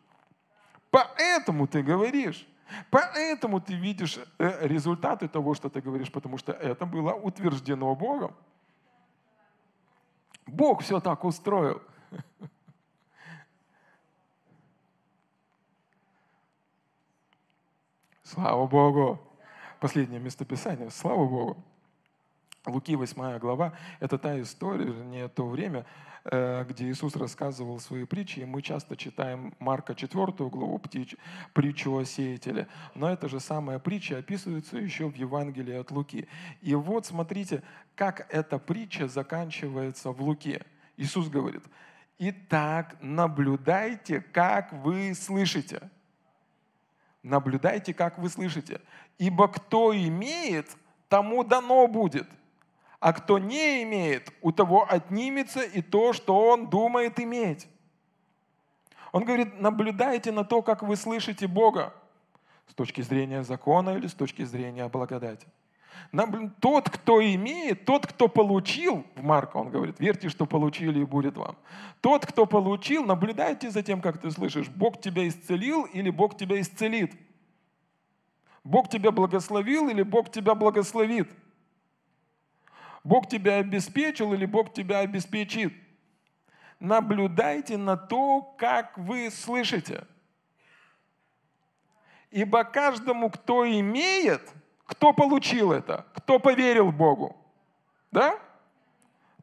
Поэтому 0.90 1.66
ты 1.68 1.82
говоришь. 1.82 2.46
Поэтому 2.90 3.60
ты 3.60 3.74
видишь 3.74 4.18
э, 4.38 4.66
результаты 4.66 5.28
того, 5.28 5.54
что 5.54 5.68
ты 5.68 5.80
говоришь, 5.80 6.10
потому 6.10 6.38
что 6.38 6.52
это 6.52 6.86
было 6.86 7.12
утверждено 7.12 7.94
Богом. 7.94 8.34
Бог 10.46 10.82
все 10.82 11.00
так 11.00 11.24
устроил. 11.24 11.82
Слава 18.22 18.66
Богу. 18.66 19.18
Последнее 19.80 20.20
местописание. 20.20 20.90
Слава 20.90 21.24
Богу. 21.26 21.64
Луки 22.66 22.94
8 22.94 23.38
глава– 23.38 23.72
это 24.00 24.18
та 24.18 24.38
история, 24.40 24.92
не 24.92 25.28
то 25.28 25.48
время, 25.48 25.86
э, 26.24 26.64
где 26.68 26.90
Иисус 26.90 27.16
рассказывал 27.16 27.80
свои 27.80 28.04
притчи, 28.04 28.40
и 28.40 28.44
мы 28.44 28.60
часто 28.60 28.96
читаем 28.96 29.54
Марка 29.58 29.94
4 29.94 30.26
главу, 30.50 30.78
притчу 31.54 31.96
о 31.96 32.04
сеятеле. 32.04 32.68
Но 32.94 33.10
эта 33.10 33.30
же 33.30 33.40
самая 33.40 33.78
притча 33.78 34.18
описывается 34.18 34.76
еще 34.76 35.08
в 35.08 35.16
Евангелии 35.16 35.74
от 35.74 35.90
Луки. 35.90 36.28
И 36.60 36.74
вот 36.74 37.06
смотрите, 37.06 37.62
как 37.94 38.26
эта 38.28 38.58
притча 38.58 39.08
заканчивается 39.08 40.10
в 40.10 40.20
Луке. 40.20 40.66
Иисус 40.98 41.30
говорит, 41.30 41.62
«Итак, 42.18 42.96
наблюдайте, 43.00 44.20
как 44.20 44.70
вы 44.72 45.14
слышите». 45.14 45.90
Наблюдайте, 47.22 47.94
как 47.94 48.18
вы 48.18 48.28
слышите. 48.28 48.82
«Ибо 49.16 49.48
кто 49.48 49.96
имеет, 49.96 50.76
тому 51.08 51.42
дано 51.42 51.86
будет» 51.86 52.28
а 53.00 53.14
кто 53.14 53.38
не 53.38 53.82
имеет, 53.82 54.32
у 54.42 54.52
того 54.52 54.86
отнимется 54.88 55.62
и 55.62 55.80
то, 55.80 56.12
что 56.12 56.38
он 56.38 56.68
думает 56.68 57.18
иметь. 57.18 57.66
Он 59.12 59.24
говорит, 59.24 59.58
наблюдайте 59.58 60.30
на 60.30 60.44
то, 60.44 60.62
как 60.62 60.82
вы 60.82 60.96
слышите 60.96 61.48
Бога 61.48 61.94
с 62.68 62.74
точки 62.74 63.00
зрения 63.00 63.42
закона 63.42 63.96
или 63.96 64.06
с 64.06 64.14
точки 64.14 64.44
зрения 64.44 64.86
благодати. 64.88 65.48
Тот, 66.60 66.88
кто 66.90 67.20
имеет, 67.22 67.84
тот, 67.84 68.06
кто 68.06 68.28
получил, 68.28 69.04
в 69.16 69.22
Марка 69.22 69.56
он 69.56 69.70
говорит, 69.70 69.98
верьте, 69.98 70.28
что 70.28 70.46
получили 70.46 71.00
и 71.00 71.04
будет 71.04 71.36
вам. 71.36 71.56
Тот, 72.00 72.26
кто 72.26 72.46
получил, 72.46 73.04
наблюдайте 73.04 73.70
за 73.70 73.82
тем, 73.82 74.00
как 74.00 74.18
ты 74.18 74.30
слышишь, 74.30 74.68
Бог 74.68 75.00
тебя 75.00 75.26
исцелил 75.26 75.84
или 75.84 76.10
Бог 76.10 76.36
тебя 76.36 76.60
исцелит. 76.60 77.12
Бог 78.62 78.88
тебя 78.88 79.10
благословил 79.10 79.88
или 79.88 80.02
Бог 80.02 80.30
тебя 80.30 80.54
благословит. 80.54 81.30
Бог 83.04 83.28
тебя 83.28 83.56
обеспечил 83.56 84.32
или 84.32 84.46
Бог 84.46 84.72
тебя 84.72 85.00
обеспечит. 85.00 85.72
Наблюдайте 86.78 87.76
на 87.76 87.96
то, 87.96 88.42
как 88.58 88.96
вы 88.96 89.30
слышите. 89.30 90.06
Ибо 92.30 92.64
каждому, 92.64 93.30
кто 93.30 93.68
имеет, 93.68 94.42
кто 94.86 95.12
получил 95.12 95.72
это, 95.72 96.06
кто 96.14 96.38
поверил 96.38 96.92
Богу, 96.92 97.36
да? 98.10 98.38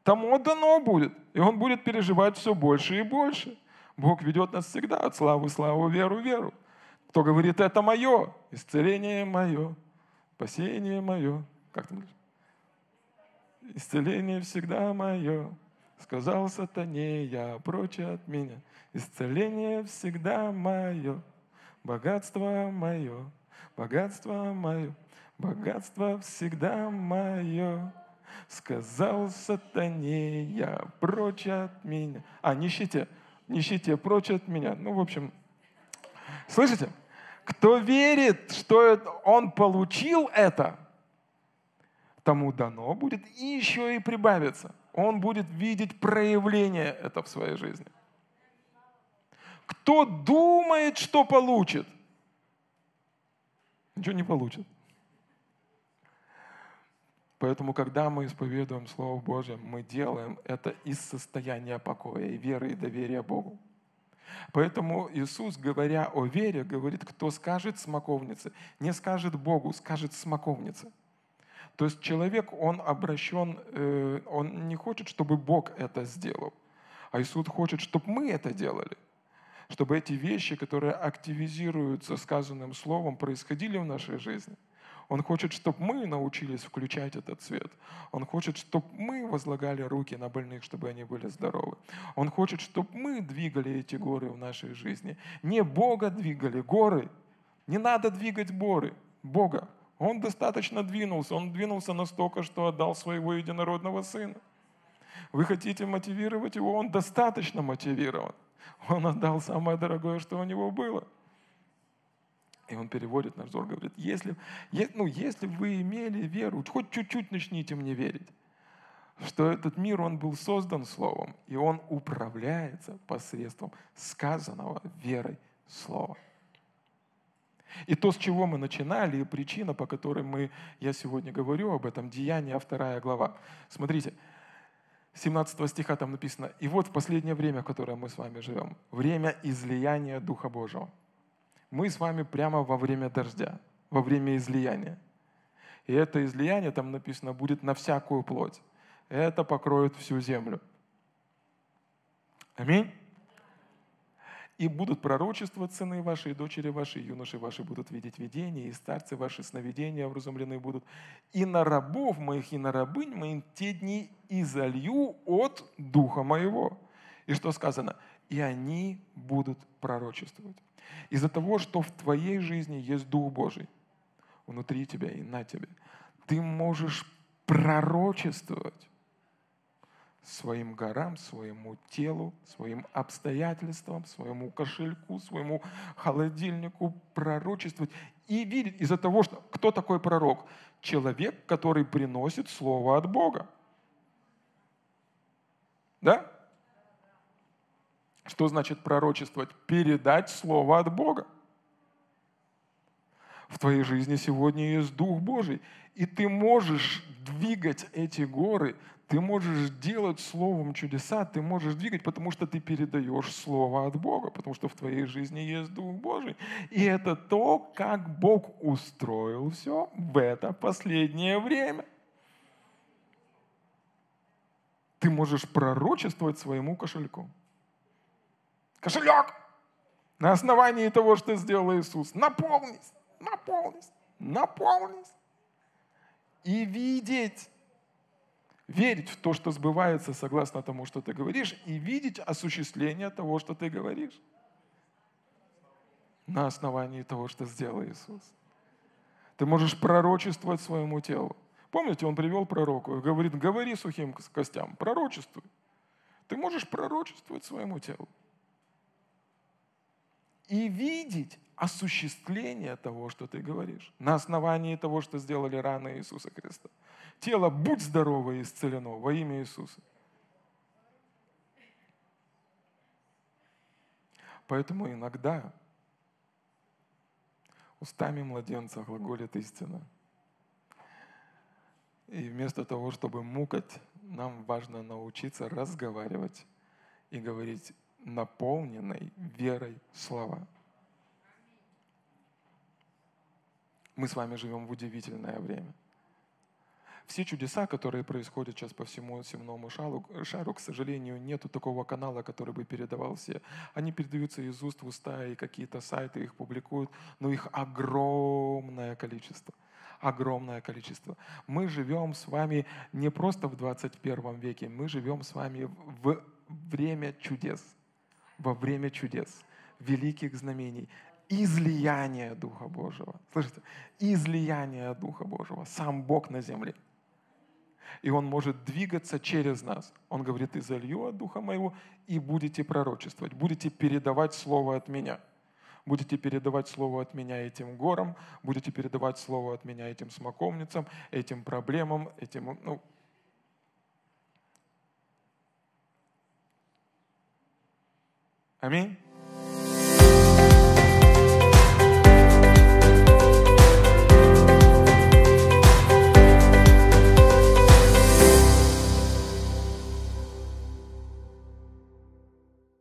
Тому 0.04 0.40
дано 0.40 0.80
будет. 0.80 1.14
И 1.34 1.40
он 1.40 1.60
будет 1.60 1.84
переживать 1.84 2.38
все 2.38 2.56
больше 2.56 3.00
и 3.00 3.02
больше. 3.02 3.58
Бог 3.98 4.22
ведет 4.22 4.54
нас 4.54 4.66
всегда 4.66 4.98
от 4.98 5.16
славы 5.16 5.50
славу, 5.50 5.90
веру 5.90 6.20
веру. 6.20 6.54
Кто 7.10 7.24
говорит, 7.24 7.60
это 7.60 7.82
мое, 7.82 8.34
исцеление 8.52 9.26
мое, 9.26 9.76
спасение 10.36 11.02
мое. 11.02 11.44
Как 11.72 11.88
там 11.88 12.04
исцеление 13.76 14.42
всегда 14.42 14.94
мое. 14.94 15.54
Сказал 16.00 16.48
сатане, 16.50 17.26
я 17.26 17.58
прочь 17.64 18.00
от 18.00 18.28
меня. 18.28 18.62
Исцеление 18.94 19.84
всегда 19.84 20.52
мое, 20.52 21.22
богатство 21.84 22.70
мое, 22.72 23.32
богатство 23.76 24.54
мое, 24.54 24.94
богатство 25.38 26.20
всегда 26.20 26.90
мое. 26.90 27.92
Сказал 28.48 29.30
сатане, 29.30 30.44
я 30.44 30.86
прочь 31.00 31.48
от 31.48 31.84
меня. 31.84 32.24
А, 32.42 32.54
нищете, 32.54 33.08
нищете 33.48 33.98
прочь 33.98 34.30
от 34.30 34.48
меня. 34.48 34.76
Ну, 34.76 34.94
в 34.94 35.00
общем, 35.00 35.34
слышите? 36.48 36.90
Кто 37.44 37.78
верит, 37.78 38.52
что 38.52 39.22
он 39.24 39.52
получил 39.52 40.30
это, 40.34 40.78
тому 42.28 42.52
дано 42.52 42.94
будет 42.94 43.26
и 43.40 43.46
еще 43.56 43.96
и 43.96 44.00
прибавится. 44.00 44.76
Он 44.92 45.22
будет 45.22 45.46
видеть 45.50 45.98
проявление 45.98 46.92
это 46.92 47.24
в 47.24 47.28
своей 47.30 47.56
жизни. 47.56 47.86
Кто 49.66 50.04
думает, 50.04 50.98
что 50.98 51.24
получит, 51.24 51.88
ничего 53.96 54.14
не 54.14 54.24
получит. 54.24 54.68
Поэтому, 57.40 57.74
когда 57.74 58.10
мы 58.10 58.26
исповедуем 58.26 58.88
Слово 58.88 59.22
Божье, 59.22 59.56
мы 59.56 59.82
делаем 59.82 60.38
это 60.44 60.72
из 60.84 61.00
состояния 61.00 61.80
покоя 61.80 62.26
и 62.26 62.38
веры 62.38 62.72
и 62.72 62.76
доверия 62.76 63.22
Богу. 63.22 63.58
Поэтому 64.52 65.10
Иисус, 65.14 65.56
говоря 65.56 66.12
о 66.14 66.26
вере, 66.26 66.66
говорит, 66.66 67.06
кто 67.06 67.32
скажет 67.32 67.80
смоковнице, 67.80 68.52
не 68.82 68.92
скажет 68.92 69.36
Богу, 69.36 69.72
скажет 69.72 70.12
смоковнице. 70.12 70.92
То 71.78 71.86
есть 71.86 72.02
человек, 72.02 72.52
он 72.54 72.82
обращен, 72.82 73.60
э, 73.72 74.22
он 74.26 74.68
не 74.68 74.76
хочет, 74.76 75.08
чтобы 75.08 75.38
Бог 75.38 75.72
это 75.78 76.06
сделал, 76.06 76.52
а 77.12 77.22
Иисус 77.22 77.48
хочет, 77.48 77.82
чтобы 77.82 78.12
мы 78.12 78.32
это 78.32 78.52
делали. 78.52 78.98
Чтобы 79.70 79.98
эти 79.98 80.14
вещи, 80.14 80.56
которые 80.56 80.94
активизируются 80.94 82.18
сказанным 82.18 82.74
словом, 82.74 83.16
происходили 83.16 83.78
в 83.78 83.86
нашей 83.86 84.18
жизни. 84.18 84.56
Он 85.10 85.22
хочет, 85.22 85.54
чтобы 85.54 85.78
мы 85.80 86.08
научились 86.08 86.64
включать 86.64 87.16
этот 87.16 87.42
свет. 87.42 87.72
Он 88.12 88.26
хочет, 88.26 88.58
чтобы 88.58 88.88
мы 88.94 89.28
возлагали 89.28 89.84
руки 89.84 90.16
на 90.16 90.30
больных, 90.30 90.64
чтобы 90.64 90.90
они 90.90 91.04
были 91.04 91.28
здоровы. 91.28 91.78
Он 92.16 92.30
хочет, 92.30 92.60
чтобы 92.60 92.90
мы 92.94 93.22
двигали 93.22 93.80
эти 93.80 93.98
горы 93.98 94.30
в 94.30 94.38
нашей 94.38 94.74
жизни. 94.74 95.16
Не 95.44 95.64
Бога 95.64 96.10
двигали, 96.10 96.62
горы. 96.62 97.10
Не 97.68 97.78
надо 97.78 98.10
двигать 98.10 98.52
горы, 98.58 98.94
Бога. 99.22 99.70
Он 100.00 100.20
достаточно 100.20 100.84
двинулся. 100.84 101.36
Он 101.36 101.52
двинулся 101.52 101.94
настолько, 101.94 102.44
что 102.44 102.68
отдал 102.68 102.96
своего 102.96 103.34
единородного 103.34 104.02
сына. 104.04 104.36
Вы 105.32 105.46
хотите 105.46 105.86
мотивировать 105.86 106.56
его? 106.56 106.74
Он 106.74 106.90
достаточно 106.90 107.62
мотивирован. 107.62 108.36
Он 108.88 109.08
отдал 109.08 109.42
самое 109.42 109.78
дорогое, 109.78 110.20
что 110.20 110.40
у 110.40 110.44
него 110.44 110.72
было. 110.72 111.08
И 112.68 112.76
он 112.76 112.90
переводит 112.90 113.38
наш 113.38 113.50
взор, 113.50 113.66
говорит, 113.66 113.94
если, 113.96 114.36
ну, 114.94 115.06
если 115.06 115.48
вы 115.48 115.82
имели 115.82 116.28
веру, 116.28 116.64
хоть 116.68 116.92
чуть-чуть 116.92 117.32
начните 117.32 117.76
мне 117.76 117.94
верить, 117.94 118.28
что 119.26 119.50
этот 119.50 119.78
мир, 119.78 120.02
он 120.02 120.18
был 120.18 120.36
создан 120.36 120.86
Словом, 120.86 121.36
и 121.48 121.56
он 121.56 121.82
управляется 121.90 123.00
посредством 123.08 123.72
сказанного 123.96 124.82
верой 125.02 125.40
Слова. 125.68 126.18
И 127.86 127.96
то, 127.96 128.12
с 128.12 128.18
чего 128.18 128.46
мы 128.46 128.58
начинали, 128.58 129.18
и 129.18 129.24
причина, 129.24 129.74
по 129.74 129.86
которой 129.86 130.24
мы, 130.24 130.50
я 130.80 130.94
сегодня 130.94 131.32
говорю 131.32 131.72
об 131.72 131.86
этом, 131.86 132.10
Деяния, 132.10 132.58
вторая 132.60 133.00
глава. 133.00 133.38
Смотрите, 133.70 134.14
17 135.14 135.70
стиха 135.70 135.96
там 135.96 136.12
написано, 136.12 136.52
«И 136.60 136.68
вот 136.68 136.88
в 136.88 136.92
последнее 136.92 137.36
время, 137.36 137.62
в 137.62 137.66
которое 137.66 137.96
мы 137.96 138.10
с 138.10 138.18
вами 138.18 138.40
живем, 138.40 138.76
время 138.92 139.36
излияния 139.44 140.20
Духа 140.20 140.50
Божьего. 140.50 140.90
Мы 141.72 141.90
с 141.90 142.00
вами 142.00 142.24
прямо 142.24 142.64
во 142.64 142.78
время 142.78 143.10
дождя, 143.10 143.60
во 143.90 144.02
время 144.02 144.38
излияния. 144.38 144.98
И 145.86 145.94
это 145.94 146.24
излияние, 146.24 146.72
там 146.72 146.92
написано, 146.92 147.34
будет 147.34 147.64
на 147.64 147.74
всякую 147.74 148.24
плоть. 148.24 148.62
Это 149.10 149.44
покроет 149.44 149.96
всю 149.96 150.20
землю. 150.20 150.62
Аминь 152.56 152.92
и 154.58 154.68
будут 154.68 155.02
пророчествовать 155.02 155.74
сыны 155.74 156.02
ваши, 156.02 156.32
и 156.32 156.34
дочери 156.34 156.70
ваши, 156.70 157.00
и 157.00 157.04
юноши 157.04 157.38
ваши 157.38 157.64
будут 157.64 157.92
видеть 157.92 158.18
видения, 158.18 158.68
и 158.68 158.74
старцы 158.74 159.16
ваши 159.16 159.44
сновидения 159.44 160.08
вразумлены 160.08 160.60
будут. 160.60 160.84
И 161.32 161.46
на 161.46 161.64
рабов 161.64 162.18
моих, 162.18 162.52
и 162.52 162.58
на 162.58 162.72
рабынь 162.72 163.14
моим 163.16 163.44
те 163.54 163.74
дни 163.74 164.10
изолью 164.30 165.16
от 165.26 165.64
духа 165.78 166.24
моего. 166.24 166.80
И 167.28 167.34
что 167.34 167.52
сказано? 167.52 167.96
И 168.30 168.40
они 168.40 169.00
будут 169.16 169.60
пророчествовать. 169.80 170.58
Из-за 171.12 171.30
того, 171.30 171.60
что 171.60 171.82
в 171.82 171.92
твоей 171.92 172.40
жизни 172.40 172.78
есть 172.78 173.08
Дух 173.10 173.32
Божий, 173.32 173.68
внутри 174.48 174.86
тебя 174.86 175.12
и 175.12 175.22
на 175.22 175.44
тебе, 175.44 175.68
ты 176.26 176.42
можешь 176.42 177.06
пророчествовать 177.46 178.90
своим 180.28 180.74
горам, 180.74 181.16
своему 181.16 181.78
телу, 181.90 182.34
своим 182.44 182.86
обстоятельствам, 182.92 184.06
своему 184.06 184.52
кошельку, 184.52 185.20
своему 185.20 185.62
холодильнику 185.96 186.94
пророчествовать 187.14 187.92
и 188.28 188.44
видеть 188.44 188.82
из-за 188.82 188.98
того, 188.98 189.24
что 189.24 189.42
кто 189.52 189.72
такой 189.72 190.02
пророк? 190.02 190.46
Человек, 190.82 191.46
который 191.46 191.86
приносит 191.86 192.50
слово 192.50 192.98
от 192.98 193.10
Бога. 193.10 193.48
Да? 196.02 196.30
Что 198.26 198.50
значит 198.50 198.84
пророчествовать? 198.84 199.50
Передать 199.66 200.30
слово 200.30 200.80
от 200.80 200.94
Бога. 200.94 201.26
В 203.48 203.60
твоей 203.60 203.84
жизни 203.84 204.18
сегодня 204.18 204.74
есть 204.74 204.94
Дух 204.94 205.22
Божий, 205.22 205.62
и 205.96 206.06
ты 206.06 206.28
можешь 206.28 207.02
двигать 207.26 207.86
эти 207.94 208.24
горы 208.24 208.76
ты 209.08 209.22
можешь 209.22 209.70
делать 209.70 210.20
Словом 210.20 210.74
чудеса, 210.74 211.26
ты 211.26 211.42
можешь 211.42 211.76
двигать, 211.76 212.04
потому 212.04 212.32
что 212.32 212.46
ты 212.46 212.60
передаешь 212.60 213.34
Слово 213.34 213.88
от 213.88 213.96
Бога, 213.96 214.30
потому 214.32 214.54
что 214.54 214.68
в 214.68 214.74
твоей 214.74 215.06
жизни 215.06 215.40
есть 215.40 215.74
Дух 215.74 215.96
Божий. 215.96 216.36
И 216.70 216.84
это 216.84 217.16
то, 217.16 217.60
как 217.76 218.20
Бог 218.20 218.62
устроил 218.62 219.52
все 219.52 219.90
в 219.96 220.18
это 220.18 220.54
последнее 220.54 221.40
время. 221.40 221.86
ты 225.00 225.10
можешь 225.10 225.48
пророчествовать 225.48 226.40
своему 226.40 226.76
кошельку. 226.76 227.30
Кошелек! 228.80 229.34
На 230.20 230.32
основании 230.32 230.90
того, 230.90 231.16
что 231.16 231.36
сделал 231.36 231.74
Иисус. 231.78 232.16
Наполнись, 232.16 232.92
наполнись, 233.20 233.90
наполнись. 234.20 235.14
И 236.44 236.66
видеть, 236.66 237.50
верить 238.68 239.10
в 239.10 239.18
то, 239.18 239.34
что 239.34 239.52
сбывается 239.52 240.14
согласно 240.14 240.62
тому, 240.62 240.86
что 240.86 241.02
ты 241.02 241.14
говоришь, 241.14 241.56
и 241.66 241.78
видеть 241.78 242.20
осуществление 242.20 243.10
того, 243.10 243.40
что 243.40 243.56
ты 243.56 243.70
говоришь. 243.70 244.20
На 246.28 246.48
основании 246.48 247.04
того, 247.04 247.30
что 247.30 247.46
сделал 247.46 247.84
Иисус. 247.84 248.22
Ты 249.38 249.46
можешь 249.46 249.80
пророчествовать 249.80 250.60
своему 250.62 251.00
телу. 251.00 251.38
Помните, 251.72 252.06
он 252.06 252.16
привел 252.16 252.46
пророку 252.46 252.98
и 252.98 253.02
говорит, 253.02 253.38
говори 253.38 253.76
сухим 253.76 254.14
костям, 254.34 254.76
пророчествуй. 254.76 255.44
Ты 256.28 256.36
можешь 256.36 256.68
пророчествовать 256.68 257.46
своему 257.46 257.80
телу. 257.80 258.10
И 260.48 260.68
видеть 260.68 261.40
осуществление 261.56 262.76
того, 262.76 263.10
что 263.10 263.28
ты 263.28 263.40
говоришь, 263.40 263.94
на 264.00 264.16
основании 264.16 264.76
того, 264.76 265.02
что 265.02 265.18
сделали 265.18 265.56
раны 265.56 265.98
Иисуса 265.98 266.30
Христа. 266.34 266.70
Тело, 267.20 267.50
будь 267.50 267.82
здорово 267.82 268.32
и 268.34 268.42
исцелено 268.42 268.98
во 268.98 269.14
имя 269.14 269.40
Иисуса. 269.40 269.82
Поэтому 274.48 274.92
иногда 274.92 275.54
устами 277.80 278.24
младенца 278.24 278.84
глаголит 278.84 279.36
истина– 279.36 279.82
и 282.08 282.30
вместо 282.30 282.64
того, 282.64 282.92
чтобы 282.92 283.24
мукать, 283.24 283.82
нам 284.02 284.44
важно 284.46 284.82
научиться 284.82 285.50
разговаривать 285.50 286.46
и 287.10 287.20
говорить 287.20 287.74
наполненной 288.00 289.12
верой 289.18 289.78
слова. 289.92 290.48
Мы 293.96 294.08
с 294.08 294.16
вами 294.16 294.36
живем 294.36 294.68
в 294.68 294.72
удивительное 294.72 295.40
время. 295.40 295.74
Все 297.08 297.24
чудеса, 297.26 297.68
которые 297.68 298.04
происходят 298.04 298.58
сейчас 298.58 298.74
по 298.74 298.84
всему 298.84 299.24
земному 299.24 299.70
шару, 299.70 300.06
шару, 300.24 300.54
к 300.54 300.60
сожалению, 300.60 301.22
нету 301.22 301.50
такого 301.50 301.84
канала, 301.84 302.22
который 302.22 302.54
бы 302.54 302.66
передавал 302.66 303.16
все. 303.16 303.42
Они 303.74 303.92
передаются 303.92 304.42
из 304.42 304.62
уст 304.62 304.82
в 304.82 304.88
уста, 304.88 305.26
и 305.26 305.36
какие-то 305.36 305.82
сайты 305.82 306.24
их 306.24 306.36
публикуют, 306.36 306.92
но 307.20 307.32
их 307.32 307.48
огромное 307.52 308.96
количество– 308.96 309.54
огромное 310.00 310.62
количество. 310.62 311.18
Мы 311.48 311.68
живем 311.68 312.14
с 312.14 312.28
вами 312.28 312.66
не 312.94 313.10
просто 313.10 313.48
в 313.48 313.56
21 313.56 314.40
веке, 314.40 314.70
мы 314.70 314.88
живем 314.88 315.24
с 315.24 315.34
вами 315.34 315.70
в 316.04 316.24
время 316.48 317.14
чудес, 317.14 317.64
во 318.38 318.54
время 318.54 318.90
чудес, 318.90 319.44
великих 319.80 320.36
знамений, 320.36 320.88
излияния 321.30 322.36
Духа 322.36 322.68
Божьего. 322.68 323.20
Слышите? 323.34 323.62
Излияние 324.00 324.94
Духа 324.96 325.26
Божьего. 325.26 325.66
Сам 325.66 326.04
Бог 326.04 326.30
на 326.30 326.42
земле. 326.42 326.74
И 328.02 328.10
Он 328.10 328.26
может 328.26 328.64
двигаться 328.66 329.20
через 329.20 329.62
нас. 329.62 329.94
Он 330.10 330.24
говорит, 330.24 330.56
изолью 330.56 331.06
от 331.06 331.18
Духа 331.18 331.42
Моего 331.42 331.74
и 332.08 332.20
будете 332.20 332.64
пророчествовать, 332.64 333.34
будете 333.34 333.70
передавать 333.70 334.34
Слово 334.34 334.76
от 334.76 334.88
Меня– 334.88 335.20
будете 335.88 336.18
передавать 336.18 336.68
слово 336.68 337.02
от 337.02 337.14
меня 337.14 337.38
этим 337.38 337.78
горам, 337.78 338.16
будете 338.44 338.72
передавать 338.72 339.18
слово 339.18 339.56
от 339.56 339.66
меня 339.66 339.90
этим 339.90 340.12
смоковницам, 340.12 340.86
этим 341.12 341.44
проблемам, 341.44 342.10
этим, 342.20 342.60
ну, 342.64 342.82
Аминь. 348.60 348.98